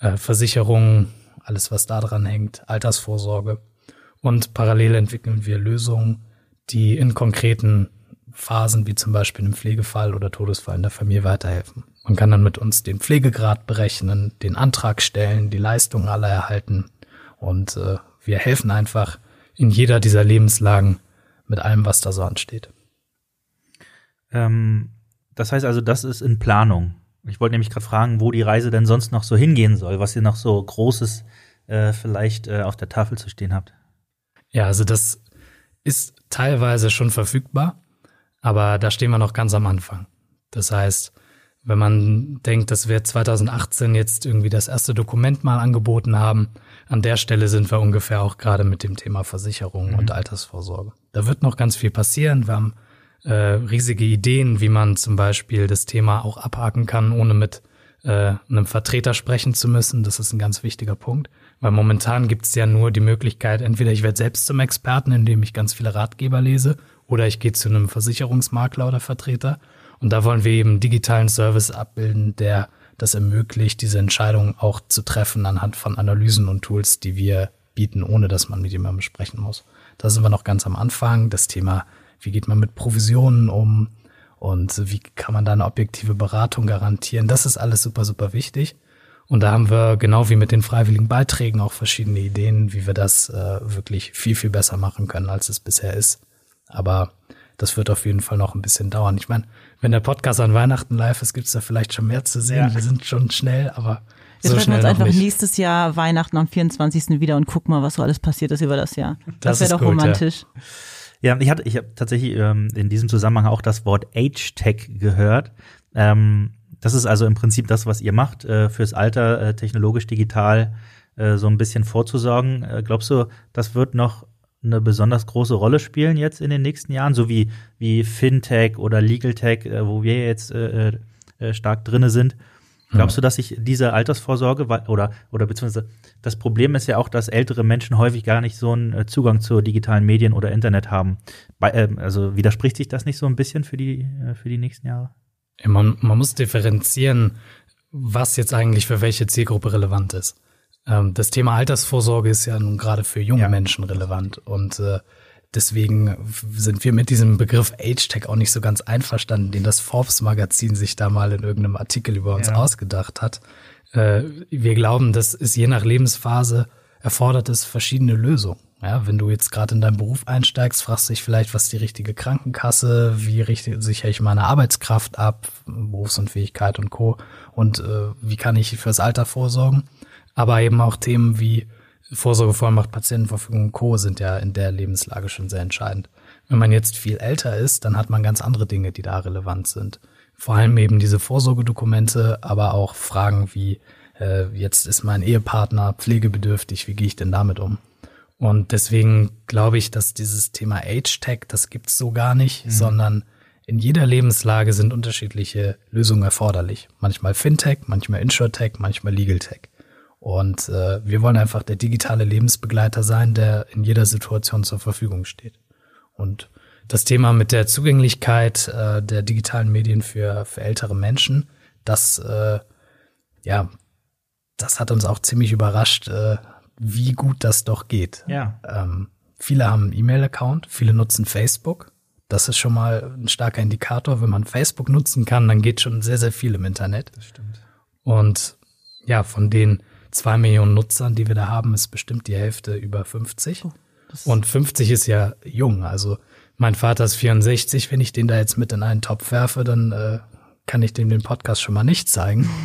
äh, 0.00 0.16
Versicherungen, 0.16 1.12
alles 1.42 1.70
was 1.70 1.86
da 1.86 2.00
dran 2.00 2.26
hängt, 2.26 2.68
Altersvorsorge. 2.68 3.62
Und 4.20 4.54
parallel 4.54 4.96
entwickeln 4.96 5.46
wir 5.46 5.58
Lösungen, 5.58 6.24
die 6.70 6.98
in 6.98 7.14
konkreten 7.14 7.90
Phasen, 8.32 8.86
wie 8.86 8.96
zum 8.96 9.12
Beispiel 9.12 9.46
im 9.46 9.54
Pflegefall 9.54 10.14
oder 10.14 10.30
Todesfall 10.30 10.76
in 10.76 10.82
der 10.82 10.90
Familie 10.90 11.24
weiterhelfen. 11.24 11.84
Man 12.06 12.14
kann 12.14 12.30
dann 12.30 12.44
mit 12.44 12.56
uns 12.56 12.84
den 12.84 13.00
Pflegegrad 13.00 13.66
berechnen, 13.66 14.32
den 14.40 14.54
Antrag 14.54 15.02
stellen, 15.02 15.50
die 15.50 15.58
Leistungen 15.58 16.06
alle 16.06 16.28
erhalten 16.28 16.84
und 17.38 17.76
äh, 17.76 17.96
wir 18.22 18.38
helfen 18.38 18.70
einfach 18.70 19.18
in 19.56 19.70
jeder 19.70 19.98
dieser 19.98 20.22
Lebenslagen 20.22 21.00
mit 21.48 21.58
allem, 21.58 21.84
was 21.84 22.00
da 22.00 22.12
so 22.12 22.22
ansteht. 22.22 22.70
Ähm, 24.30 24.90
das 25.34 25.50
heißt 25.50 25.64
also, 25.64 25.80
das 25.80 26.04
ist 26.04 26.20
in 26.20 26.38
Planung. 26.38 26.94
Ich 27.24 27.40
wollte 27.40 27.54
nämlich 27.54 27.70
gerade 27.70 27.84
fragen, 27.84 28.20
wo 28.20 28.30
die 28.30 28.42
Reise 28.42 28.70
denn 28.70 28.86
sonst 28.86 29.10
noch 29.10 29.24
so 29.24 29.36
hingehen 29.36 29.76
soll, 29.76 29.98
was 29.98 30.14
ihr 30.14 30.22
noch 30.22 30.36
so 30.36 30.62
Großes 30.62 31.24
äh, 31.66 31.92
vielleicht 31.92 32.46
äh, 32.46 32.62
auf 32.62 32.76
der 32.76 32.88
Tafel 32.88 33.18
zu 33.18 33.28
stehen 33.28 33.52
habt. 33.52 33.74
Ja, 34.50 34.66
also 34.66 34.84
das 34.84 35.24
ist 35.82 36.14
teilweise 36.30 36.88
schon 36.90 37.10
verfügbar, 37.10 37.82
aber 38.42 38.78
da 38.78 38.92
stehen 38.92 39.10
wir 39.10 39.18
noch 39.18 39.32
ganz 39.32 39.54
am 39.54 39.66
Anfang. 39.66 40.06
Das 40.52 40.70
heißt, 40.70 41.12
wenn 41.66 41.78
man 41.78 42.40
denkt, 42.46 42.70
dass 42.70 42.88
wir 42.88 43.02
2018 43.02 43.94
jetzt 43.96 44.24
irgendwie 44.24 44.48
das 44.48 44.68
erste 44.68 44.94
Dokument 44.94 45.42
mal 45.42 45.58
angeboten 45.58 46.16
haben, 46.16 46.48
an 46.88 47.02
der 47.02 47.16
Stelle 47.16 47.48
sind 47.48 47.70
wir 47.70 47.80
ungefähr 47.80 48.22
auch 48.22 48.38
gerade 48.38 48.62
mit 48.62 48.84
dem 48.84 48.96
Thema 48.96 49.24
Versicherung 49.24 49.90
mhm. 49.90 49.98
und 49.98 50.10
Altersvorsorge. 50.12 50.92
Da 51.10 51.26
wird 51.26 51.42
noch 51.42 51.56
ganz 51.56 51.74
viel 51.74 51.90
passieren. 51.90 52.46
Wir 52.46 52.54
haben 52.54 52.74
äh, 53.24 53.32
riesige 53.32 54.04
Ideen, 54.04 54.60
wie 54.60 54.68
man 54.68 54.96
zum 54.96 55.16
Beispiel 55.16 55.66
das 55.66 55.86
Thema 55.86 56.24
auch 56.24 56.36
abhaken 56.36 56.86
kann, 56.86 57.10
ohne 57.10 57.34
mit 57.34 57.62
äh, 58.04 58.34
einem 58.48 58.66
Vertreter 58.66 59.12
sprechen 59.12 59.52
zu 59.52 59.66
müssen. 59.66 60.04
Das 60.04 60.20
ist 60.20 60.32
ein 60.32 60.38
ganz 60.38 60.62
wichtiger 60.62 60.94
Punkt, 60.94 61.28
weil 61.60 61.72
momentan 61.72 62.28
gibt 62.28 62.46
es 62.46 62.54
ja 62.54 62.66
nur 62.66 62.92
die 62.92 63.00
Möglichkeit, 63.00 63.60
entweder 63.60 63.90
ich 63.90 64.04
werde 64.04 64.16
selbst 64.16 64.46
zum 64.46 64.60
Experten, 64.60 65.10
indem 65.10 65.42
ich 65.42 65.52
ganz 65.52 65.74
viele 65.74 65.96
Ratgeber 65.96 66.40
lese, 66.40 66.76
oder 67.08 67.26
ich 67.26 67.40
gehe 67.40 67.52
zu 67.52 67.68
einem 67.68 67.88
Versicherungsmakler 67.88 68.86
oder 68.86 69.00
Vertreter. 69.00 69.58
Und 70.00 70.10
da 70.10 70.24
wollen 70.24 70.44
wir 70.44 70.52
eben 70.52 70.80
digitalen 70.80 71.28
Service 71.28 71.70
abbilden, 71.70 72.36
der 72.36 72.68
das 72.98 73.14
ermöglicht, 73.14 73.82
diese 73.82 73.98
Entscheidung 73.98 74.54
auch 74.58 74.80
zu 74.88 75.02
treffen 75.02 75.46
anhand 75.46 75.76
von 75.76 75.98
Analysen 75.98 76.48
und 76.48 76.62
Tools, 76.62 77.00
die 77.00 77.16
wir 77.16 77.50
bieten, 77.74 78.02
ohne 78.02 78.28
dass 78.28 78.48
man 78.48 78.62
mit 78.62 78.72
jemandem 78.72 79.02
sprechen 79.02 79.40
muss. 79.40 79.64
Da 79.98 80.10
sind 80.10 80.22
wir 80.22 80.30
noch 80.30 80.44
ganz 80.44 80.66
am 80.66 80.76
Anfang. 80.76 81.30
Das 81.30 81.46
Thema, 81.46 81.86
wie 82.20 82.30
geht 82.30 82.48
man 82.48 82.58
mit 82.58 82.74
Provisionen 82.74 83.48
um 83.48 83.88
und 84.38 84.90
wie 84.90 85.00
kann 85.00 85.34
man 85.34 85.44
da 85.44 85.52
eine 85.52 85.64
objektive 85.64 86.14
Beratung 86.14 86.66
garantieren, 86.66 87.28
das 87.28 87.46
ist 87.46 87.56
alles 87.56 87.82
super, 87.82 88.04
super 88.04 88.32
wichtig. 88.32 88.76
Und 89.28 89.40
da 89.40 89.50
haben 89.50 89.70
wir 89.70 89.96
genau 89.96 90.28
wie 90.28 90.36
mit 90.36 90.52
den 90.52 90.62
freiwilligen 90.62 91.08
Beiträgen 91.08 91.60
auch 91.60 91.72
verschiedene 91.72 92.20
Ideen, 92.20 92.72
wie 92.72 92.86
wir 92.86 92.94
das 92.94 93.28
äh, 93.28 93.58
wirklich 93.62 94.12
viel, 94.12 94.36
viel 94.36 94.50
besser 94.50 94.76
machen 94.76 95.08
können, 95.08 95.30
als 95.30 95.48
es 95.48 95.58
bisher 95.58 95.94
ist. 95.94 96.20
Aber 96.68 97.12
das 97.56 97.76
wird 97.76 97.90
auf 97.90 98.04
jeden 98.06 98.20
Fall 98.20 98.38
noch 98.38 98.54
ein 98.54 98.62
bisschen 98.62 98.90
dauern. 98.90 99.16
Ich 99.16 99.28
meine, 99.28 99.44
wenn 99.80 99.92
der 99.92 100.00
Podcast 100.00 100.40
an 100.40 100.54
Weihnachten 100.54 100.96
live 100.96 101.22
ist, 101.22 101.32
gibt 101.32 101.46
es 101.46 101.52
da 101.52 101.60
vielleicht 101.60 101.92
schon 101.92 102.06
mehr 102.06 102.24
zu 102.24 102.40
sehen. 102.40 102.68
Ja. 102.68 102.74
Wir 102.74 102.82
sind 102.82 103.04
schon 103.04 103.30
schnell, 103.30 103.70
aber 103.70 104.02
wir 104.42 104.50
so 104.50 104.56
treffen 104.56 104.74
uns 104.74 104.84
einfach 104.84 105.06
nicht. 105.06 105.18
nächstes 105.18 105.56
Jahr 105.56 105.96
Weihnachten 105.96 106.36
am 106.36 106.48
24. 106.48 107.20
wieder 107.20 107.36
und 107.36 107.46
gucken 107.46 107.72
mal, 107.72 107.82
was 107.82 107.94
so 107.94 108.02
alles 108.02 108.18
passiert 108.18 108.50
ist 108.52 108.60
über 108.60 108.76
das 108.76 108.96
Jahr. 108.96 109.18
Das, 109.40 109.58
Das 109.58 109.60
wäre 109.60 109.70
doch 109.70 109.78
gut, 109.78 109.88
romantisch. 109.88 110.44
Ja, 111.22 111.38
ich 111.40 111.48
hatte, 111.48 111.62
ich 111.62 111.76
habe 111.76 111.94
tatsächlich 111.94 112.36
ähm, 112.36 112.68
in 112.74 112.88
diesem 112.88 113.08
Zusammenhang 113.08 113.46
auch 113.46 113.62
das 113.62 113.86
Wort 113.86 114.06
Age-Tech 114.14 114.90
gehört. 114.98 115.52
Ähm, 115.94 116.52
das 116.80 116.92
ist 116.92 117.06
also 117.06 117.26
im 117.26 117.34
Prinzip 117.34 117.66
das, 117.68 117.86
was 117.86 118.00
ihr 118.02 118.12
macht, 118.12 118.44
äh, 118.44 118.68
fürs 118.68 118.92
Alter 118.92 119.40
äh, 119.40 119.56
technologisch 119.56 120.06
digital 120.06 120.74
äh, 121.16 121.36
so 121.36 121.46
ein 121.46 121.56
bisschen 121.56 121.84
vorzusorgen. 121.84 122.62
Äh, 122.62 122.82
glaubst 122.84 123.08
du, 123.10 123.26
das 123.54 123.74
wird 123.74 123.94
noch 123.94 124.26
eine 124.66 124.80
besonders 124.80 125.26
große 125.26 125.54
Rolle 125.54 125.78
spielen 125.78 126.16
jetzt 126.16 126.40
in 126.40 126.50
den 126.50 126.62
nächsten 126.62 126.92
Jahren, 126.92 127.14
so 127.14 127.28
wie, 127.28 127.50
wie 127.78 128.04
Fintech 128.04 128.78
oder 128.78 129.00
Legal 129.00 129.34
Tech, 129.34 129.64
äh, 129.66 129.86
wo 129.86 130.02
wir 130.02 130.26
jetzt 130.26 130.50
äh, 130.50 130.98
äh, 131.38 131.54
stark 131.54 131.84
drinne 131.84 132.10
sind? 132.10 132.36
Glaubst 132.90 133.16
du, 133.16 133.20
dass 133.20 133.34
sich 133.34 133.56
diese 133.58 133.92
Altersvorsorge 133.92 134.66
oder 134.86 135.10
oder 135.32 135.46
beziehungsweise 135.46 135.88
das 136.22 136.36
Problem 136.36 136.74
ist 136.76 136.86
ja 136.86 136.98
auch, 136.98 137.08
dass 137.08 137.28
ältere 137.28 137.64
Menschen 137.64 137.98
häufig 137.98 138.22
gar 138.22 138.40
nicht 138.40 138.56
so 138.56 138.72
einen 138.72 138.92
äh, 138.92 139.06
Zugang 139.06 139.40
zu 139.40 139.60
digitalen 139.60 140.04
Medien 140.04 140.32
oder 140.32 140.52
Internet 140.52 140.90
haben. 140.90 141.18
Bei, 141.58 141.72
ähm, 141.72 141.98
also 141.98 142.36
widerspricht 142.36 142.76
sich 142.76 142.86
das 142.86 143.04
nicht 143.04 143.18
so 143.18 143.26
ein 143.26 143.34
bisschen 143.34 143.64
für 143.64 143.76
die 143.76 144.02
äh, 144.02 144.34
für 144.34 144.48
die 144.48 144.58
nächsten 144.58 144.86
Jahre? 144.86 145.10
Ja, 145.60 145.68
man, 145.68 145.96
man 146.00 146.16
muss 146.16 146.34
differenzieren, 146.34 147.32
was 147.90 148.36
jetzt 148.36 148.54
eigentlich 148.54 148.86
für 148.86 149.00
welche 149.00 149.26
Zielgruppe 149.26 149.72
relevant 149.72 150.14
ist. 150.14 150.40
Ähm, 150.86 151.14
das 151.14 151.30
Thema 151.30 151.54
Altersvorsorge 151.56 152.28
ist 152.30 152.44
ja 152.46 152.58
nun 152.58 152.78
gerade 152.78 153.04
für 153.04 153.20
junge 153.20 153.42
Ja. 153.42 153.48
Menschen 153.48 153.84
relevant 153.84 154.38
und 154.38 154.78
äh, 154.78 154.98
deswegen 155.54 156.16
sind 156.52 156.84
wir 156.84 156.92
mit 156.92 157.10
diesem 157.10 157.38
Begriff 157.38 157.72
Age-Tech 157.80 158.28
auch 158.28 158.36
nicht 158.36 158.52
so 158.52 158.60
ganz 158.60 158.80
einverstanden, 158.82 159.50
den 159.50 159.62
das 159.64 159.80
Forbes-Magazin 159.80 160.74
sich 160.74 160.96
da 160.96 161.08
mal 161.10 161.32
in 161.32 161.42
irgendeinem 161.42 161.76
Artikel 161.76 162.16
über 162.16 162.34
uns 162.34 162.48
Ja. 162.48 162.54
ausgedacht 162.54 163.22
hat. 163.22 163.40
Äh, 163.92 164.22
wir 164.50 164.74
glauben, 164.74 165.12
dass 165.12 165.34
es 165.34 165.56
je 165.56 165.66
nach 165.66 165.84
Lebensphase 165.84 166.68
erfordert 167.00 167.48
es 167.48 167.64
verschiedene 167.64 168.14
Lösungen. 168.14 168.60
Ja, 168.82 169.06
wenn 169.06 169.16
du 169.16 169.30
jetzt 169.30 169.50
gerade 169.52 169.74
in 169.74 169.80
deinen 169.80 169.96
Beruf 169.96 170.26
einsteigst, 170.28 170.82
fragst 170.82 171.08
du 171.08 171.14
dich 171.14 171.22
vielleicht, 171.22 171.54
was 171.54 171.64
ist 171.64 171.72
die 171.72 171.76
richtige 171.78 172.12
Krankenkasse, 172.12 173.14
wie 173.16 173.40
richte, 173.40 173.80
sichere 173.80 174.10
ich 174.10 174.20
meine 174.20 174.44
Arbeitskraft 174.44 175.18
ab, 175.18 175.48
Berufsunfähigkeit 175.64 176.78
und 176.78 176.90
Co. 176.90 177.16
Und 177.52 177.78
äh, 177.78 178.08
wie 178.20 178.36
kann 178.36 178.54
ich 178.56 178.76
fürs 178.76 179.00
Alter 179.00 179.24
vorsorgen? 179.24 179.84
Aber 180.36 180.60
eben 180.60 180.80
auch 180.80 180.96
Themen 180.96 181.40
wie 181.40 181.66
Vorsorgevollmacht, 182.12 182.92
Patientenverfügung 182.92 183.64
und 183.64 183.72
Co. 183.72 183.96
sind 183.96 184.20
ja 184.20 184.36
in 184.36 184.52
der 184.52 184.70
Lebenslage 184.70 185.28
schon 185.28 185.48
sehr 185.48 185.60
entscheidend. 185.60 186.08
Wenn 186.48 186.58
man 186.58 186.70
jetzt 186.70 186.96
viel 186.96 187.16
älter 187.16 187.56
ist, 187.56 187.84
dann 187.84 187.96
hat 187.96 188.10
man 188.10 188.22
ganz 188.22 188.40
andere 188.40 188.66
Dinge, 188.66 188.92
die 188.92 189.02
da 189.02 189.18
relevant 189.18 189.66
sind. 189.66 189.98
Vor 190.34 190.54
allem 190.54 190.76
eben 190.78 191.00
diese 191.00 191.18
Vorsorgedokumente, 191.18 192.38
aber 192.42 192.74
auch 192.74 192.94
Fragen 192.94 193.48
wie, 193.54 193.80
äh, 194.20 194.44
jetzt 194.52 194.86
ist 194.86 195.02
mein 195.02 195.22
Ehepartner 195.22 195.94
pflegebedürftig, 195.94 196.86
wie 196.86 196.94
gehe 196.94 197.08
ich 197.08 197.16
denn 197.16 197.32
damit 197.32 197.58
um? 197.58 197.78
Und 198.38 198.72
deswegen 198.72 199.30
glaube 199.46 199.78
ich, 199.78 199.90
dass 199.90 200.12
dieses 200.12 200.52
Thema 200.52 200.82
Age-Tech, 200.84 201.40
das 201.48 201.70
gibt's 201.70 201.96
so 201.96 202.12
gar 202.12 202.34
nicht, 202.34 202.70
sondern 202.70 203.24
in 203.64 203.78
jeder 203.78 204.06
Lebenslage 204.06 204.74
sind 204.74 204.92
unterschiedliche 204.92 205.78
Lösungen 205.90 206.22
erforderlich. 206.22 206.88
Manchmal 207.00 207.34
Fintech, 207.34 207.78
manchmal 207.86 208.20
Insurtech, 208.20 208.74
manchmal 208.78 209.14
Legal-Tech. 209.14 209.70
Und 210.26 210.68
äh, 210.70 211.06
wir 211.06 211.22
wollen 211.22 211.36
einfach 211.36 211.62
der 211.62 211.76
digitale 211.76 212.24
Lebensbegleiter 212.24 213.04
sein, 213.04 213.32
der 213.32 213.68
in 213.70 213.84
jeder 213.84 214.06
Situation 214.06 214.64
zur 214.64 214.80
Verfügung 214.80 215.24
steht. 215.24 215.60
Und 216.14 216.50
das 216.88 217.04
Thema 217.04 217.32
mit 217.32 217.52
der 217.52 217.68
Zugänglichkeit 217.68 218.66
äh, 218.66 219.04
der 219.04 219.22
digitalen 219.22 219.70
Medien 219.70 220.02
für, 220.02 220.44
für 220.44 220.62
ältere 220.62 220.96
Menschen, 220.96 221.48
das, 221.84 222.18
äh, 222.18 222.58
ja, 223.44 223.70
das 224.56 224.80
hat 224.80 224.90
uns 224.90 225.04
auch 225.04 225.20
ziemlich 225.20 225.52
überrascht, 225.52 226.08
äh, 226.08 226.38
wie 226.76 227.12
gut 227.12 227.44
das 227.44 227.62
doch 227.62 227.86
geht. 227.86 228.24
Ja. 228.26 228.58
Ähm, 228.66 229.10
viele 229.38 229.70
haben 229.70 229.84
einen 229.84 229.92
E-Mail-Account, 229.92 230.66
viele 230.68 230.92
nutzen 230.92 231.24
Facebook. 231.24 231.92
Das 232.26 232.48
ist 232.48 232.58
schon 232.58 232.74
mal 232.74 233.14
ein 233.16 233.28
starker 233.28 233.62
Indikator. 233.62 234.20
Wenn 234.20 234.30
man 234.30 234.42
Facebook 234.42 234.88
nutzen 234.88 235.24
kann, 235.24 235.46
dann 235.46 235.62
geht 235.62 235.82
schon 235.82 236.02
sehr, 236.02 236.18
sehr 236.18 236.32
viel 236.32 236.56
im 236.56 236.64
Internet. 236.64 237.12
Das 237.14 237.26
stimmt. 237.26 237.64
Und 238.02 238.56
ja, 239.04 239.22
von 239.22 239.50
den 239.50 239.84
zwei 240.16 240.38
Millionen 240.38 240.74
Nutzern, 240.74 241.14
die 241.14 241.28
wir 241.28 241.34
da 241.34 241.48
haben, 241.48 241.74
ist 241.74 241.88
bestimmt 241.88 242.26
die 242.26 242.36
Hälfte 242.36 242.74
über 242.74 243.04
50. 243.04 243.64
Oh, 243.64 243.72
Und 244.24 244.46
50 244.46 244.90
ist 244.90 245.06
ja 245.06 245.34
jung. 245.44 245.84
Also 245.84 246.18
mein 246.56 246.74
Vater 246.74 247.04
ist 247.04 247.14
64. 247.16 247.90
Wenn 247.92 248.00
ich 248.00 248.12
den 248.12 248.28
da 248.28 248.36
jetzt 248.36 248.56
mit 248.56 248.72
in 248.72 248.82
einen 248.82 249.02
Topf 249.02 249.30
werfe, 249.30 249.64
dann 249.64 249.92
äh, 249.92 250.18
kann 250.66 250.82
ich 250.82 250.92
dem 250.92 251.08
den 251.08 251.22
Podcast 251.22 251.62
schon 251.62 251.74
mal 251.74 251.84
nicht 251.84 252.08
zeigen. 252.08 252.48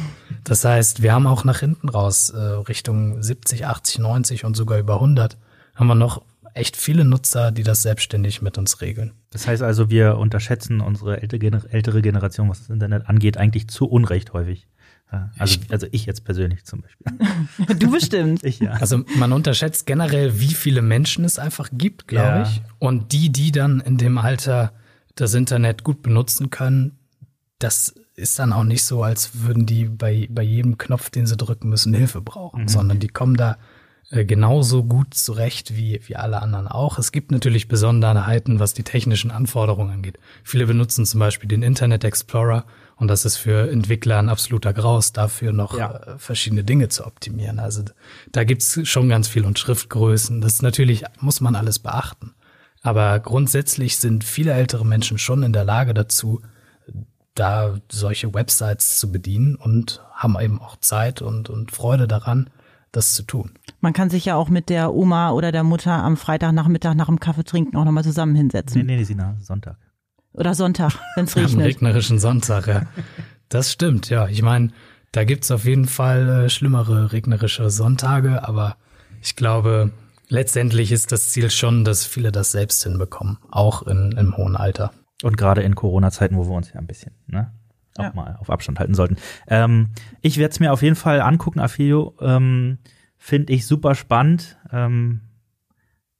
Das 0.44 0.66
heißt, 0.66 1.04
wir 1.04 1.14
haben 1.14 1.28
auch 1.28 1.44
nach 1.44 1.60
hinten 1.60 1.88
raus 1.88 2.32
äh, 2.32 2.40
Richtung 2.40 3.22
70, 3.22 3.68
80, 3.68 4.00
90 4.00 4.44
und 4.44 4.58
sogar 4.58 4.80
über 4.80 4.96
100 4.96 5.38
haben 5.76 5.86
wir 5.86 5.94
noch 5.94 6.24
echt 6.56 6.76
viele 6.78 7.06
Nutzer, 7.06 7.52
die 7.52 7.62
das 7.62 7.84
selbstständig 7.84 8.42
mit 8.42 8.58
uns 8.58 8.82
regeln. 8.82 9.14
Das 9.30 9.46
heißt 9.46 9.62
also, 9.62 9.92
wir 9.92 10.18
unterschätzen 10.18 10.82
unsere 10.82 11.22
ältere 11.22 12.02
Generation, 12.02 12.50
was 12.50 12.60
das 12.60 12.70
Internet 12.70 13.08
angeht, 13.08 13.38
eigentlich 13.38 13.68
zu 13.68 13.88
Unrecht 13.88 14.34
häufig. 14.34 14.68
Also, 15.38 15.60
also 15.70 15.88
ich 15.92 16.06
jetzt 16.06 16.24
persönlich 16.24 16.64
zum 16.66 16.82
Beispiel. 16.82 17.76
Du 17.80 17.92
bestimmt. 17.92 18.44
Ich 18.44 18.60
ja. 18.60 18.72
Also 18.72 19.04
man 19.18 19.34
unterschätzt 19.34 19.86
generell, 19.86 20.40
wie 20.40 20.54
viele 20.54 20.82
Menschen 20.82 21.26
es 21.26 21.38
einfach 21.38 21.70
gibt, 21.74 22.08
glaube 22.08 22.28
Ja. 22.28 22.42
ich. 22.44 22.62
Und 22.80 23.12
die, 23.12 23.30
die 23.30 23.52
dann 23.52 23.80
in 23.82 23.98
dem 23.98 24.18
Alter 24.18 24.72
das 25.16 25.34
Internet 25.34 25.84
gut 25.84 26.02
benutzen 26.02 26.50
können, 26.50 26.98
das 27.60 27.94
ist 28.16 28.40
dann 28.40 28.54
auch 28.54 28.64
nicht 28.64 28.84
so, 28.84 29.04
als 29.04 29.44
würden 29.44 29.66
die 29.66 29.86
bei, 29.86 30.28
bei 30.32 30.44
jedem 30.44 30.78
Knopf, 30.78 31.10
den 31.10 31.26
sie 31.26 31.38
drücken 31.38 31.70
müssen, 31.70 31.94
Hilfe 31.94 32.22
brauchen, 32.22 32.68
sondern 32.68 33.00
die 33.00 33.08
kommen 33.08 33.36
da 33.36 33.58
äh, 34.10 34.26
genauso 34.26 34.84
gut 34.84 35.14
zurecht 35.14 35.76
wie, 35.76 36.00
wie 36.08 36.16
alle 36.16 36.42
anderen 36.42 36.68
auch. 36.68 36.98
Es 37.00 37.12
gibt 37.12 37.32
natürlich 37.32 37.68
Besonderheiten, 37.68 38.60
was 38.60 38.74
die 38.74 38.84
technischen 38.84 39.32
Anforderungen 39.32 39.92
angeht. 39.92 40.18
Viele 40.44 40.68
benutzen 40.68 41.06
zum 41.06 41.20
Beispiel 41.20 41.48
den 41.50 41.64
Internet 41.64 42.04
Explorer 42.04 42.66
und 43.02 43.08
das 43.10 43.26
ist 43.26 43.36
für 43.38 43.70
Entwickler 43.72 44.20
ein 44.20 44.30
absoluter 44.30 44.72
Graus, 44.74 45.12
dafür 45.12 45.52
noch 45.52 45.78
Ja. 45.78 45.92
äh, 45.92 46.18
verschiedene 46.20 46.64
Dinge 46.64 46.88
zu 46.88 47.06
optimieren. 47.06 47.60
Also 47.60 47.84
da 48.32 48.44
gibt's 48.46 48.80
schon 48.88 49.10
ganz 49.10 49.28
viel 49.28 49.44
und 49.44 49.60
Schriftgrößen. 49.60 50.40
Das 50.40 50.62
natürlich, 50.62 51.04
muss 51.20 51.42
man 51.42 51.56
alles 51.56 51.80
beachten. 51.80 52.34
Aber 52.84 53.20
grundsätzlich 53.20 53.98
sind 53.98 54.24
viele 54.24 54.54
ältere 54.54 54.86
Menschen 54.86 55.18
schon 55.18 55.44
in 55.44 55.52
der 55.52 55.66
Lage 55.66 55.94
dazu, 55.94 56.42
da 57.36 57.76
solche 57.92 58.34
Websites 58.34 59.00
zu 59.00 59.12
bedienen 59.12 59.56
und 59.56 60.02
haben 60.14 60.38
eben 60.40 60.62
auch 60.62 60.78
Zeit 60.78 61.22
und, 61.22 61.50
und 61.50 61.72
Freude 61.72 62.08
daran, 62.08 62.50
das 62.92 63.14
zu 63.14 63.24
tun. 63.24 63.52
Man 63.80 63.94
kann 63.94 64.10
sich 64.10 64.26
ja 64.26 64.36
auch 64.36 64.50
mit 64.50 64.70
der 64.70 64.94
Oma 64.94 65.32
oder 65.32 65.52
der 65.52 65.64
Mutter 65.64 65.92
am 66.04 66.18
Freitagnachmittag 66.18 66.94
nach 66.96 67.06
dem 67.08 67.20
Kaffee 67.20 67.44
trinken 67.46 67.78
auch 67.78 67.86
nochmal 67.86 68.04
zusammen 68.04 68.34
Nee, 68.34 68.40
hinsetzen. 68.40 68.86
nee, 68.86 69.04
Sina, 69.04 69.36
Sonntag. 69.42 69.78
Oder 70.34 70.54
Sonntag, 70.56 70.94
wenn 71.16 71.26
es 71.26 71.36
Am 71.36 71.44
regnet. 71.44 71.66
regnerischen 71.66 72.20
Sonntag, 72.20 72.68
ja. 72.68 72.84
Das 73.50 73.72
stimmt, 73.72 74.10
ja. 74.10 74.28
Ich 74.28 74.42
meine, 74.42 74.70
da 75.12 75.24
gibt's 75.26 75.52
auf 75.52 75.66
jeden 75.66 75.88
Fall 75.88 76.46
äh, 76.46 76.50
schlimmere 76.50 77.12
regnerische 77.12 77.70
Sonntage, 77.70 78.48
aber 78.48 78.78
ich 79.22 79.36
glaube, 79.36 79.92
letztendlich 80.30 80.92
ist 80.94 81.12
das 81.12 81.30
Ziel 81.32 81.50
schon, 81.52 81.84
dass 81.84 82.06
viele 82.06 82.32
das 82.32 82.52
selbst 82.54 82.82
hinbekommen, 82.84 83.38
auch 83.52 83.84
in, 83.84 84.14
im 84.14 84.38
hohen 84.38 84.56
Alter. 84.56 84.92
Und 85.22 85.38
gerade 85.38 85.62
in 85.64 85.76
Corona-Zeiten, 85.76 86.38
wo 86.38 86.46
wir 86.48 86.56
uns 86.56 86.72
ja 86.74 86.80
ein 86.80 86.88
bisschen 86.88 87.12
ne, 87.28 87.52
auch 87.98 88.06
Ja. 88.06 88.14
mal 88.14 88.38
auf 88.40 88.50
Abstand 88.50 88.80
halten 88.80 88.94
sollten. 88.94 89.18
Ähm, 89.48 89.90
ich 90.22 90.38
werde 90.38 90.54
es 90.54 90.60
mir 90.62 90.72
auf 90.72 90.82
jeden 90.82 90.96
Fall 90.96 91.20
angucken, 91.22 91.60
Affilio. 91.60 92.16
Ähm, 92.22 92.78
Finde 93.18 93.54
ich 93.54 93.68
super 93.68 93.94
spannend. 93.94 94.58
Ähm, 94.72 95.22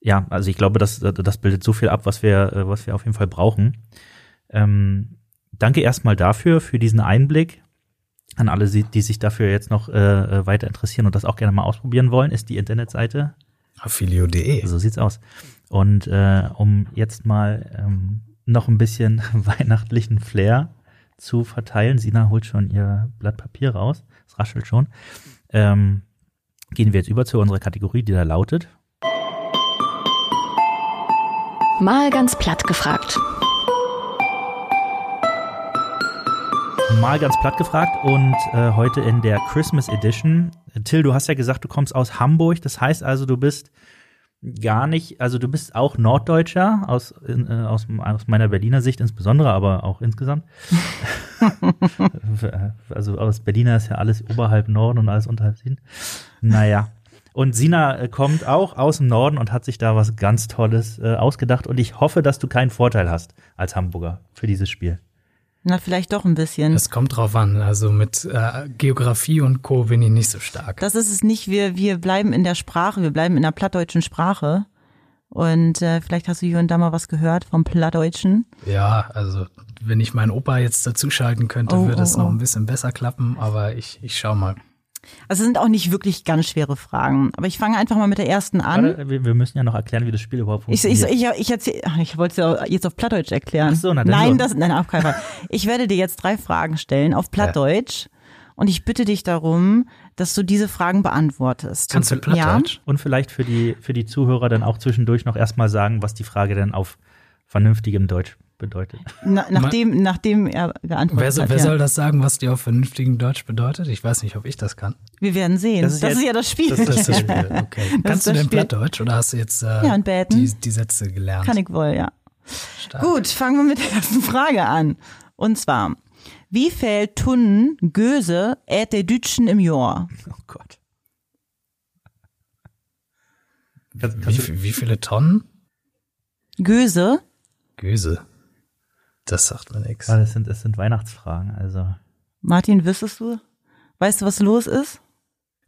ja, 0.02 0.26
also 0.30 0.50
ich 0.50 0.58
glaube, 0.58 0.80
das, 0.80 1.00
das 1.00 1.38
bildet 1.38 1.64
so 1.64 1.74
viel 1.74 1.90
ab, 1.90 2.06
was 2.06 2.24
wir, 2.24 2.54
äh, 2.54 2.68
was 2.68 2.88
wir 2.88 2.96
auf 2.96 3.06
jeden 3.06 3.14
Fall 3.14 3.28
brauchen. 3.28 3.78
Ähm, 4.50 5.18
danke 5.52 5.82
erstmal 5.82 6.16
dafür, 6.16 6.60
für 6.60 6.80
diesen 6.80 7.00
Einblick. 7.00 7.64
An 8.38 8.50
alle, 8.50 8.66
die 8.68 9.02
sich 9.02 9.20
dafür 9.20 9.50
jetzt 9.50 9.70
noch 9.70 9.90
äh, 9.90 9.94
äh, 9.94 10.46
weiter 10.46 10.68
interessieren 10.68 11.06
und 11.06 11.16
das 11.16 11.26
auch 11.26 11.36
gerne 11.36 11.52
mal 11.52 11.64
ausprobieren 11.64 12.12
wollen, 12.12 12.32
ist 12.32 12.50
die 12.50 12.58
Internetseite 12.58 13.36
Affilio.de. 13.78 14.66
so 14.66 14.78
sieht's 14.78 14.98
aus. 14.98 15.20
Und 15.70 16.08
äh, 16.08 16.50
um 16.56 16.88
jetzt 16.96 17.26
mal 17.26 17.70
ähm, 17.78 18.22
noch 18.46 18.68
ein 18.68 18.78
bisschen 18.78 19.22
weihnachtlichen 19.34 20.20
Flair 20.20 20.74
zu 21.18 21.44
verteilen, 21.44 21.98
Sina 21.98 22.30
holt 22.30 22.46
schon 22.46 22.70
ihr 22.72 23.12
Blatt 23.20 23.38
Papier 23.38 23.72
raus, 23.72 24.04
es 24.28 24.40
raschelt 24.40 24.66
schon, 24.66 24.88
ähm, 25.50 26.02
gehen 26.72 26.94
wir 26.94 27.00
jetzt 27.02 27.10
über 27.10 27.26
zu 27.26 27.40
unserer 27.40 27.60
Kategorie, 27.60 28.02
die 28.02 28.14
da 28.14 28.24
lautet. 28.24 28.70
Mal 31.82 32.12
ganz 32.12 32.38
platt 32.38 32.64
gefragt. 32.66 33.18
Mal 37.02 37.18
ganz 37.18 37.36
platt 37.42 37.58
gefragt 37.58 37.98
und 38.04 38.36
äh, 38.54 38.74
heute 38.74 39.02
in 39.02 39.24
der 39.24 39.40
Christmas 39.50 39.90
Edition. 39.90 40.52
Till, 40.84 41.02
du 41.02 41.16
hast 41.16 41.26
ja 41.26 41.34
gesagt, 41.34 41.64
du 41.64 41.68
kommst 41.68 41.96
aus 41.96 42.20
Hamburg. 42.20 42.62
Das 42.62 42.80
heißt 42.80 43.02
also, 43.02 43.26
du 43.26 43.36
bist 43.36 43.72
gar 44.62 44.86
nicht, 44.86 45.22
also 45.22 45.40
du 45.40 45.48
bist 45.48 45.74
auch 45.74 45.98
Norddeutscher 45.98 46.84
aus, 46.86 47.16
in, 47.26 47.48
äh, 47.48 47.66
aus, 47.66 47.88
aus 47.98 48.28
meiner 48.28 48.50
Berliner 48.50 48.84
Sicht 48.84 49.02
insbesondere, 49.02 49.50
aber 49.50 49.84
auch 49.84 50.02
insgesamt. 50.02 50.46
also 52.90 53.18
aus 53.18 53.40
Berliner 53.40 53.78
ist 53.78 53.90
ja 53.90 53.96
alles 53.96 54.24
oberhalb 54.30 54.68
Norden 54.68 55.00
und 55.00 55.10
alles 55.10 55.26
unterhalb 55.26 55.58
Süden. 55.58 55.82
Naja. 56.42 56.92
Und 57.34 57.56
Sina 57.56 57.98
äh, 57.98 58.08
kommt 58.08 58.46
auch 58.46 58.78
aus 58.78 58.98
dem 58.98 59.08
Norden 59.08 59.38
und 59.38 59.52
hat 59.52 59.66
sich 59.66 59.78
da 59.78 59.96
was 59.96 60.16
ganz 60.16 60.48
Tolles 60.48 61.00
äh, 61.00 61.16
ausgedacht. 61.16 61.68
Und 61.68 61.80
ich 61.80 62.00
hoffe, 62.00 62.22
dass 62.22 62.40
du 62.40 62.48
keinen 62.48 62.70
Vorteil 62.70 63.10
hast 63.10 63.34
als 63.56 63.76
Hamburger 63.76 64.22
für 64.34 64.48
dieses 64.48 64.70
Spiel. 64.70 65.00
Na, 65.64 65.78
vielleicht 65.78 66.12
doch 66.12 66.26
ein 66.26 66.34
bisschen. 66.34 66.74
Es 66.74 66.90
kommt 66.90 67.16
drauf 67.16 67.36
an. 67.36 67.62
Also 67.62 67.92
mit 67.92 68.26
äh, 68.26 68.68
Geografie 68.78 69.42
und 69.42 69.62
Co. 69.62 69.84
bin 69.86 70.02
ich 70.02 70.10
nicht 70.10 70.30
so 70.30 70.40
stark. 70.40 70.80
Das 70.80 70.96
ist 70.96 71.12
es 71.12 71.24
nicht. 71.24 71.48
Wir, 71.48 71.78
wir 71.78 72.00
bleiben 72.00 72.34
in 72.34 72.44
der 72.44 72.56
Sprache, 72.56 73.02
wir 73.02 73.12
bleiben 73.12 73.38
in 73.38 73.44
der 73.44 73.52
plattdeutschen 73.52 74.02
Sprache. 74.02 74.66
Und 75.30 75.82
äh, 75.82 76.02
vielleicht 76.02 76.28
hast 76.28 76.42
du 76.42 76.48
hier 76.48 76.60
und 76.60 76.70
da 76.70 76.78
mal 76.78 76.92
was 76.92 77.08
gehört 77.08 77.46
vom 77.46 77.64
Plattdeutschen. 77.64 78.46
Ja, 78.66 79.10
also 79.14 79.46
wenn 79.82 80.00
ich 80.00 80.14
meinen 80.14 80.32
Opa 80.32 80.58
jetzt 80.58 80.86
dazuschalten 80.86 81.48
könnte, 81.48 81.76
Oh, 81.76 81.88
würde 81.88 82.02
es 82.02 82.16
oh, 82.16 82.20
noch 82.20 82.26
oh. 82.26 82.32
ein 82.32 82.38
bisschen 82.38 82.66
besser 82.66 82.92
klappen, 82.92 83.38
aber 83.40 83.76
ich, 83.76 84.00
ich 84.02 84.18
schau 84.18 84.36
mal. 84.36 84.56
Also 85.28 85.42
es 85.42 85.48
sind 85.48 85.58
auch 85.58 85.68
nicht 85.68 85.92
wirklich 85.92 86.26
ganz 86.26 86.48
schwere 86.48 86.76
Fragen. 86.76 87.32
Aber 87.36 87.48
ich 87.48 87.58
fange 87.58 87.78
einfach 87.78 87.96
mal 87.96 88.08
mit 88.08 88.18
der 88.18 88.30
ersten 88.30 88.62
an. 88.62 88.86
Warte, 88.86 89.10
wir, 89.10 89.34
müssen 89.34 89.58
ja 89.58 89.64
noch 89.64 89.74
erklären, 89.74 90.06
wie 90.06 90.12
das 90.12 90.22
Spiel 90.22 90.40
überhaupt 90.40 90.66
Ich, 90.68 90.84
ich, 90.86 91.00
funktioniert. 91.00 91.36
ich, 91.36 91.42
ich, 91.42 91.52
erzähl, 91.52 91.82
ach, 91.86 91.98
ich 91.98 92.18
wollte 92.18 92.32
es 92.32 92.38
ja 92.38 92.66
jetzt 92.66 92.86
auf 92.86 92.96
Plattdeutsch 92.96 93.32
erklären. 93.32 93.74
Ach 93.74 93.80
so, 93.80 93.94
na 93.94 94.04
nein, 94.04 94.34
so. 94.34 94.38
das, 94.38 94.54
nein, 94.54 94.72
auf 94.72 94.88
keinen 94.88 95.04
Fall. 95.04 95.16
Ich 95.50 95.66
werde 95.66 95.88
dir 95.88 95.98
jetzt 95.98 96.18
drei 96.18 96.38
Fragen 96.38 96.78
stellen 96.78 97.14
auf 97.14 97.32
Plattdeutsch. 97.32 98.08
Und 98.56 98.68
ich 98.68 98.86
bitte 98.86 99.06
dich 99.06 99.24
darum, 99.24 99.88
dass 100.16 100.36
du 100.36 100.44
diese 100.44 100.68
Fragen 100.68 101.02
beantwortest. 101.02 101.92
Kannst 101.92 102.12
du 102.12 102.18
Plattdeutsch? 102.18 102.80
Und 102.86 103.00
vielleicht 103.00 103.32
für 103.32 103.44
die, 103.44 103.76
für 103.80 103.94
die 103.94 104.06
Zuhörer 104.06 104.50
dann 104.50 104.62
auch 104.62 104.78
zwischendurch 104.78 105.26
noch 105.26 105.36
erstmal 105.36 105.68
sagen, 105.68 106.04
was 106.04 106.14
die 106.14 106.24
Frage 106.24 106.54
denn 106.54 106.74
auf 106.74 107.00
vernünftigem 107.48 108.08
Deutsch 108.08 108.38
bedeutet. 108.62 109.02
Na, 109.26 109.46
nachdem, 109.50 110.02
nachdem 110.02 110.48
er 110.48 110.74
geantwortet 110.84 111.24
Wer, 111.26 111.32
so- 111.34 111.42
hat. 111.42 111.50
wer 111.50 111.58
ja. 111.58 111.64
soll 111.64 111.78
das 111.78 111.94
sagen, 111.96 112.22
was 112.24 112.38
dir 112.38 112.54
auf 112.54 112.62
vernünftigem 112.62 113.18
Deutsch 113.18 113.46
bedeutet? 113.46 113.90
Ich 113.90 114.02
weiß 114.02 114.24
nicht, 114.24 114.38
ob 114.38 114.46
ich 114.46 114.56
das 114.56 114.78
kann. 114.78 114.96
Wir 115.20 115.36
werden 115.36 115.58
sehen. 115.58 115.82
Das 115.82 116.00
Das 116.00 116.12
ist 116.14 116.18
ist, 116.20 116.24
jetzt- 116.24 116.28
ja 116.28 116.34
das 116.34 116.50
Spiel. 116.50 116.70
das 116.70 116.86
Das 116.86 116.96
ist 116.96 117.10
das 117.10 117.20
Spiel. 117.20 117.50
Okay. 117.62 117.82
Kannst 118.04 118.28
du 118.28 118.30
das 118.32 118.38
denn 118.40 118.46
Spiel. 118.46 118.60
Plattdeutsch 118.66 119.02
oder 119.02 119.16
hast 119.16 119.34
du 119.34 119.38
jetzt 119.38 119.62
äh, 119.64 119.86
Ja, 119.86 119.98
die, 119.98 120.54
die 120.54 120.72
Sätze 120.72 121.12
gelernt? 121.12 121.46
Kann 121.46 121.58
ich 121.58 121.70
wohl, 121.70 121.94
ja. 121.96 122.12
Stark. 122.80 123.04
Gut, 123.04 123.28
fangen 123.28 123.58
wir 123.58 123.64
mit 123.64 123.80
der 123.80 123.92
ersten 123.92 124.22
Frage 124.22 124.66
an. 124.66 124.96
Und 125.36 125.58
zwar, 125.58 125.96
wie 126.50 126.72
viel 126.72 127.08
Tonnen 127.08 127.78
Göse 127.94 128.58
ät 128.68 128.94
der 128.94 129.04
Dütschen 129.04 129.48
im 129.48 129.60
Jahr? 129.60 130.08
Oh 130.30 130.34
Gott. 130.48 130.78
Wie, 133.94 134.64
wie 134.64 134.72
viele 134.72 135.00
Tonnen? 135.00 135.44
Göse? 136.58 137.20
Göse. 137.78 138.26
Das 139.26 139.48
sagt 139.48 139.74
mir 139.74 139.80
nichts. 139.82 140.10
Ah, 140.10 140.18
das, 140.18 140.34
sind, 140.34 140.48
das 140.48 140.62
sind 140.62 140.78
Weihnachtsfragen, 140.78 141.52
also. 141.56 141.94
Martin, 142.42 142.86
wüsstest 142.86 143.20
du? 143.20 143.40
Weißt 144.00 144.22
du, 144.22 144.26
was 144.26 144.40
los 144.40 144.68
ist? 144.68 145.02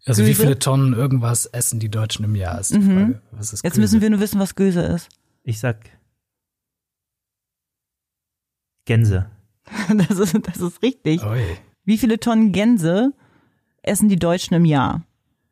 Also 0.06 0.24
wie 0.24 0.30
Göse? 0.30 0.42
viele 0.42 0.60
Tonnen 0.60 0.94
irgendwas 0.94 1.46
essen 1.46 1.80
die 1.80 1.90
Deutschen 1.90 2.26
im 2.26 2.36
Jahr, 2.36 2.60
ist 2.60 2.74
die 2.74 2.82
Frage. 2.82 3.22
Was 3.32 3.54
ist 3.54 3.64
Jetzt 3.64 3.74
Göse? 3.74 3.82
müssen 3.82 4.02
wir 4.02 4.10
nur 4.10 4.20
wissen, 4.20 4.40
was 4.40 4.56
Göse 4.56 4.82
ist. 4.82 5.08
Ich 5.44 5.60
sag 5.60 5.78
Gänse. 8.86 9.30
Das 10.10 10.18
ist, 10.18 10.36
das 10.48 10.58
ist 10.58 10.82
richtig. 10.82 11.24
Ui. 11.24 11.42
Wie 11.86 11.98
viele 11.98 12.20
Tonnen 12.20 12.52
Gänse 12.52 13.14
essen 13.82 14.10
die 14.10 14.20
Deutschen 14.20 14.56
im 14.56 14.66
Jahr? 14.66 15.06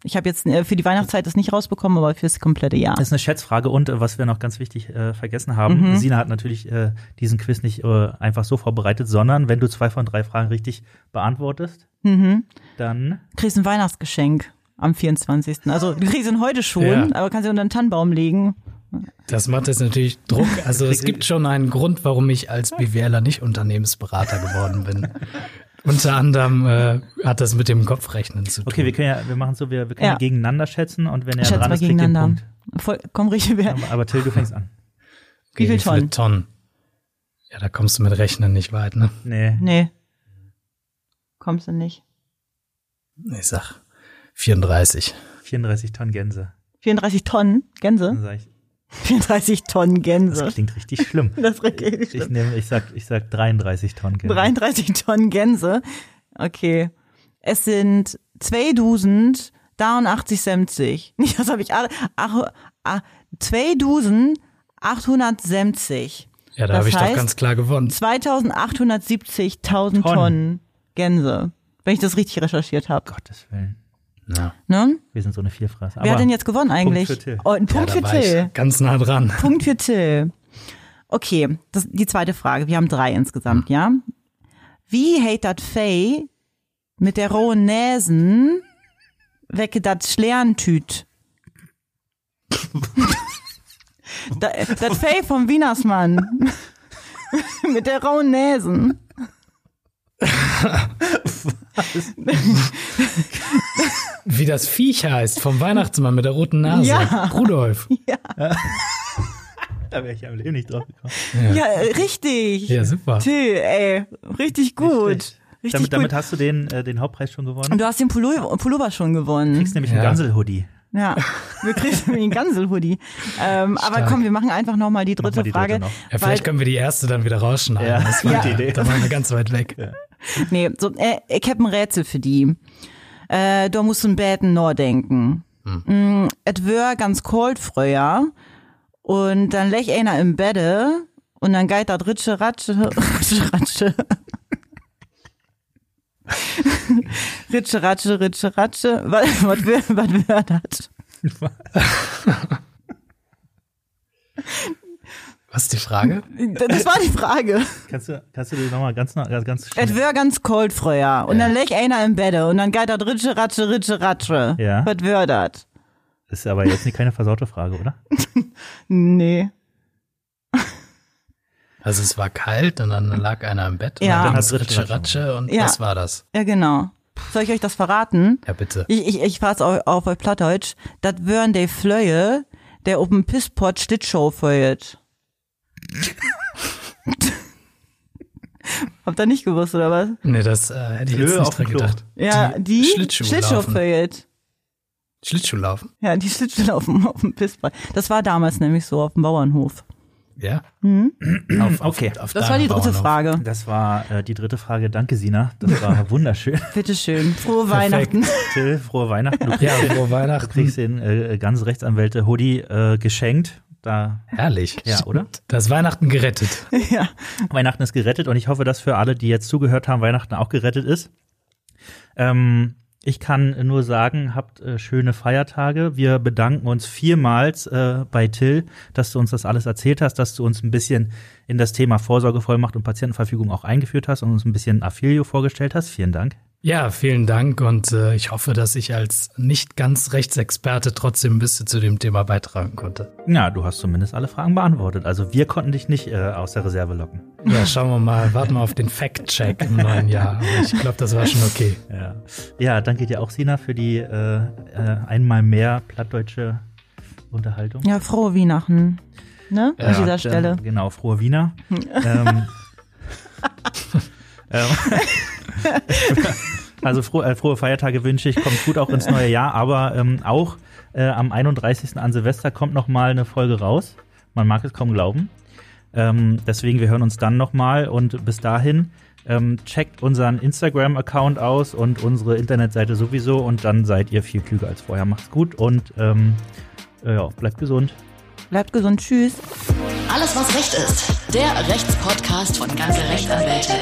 Ich 0.04 0.18
habe 0.18 0.28
jetzt 0.30 0.45
äh, 0.47 0.64
für 0.64 0.76
die 0.76 0.84
Weihnachtszeit 0.86 1.26
das 1.28 1.36
nicht 1.36 1.54
rausbekommen, 1.54 1.97
aber 1.97 2.16
fürs 2.16 2.39
komplette 2.39 2.76
Jahr. 2.76 2.95
Das 2.95 3.08
ist 3.08 3.14
eine 3.14 3.20
Schätzfrage 3.20 3.70
und 3.70 3.89
äh, 3.89 3.99
was 3.99 4.18
wir 4.18 4.26
noch 4.26 4.39
ganz 4.39 4.60
wichtig 4.60 4.89
äh, 4.89 5.14
vergessen 5.14 5.56
haben, 5.56 5.97
Sina 5.97 6.18
hat 6.18 6.28
natürlich 6.28 6.72
äh, 6.72 6.91
diesen 7.20 7.38
Quiz 7.38 7.62
nicht 7.62 7.84
äh, 7.84 8.10
einfach 8.20 8.43
so 8.43 8.58
vorbereitet, 8.58 9.08
sondern 9.08 9.47
wenn 9.49 9.60
du 9.60 9.70
zwei 9.70 9.89
von 9.89 10.06
drei 10.06 10.24
Fragen 10.24 10.47
richtig 10.49 10.84
beantwortest, 11.12 11.88
Mhm. 12.04 12.45
dann 12.78 13.20
kriegst 13.38 13.58
ein 13.60 13.66
Weihnachtsgeschenk 13.66 14.52
am 14.78 14.95
24. 14.95 15.60
Also 15.68 15.93
du 15.93 16.08
kriegst 16.08 16.28
ihn 16.28 16.41
heute 16.41 16.64
schon, 16.64 16.84
Ja. 16.84 17.08
aber 17.14 17.30
kannst 17.30 17.45
ihn 17.45 17.52
unter 17.52 17.64
den 17.64 17.70
Tannenbaum 17.70 18.12
legen. 18.12 18.56
Das 19.28 19.47
macht 19.47 19.68
jetzt 19.68 19.80
natürlich 19.82 20.18
Druck. 20.28 20.47
Also 20.66 20.86
es 20.88 21.04
gibt 21.04 21.24
schon 21.24 21.45
einen 21.45 21.70
Grund, 21.70 22.04
warum 22.04 22.28
ich 22.32 22.49
als 22.49 22.72
BWLer 22.72 23.22
nicht 23.22 23.43
Unternehmensberater 23.43 24.39
geworden 24.39 24.84
bin. 24.84 25.08
Unter 25.84 26.15
anderem 26.15 26.65
äh, 26.67 27.01
hat 27.23 27.41
das 27.41 27.55
mit 27.55 27.67
dem 27.67 27.86
Kopfrechnen 27.86 28.45
zu 28.45 28.61
tun. 28.61 28.71
Okay, 28.71 28.86
wir 28.86 28.91
können 28.91 29.07
ja, 29.07 29.27
wir 29.27 29.36
machen 29.36 29.55
so, 29.55 29.69
wir, 29.71 29.89
wir 29.89 29.95
können 29.95 30.11
Ja. 30.11 30.17
gegeneinander 30.17 30.67
schätzen 30.67 31.07
und 31.07 31.25
wenn 31.25 31.39
er 31.39 31.45
Schätz 31.45 31.57
dran 31.57 31.69
mal 31.69 31.73
ist, 31.75 31.79
kriegt 31.79 31.91
den 31.91 31.97
gegeneinander. 31.97 32.41
Punkt. 32.69 32.82
Voll, 32.84 32.99
komm, 33.13 33.29
richtig, 33.29 33.57
wer? 33.57 33.71
Aber, 33.73 33.91
aber 33.91 34.05
Till, 34.05 34.21
du 34.21 34.32
fängst 34.32 34.53
an. 34.53 34.69
Wie 35.55 35.65
viel 35.67 35.79
viele 35.79 36.09
Tonnen? 36.09 36.47
Ja, 37.51 37.59
da 37.59 37.67
kommst 37.67 37.97
du 37.99 38.03
mit 38.03 38.17
Rechnen 38.17 38.53
nicht 38.53 38.71
weit, 38.71 38.95
ne? 38.95 39.09
Nee. 39.23 39.57
Nee. 39.59 39.89
Kommst 41.39 41.67
du 41.67 41.71
nicht. 41.71 42.03
Ich 43.38 43.47
sag 43.47 43.82
34. 44.36 45.13
34 45.43 45.91
Tonnen 45.91 46.11
Gänse. 46.11 46.53
34 46.82 47.23
Tonnen 47.23 47.63
Gänse? 47.82 48.05
Dann 48.05 48.21
sag 48.21 48.36
ich, 48.38 48.49
34 48.92 49.64
Tonnen 49.64 49.96
das 49.96 50.04
Gänse. 50.04 50.48
klingt 50.48 50.76
richtig 50.76 51.08
schlimm. 51.08 51.32
Das 51.36 51.56
ist 51.56 51.64
richtig 51.64 52.02
Ich 52.02 52.10
schlimm. 52.12 52.32
nehme, 52.34 52.56
ich 52.56 52.66
sag, 52.68 52.84
ich 52.94 53.06
sag 53.06 53.30
33 53.32 53.96
Tonnen 53.96 54.18
Gänse. 54.18 54.36
33 54.36 54.88
Tonnen 55.04 55.30
Gänse. 55.30 55.82
Okay. 56.36 56.89
Es 57.39 57.64
sind 57.66 58.20
2083 58.39 61.14
Nicht, 61.18 61.39
das 61.39 61.50
habe 61.50 61.62
ich 61.62 61.74
alle. 61.74 61.88
Ach, 62.16 62.52
ah, 62.84 63.00
2870. 63.39 66.28
Ja, 66.56 66.68
da 66.68 66.74
Das 66.74 66.80
habe 66.80 66.89
ich 66.89 66.96
doch 66.96 67.16
ganz 67.16 67.36
klar 67.38 67.56
gewonnen. 67.56 67.88
2870.000 67.89 69.62
Tonnen. 69.62 70.04
Tonnen 70.04 70.60
Gänse. 70.96 71.52
Wenn 71.84 71.94
ich 71.94 72.00
das 72.00 72.18
richtig 72.18 72.42
recherchiert 72.44 72.89
habe. 72.89 73.10
Gottes 73.12 73.48
Willen. 73.50 73.78
Ja, 74.28 74.53
Ne? 74.67 74.99
Wir 75.13 75.22
sind 75.22 75.34
so 75.34 75.41
eine 75.41 75.49
Vierfrasse. 75.49 75.99
Wer 76.01 76.13
hat 76.13 76.19
denn 76.19 76.30
jetzt 76.30 76.45
gewonnen 76.45 76.72
eigentlich? 76.72 77.07
für 77.07 77.17
Till. 77.17 77.38
Oh, 77.43 77.51
ein 77.51 77.65
Punkt 77.65 77.93
ja 77.93 77.95
für 77.95 78.22
Till. 78.22 78.49
ganz 78.53 78.80
nah 78.80 78.97
dran. 78.97 79.32
Punkt 79.39 79.63
für 79.63 79.76
Till. 79.76 80.32
Okay, 81.07 81.57
das, 81.72 81.88
die 81.89 82.05
zweite 82.05 82.34
Frage. 82.34 82.67
Wir 82.67 82.78
haben 82.78 82.88
drei 82.88 83.11
insgesamt, 83.11 83.69
ja? 83.69 83.91
Wie 84.88 85.22
hat 85.22 85.43
dat 85.43 85.61
Fei 85.61 86.24
mit 86.97 87.17
der 87.17 87.32
rohen 87.32 87.65
Näsen 87.65 88.61
wecke 89.49 89.82
dat 89.82 90.05
Schlärntüt? 90.05 91.05
da, 94.39 94.49
dat 94.80 94.95
Fei 94.95 95.24
vom 95.24 95.49
Wienersmann 95.49 96.49
mit 97.74 97.88
der 97.88 98.01
rohen 98.01 98.32
Näsen. 98.32 98.99
Wie 104.34 104.45
das 104.45 104.67
Viech 104.67 105.05
heißt, 105.05 105.39
vom 105.41 105.59
Weihnachtsmann 105.59 106.15
mit 106.15 106.23
der 106.25 106.32
roten 106.32 106.61
Nase. 106.61 106.88
Ja. 106.89 107.25
Rudolf. 107.34 107.88
Da 109.89 110.03
wäre 110.05 110.13
ich 110.13 110.25
am 110.25 110.36
Leben 110.36 110.53
nicht 110.53 110.71
drauf 110.71 110.86
gekommen. 110.88 111.53
Ja, 111.55 111.65
äh, 111.65 111.91
richtig. 111.93 112.69
Ja, 112.69 112.86
super. 112.86 113.19
Till, 113.19 113.55
ey, 113.57 114.05
richtig 114.39 114.75
gut. 114.75 114.89
schlecht. 115.23 115.38
Richtig 115.63 115.71
Damit, 115.73 115.93
damit 115.93 116.09
gut. 116.11 116.17
hast 116.17 116.32
du 116.32 116.38
den, 116.38 116.71
äh, 116.71 116.84
den 116.84 116.99
Hauptpreis 116.99 117.32
schon 117.32 117.45
gewonnen. 117.45 117.71
Und 117.71 117.79
du 117.79 117.86
hast 117.86 117.99
den 117.99 118.07
Pullover, 118.07 118.57
Pullover 118.57 118.89
schon 118.89 119.13
gewonnen. 119.13 119.53
Du 119.53 119.59
kriegst 119.59 119.75
nämlich 119.75 119.91
Ja. 119.91 119.97
einen 119.99 120.07
Gansel-Hoodie. 120.07 120.65
Ja, 120.93 121.15
wir 121.61 121.73
kriegen 121.73 121.95
nämlich 122.07 122.23
einen 122.23 122.32
Ganselhoodie. 122.32 122.97
Ähm, 123.41 123.77
aber 123.77 124.01
komm, 124.03 124.23
wir 124.23 124.32
machen 124.32 124.49
einfach 124.49 124.75
nochmal 124.75 125.05
die 125.05 125.13
dritte 125.15 125.38
mal 125.38 125.43
die 125.43 125.51
dritte 125.51 125.69
Frage. 125.69 125.79
noch. 125.79 125.91
Ja, 126.11 126.17
vielleicht 126.17 126.43
können 126.43 126.57
wir 126.59 126.65
die 126.65 126.73
erste 126.75 127.05
dann 127.07 127.23
wieder 127.25 127.38
rausschneiden. 127.38 127.88
Ja, 127.88 128.01
das 128.01 128.25
war 128.25 128.34
gute 128.34 128.47
ja. 128.49 128.53
Idee. 128.55 128.71
Da 128.71 128.88
waren 128.88 129.01
wir 129.01 129.09
ganz 129.09 129.29
weit 129.32 129.51
weg. 129.51 129.75
Nee, 130.49 130.69
so, 130.79 130.91
äh, 130.95 131.17
ich 131.27 131.49
hab 131.49 131.59
ein 131.59 131.65
Rätsel 131.65 132.03
für 132.05 132.19
die. 132.19 132.55
Äh, 133.32 133.69
da 133.69 133.82
musst 133.82 134.03
du 134.03 134.09
ein 134.09 134.17
Betten 134.17 134.53
nur 134.53 134.73
denken. 134.73 135.45
Mm, 135.63 136.27
Et 136.43 136.65
wär 136.65 136.97
ganz 136.97 137.23
kalt 137.23 137.59
früher 137.59 138.27
und 139.03 139.51
dann 139.51 139.69
lech 139.69 139.89
einer 139.89 140.19
im 140.19 140.36
Bette 140.36 141.07
und 141.39 141.53
dann 141.53 141.67
geht 141.67 141.88
da 141.88 141.95
Ritsche, 142.05 142.41
Ratsche, 142.41 142.77
Ritsche, 142.77 143.53
Ratsche. 143.53 143.95
Ritsche, 147.53 147.82
Ratsche, 147.82 148.19
Ritsche, 148.19 148.57
Ratsche. 148.57 149.01
Was, 149.05 149.45
was 149.45 149.65
wär, 149.65 149.82
was 149.88 150.27
wär 150.27 150.43
das? 150.43 150.89
Was 155.54 155.64
ist 155.64 155.74
die 155.74 155.78
Frage? 155.78 156.24
Das 156.70 156.86
war 156.86 156.95
die 157.04 157.10
Frage. 157.10 157.62
Kannst 157.89 158.08
du, 158.08 158.24
kannst 158.32 158.52
du 158.54 158.56
dir 158.56 158.72
nochmal 158.72 158.93
ganz, 158.93 159.14
ganz, 159.16 159.43
ganz 159.45 159.64
Es 159.64 159.70
schnell. 159.74 159.95
wär 159.95 160.14
ganz 160.14 160.41
kalt 160.41 160.72
früher. 160.72 161.26
Und 161.28 161.39
dann 161.39 161.54
lech 161.54 161.76
einer 161.76 162.06
im 162.06 162.16
Bett 162.16 162.36
und 162.36 162.58
dann 162.58 162.72
geht 162.72 162.88
da 162.89 162.95
Ritsche, 162.95 163.36
Ratsche, 163.36 163.68
Ritsche, 163.70 163.99
Ratsche. 163.99 164.56
Ja. 164.60 164.86
Was 164.86 164.95
wär 165.02 165.28
das? 165.28 165.68
Ist 166.30 166.47
aber 166.47 166.66
jetzt 166.66 166.86
nicht 166.86 166.95
keine 166.95 167.12
versaute 167.12 167.45
Frage, 167.47 167.78
oder? 167.78 167.95
Nee. 168.88 169.49
Also 171.84 172.02
es 172.04 172.18
war 172.18 172.30
kalt 172.30 172.80
und 172.80 172.89
dann 172.91 173.08
lag 173.10 173.43
einer 173.43 173.68
im 173.68 173.78
Bett 173.78 173.99
Ja. 174.02 174.06
und 174.06 174.10
Dann 174.10 174.26
dann 174.28 174.36
hat's 174.38 174.54
Ritsche, 174.54 174.89
Ratsche 174.89 175.36
und 175.36 175.52
Ja. 175.52 175.64
was 175.64 175.80
war 175.80 175.95
das? 175.95 176.26
Ja, 176.36 176.43
genau. 176.43 176.91
Soll 177.34 177.43
ich 177.43 177.52
euch 177.52 177.60
das 177.60 177.76
verraten? 177.76 178.39
Ja, 178.47 178.54
bitte. 178.54 178.86
Ich, 178.88 179.06
ich, 179.08 179.22
ich 179.22 179.39
fahr's 179.39 179.62
auf, 179.62 179.82
auf 179.86 180.08
euch 180.08 180.18
Plattdeutsch. 180.18 180.76
Das 181.02 181.16
wären 181.20 181.54
die 181.54 181.68
Flöhe, 181.68 182.45
der 182.86 182.99
auf 182.99 183.10
dem 183.10 183.26
Pisspot 183.26 183.80
Schlittschuh 183.80 184.32
feuert. 184.32 184.99
Habt 189.06 189.20
ihr 189.20 189.26
nicht 189.26 189.44
gewusst, 189.44 189.74
oder 189.76 189.89
was? 189.89 190.10
Nee, 190.24 190.44
das 190.44 190.70
äh, 190.70 190.76
hätte 190.76 191.14
ich 191.14 191.20
jetzt 191.20 191.38
nicht 191.39 191.58
dran 191.58 191.66
gedacht. 191.68 192.06
Ja, 192.16 192.54
die, 192.58 192.84
Schlittschuh 192.86 193.24
Schlittschuh 193.26 193.56
laufen. 193.56 193.74
feuert. 193.74 194.28
Schlittschuhlaufen. 195.24 195.89
Ja, 196.00 196.16
die 196.16 196.30
Schlittschuh 196.30 196.72
auf 196.74 196.86
dem, 196.86 197.08
auf 197.08 197.22
dem 197.22 197.34
Pisspot. 197.34 197.72
Das 197.94 198.10
war 198.10 198.22
damals 198.24 198.60
nämlich 198.60 198.86
so 198.86 199.02
auf 199.02 199.14
dem 199.14 199.24
Bauernhof. 199.24 199.84
Ja. 200.38 200.62
Hm? 200.82 201.12
Auf, 201.60 201.82
auf, 201.82 201.88
Okay. 201.98 202.12
auf 202.20 202.34
Das 202.34 202.50
war 202.50 202.58
die 202.58 202.68
dritte 202.68 202.82
Bauernhof. 202.82 203.02
Frage. 203.02 203.39
Das 203.44 203.68
war 203.68 204.10
äh, 204.10 204.24
die 204.24 204.34
dritte 204.34 204.58
Frage. 204.58 204.89
Danke, 204.89 205.16
Sina. 205.18 205.52
Das 205.60 205.82
war 205.82 206.10
wunderschön. 206.10 206.60
Bitteschön. 206.74 207.34
Frohe 207.36 207.66
Perfekt. 207.68 208.14
Weihnachten. 208.14 208.26
Till, 208.54 208.80
frohe 208.80 209.10
Weihnachten. 209.10 209.46
Du 209.46 209.52
kriegst, 209.58 209.62
Ja, 209.64 209.74
frohe 209.94 210.06
du 210.08 210.12
Weihnachten. 210.12 210.50
kriegst 210.52 210.78
den 210.78 211.00
äh, 211.00 211.38
ganz 211.39 211.66
Rechtsanwälte-Hoodie 211.66 212.60
äh, 212.62 212.98
geschenkt. 212.98 213.62
Da 213.82 214.19
Herrlich. 214.27 214.77
Ja, 214.86 215.03
oder? 215.05 215.25
Das 215.47 215.69
Weihnachten 215.69 216.09
gerettet. 216.09 216.67
ja. 216.91 217.09
Weihnachten 217.49 217.82
ist 217.82 217.93
gerettet 217.93 218.27
und 218.27 218.36
ich 218.36 218.47
hoffe, 218.47 218.63
dass 218.63 218.79
für 218.79 218.97
alle, 218.97 219.15
die 219.15 219.27
jetzt 219.27 219.47
zugehört 219.47 219.88
haben, 219.88 220.01
Weihnachten 220.01 220.36
auch 220.36 220.49
gerettet 220.49 220.86
ist. 220.86 221.09
Ähm, 222.15 222.75
ich 223.03 223.19
kann 223.19 223.55
nur 223.65 223.82
sagen, 223.82 224.36
habt 224.36 224.59
äh, 224.61 224.77
schöne 224.77 225.13
Feiertage. 225.13 225.97
Wir 225.97 226.19
bedanken 226.19 226.67
uns 226.67 226.86
vielmals 226.86 227.65
äh, 227.65 228.05
bei 228.11 228.27
Till, 228.27 228.65
dass 228.93 229.11
du 229.11 229.17
uns 229.17 229.32
das 229.32 229.45
alles 229.45 229.65
erzählt 229.65 230.01
hast, 230.01 230.15
dass 230.15 230.36
du 230.36 230.45
uns 230.45 230.61
ein 230.61 230.69
bisschen 230.69 231.11
in 231.47 231.57
das 231.57 231.73
Thema 231.73 231.97
Vorsorgevollmacht 231.97 232.75
und 232.75 232.84
Patientenverfügung 232.84 233.49
auch 233.49 233.63
eingeführt 233.63 234.07
hast 234.07 234.21
und 234.21 234.32
uns 234.32 234.45
ein 234.45 234.53
bisschen 234.53 234.84
Affilio 234.84 235.23
vorgestellt 235.23 235.73
hast. 235.73 235.89
Vielen 235.89 236.11
Dank. 236.11 236.36
Ja, 236.64 236.91
vielen 236.91 237.26
Dank 237.26 237.59
und 237.59 237.91
äh, 237.91 238.14
ich 238.14 238.30
hoffe, 238.30 238.53
dass 238.53 238.76
ich 238.76 238.93
als 238.93 239.32
nicht 239.36 239.76
ganz 239.76 240.14
Rechtsexperte 240.14 240.93
trotzdem 240.93 241.38
ein 241.38 241.39
bisschen 241.39 241.66
zu 241.66 241.80
dem 241.80 241.97
Thema 241.97 242.22
beitragen 242.22 242.76
konnte. 242.76 243.12
Ja, 243.26 243.49
du 243.49 243.64
hast 243.64 243.80
zumindest 243.80 244.14
alle 244.14 244.28
Fragen 244.28 244.53
beantwortet. 244.53 245.07
Also 245.07 245.34
wir 245.34 245.47
konnten 245.47 245.72
dich 245.72 245.89
nicht 245.89 246.07
äh, 246.07 246.18
aus 246.18 246.53
der 246.53 246.64
Reserve 246.64 246.93
locken. 246.93 247.22
Ja, 247.47 247.66
schauen 247.66 247.89
wir 247.89 247.97
mal, 247.97 248.36
warten 248.36 248.53
wir 248.53 248.59
auf 248.59 248.76
den 248.76 248.89
Fact-Check 248.89 249.64
im 249.64 249.78
neuen 249.78 250.07
Jahr. 250.07 250.36
Aber 250.36 250.45
ich 250.64 250.80
glaube, 250.80 250.97
das 250.99 251.16
war 251.16 251.26
schon 251.26 251.41
okay. 251.41 251.76
Ja, 251.89 252.16
ja 252.59 252.82
danke 252.82 253.07
dir 253.07 253.22
auch, 253.22 253.32
Sina, 253.32 253.57
für 253.57 253.74
die 253.74 253.97
äh, 253.97 254.36
äh, 254.36 254.97
einmal 255.07 255.41
mehr 255.41 255.82
plattdeutsche 255.88 256.59
Unterhaltung. 257.32 257.82
Ja, 257.86 257.99
frohe 257.99 258.36
Weihnachten. 258.36 258.99
Ne? 259.49 259.74
An 259.80 259.95
dieser 259.97 260.20
Stelle. 260.20 260.57
Genau, 260.62 260.91
frohe 260.91 261.20
Wiener. 261.20 261.53
ähm, 262.05 262.45
ähm, 264.51 264.68
also 266.82 267.01
frohe, 267.01 267.26
äh, 267.26 267.36
frohe 267.36 267.57
Feiertage 267.57 268.03
wünsche 268.03 268.30
ich, 268.30 268.36
kommt 268.36 268.66
gut 268.66 268.78
auch 268.78 268.89
ins 268.89 269.09
neue 269.09 269.28
Jahr, 269.30 269.53
aber 269.53 269.95
ähm, 269.95 270.20
auch 270.24 270.57
äh, 270.93 271.07
am 271.07 271.32
31. 271.32 271.97
an 271.97 272.14
Silvester 272.14 272.51
kommt 272.51 272.74
noch 272.74 272.88
mal 272.88 273.12
eine 273.12 273.26
Folge 273.26 273.59
raus. 273.59 273.95
Man 274.34 274.47
mag 274.47 274.64
es 274.64 274.74
kaum 274.74 274.93
glauben. 274.93 275.30
Ähm, 275.93 276.39
deswegen, 276.47 276.80
wir 276.80 276.89
hören 276.89 277.01
uns 277.01 277.18
dann 277.18 277.38
noch 277.38 277.53
mal 277.53 277.88
und 277.88 278.24
bis 278.24 278.38
dahin 278.38 278.91
ähm, 279.26 279.57
checkt 279.66 280.01
unseren 280.01 280.39
Instagram-Account 280.39 281.38
aus 281.38 281.74
und 281.74 282.03
unsere 282.03 282.38
Internetseite 282.38 282.95
sowieso 282.95 283.38
und 283.39 283.64
dann 283.64 283.86
seid 283.86 284.12
ihr 284.12 284.24
viel 284.24 284.41
klüger 284.41 284.68
als 284.68 284.82
vorher. 284.82 285.05
Macht's 285.05 285.30
gut 285.30 285.55
und 285.55 285.93
ähm, 285.97 286.34
äh, 287.05 287.16
ja, 287.16 287.28
bleibt 287.28 287.57
gesund. 287.57 287.93
Bleibt 288.49 288.74
gesund. 288.74 288.99
Tschüss. 288.99 289.36
Alles, 290.14 290.36
was 290.36 290.55
Recht 290.55 290.74
ist. 290.74 291.34
Der 291.34 291.55
Rechtspodcast 291.70 292.57
von 292.57 292.68
ganze 292.76 293.01
Rechtsanwälte. 293.09 293.74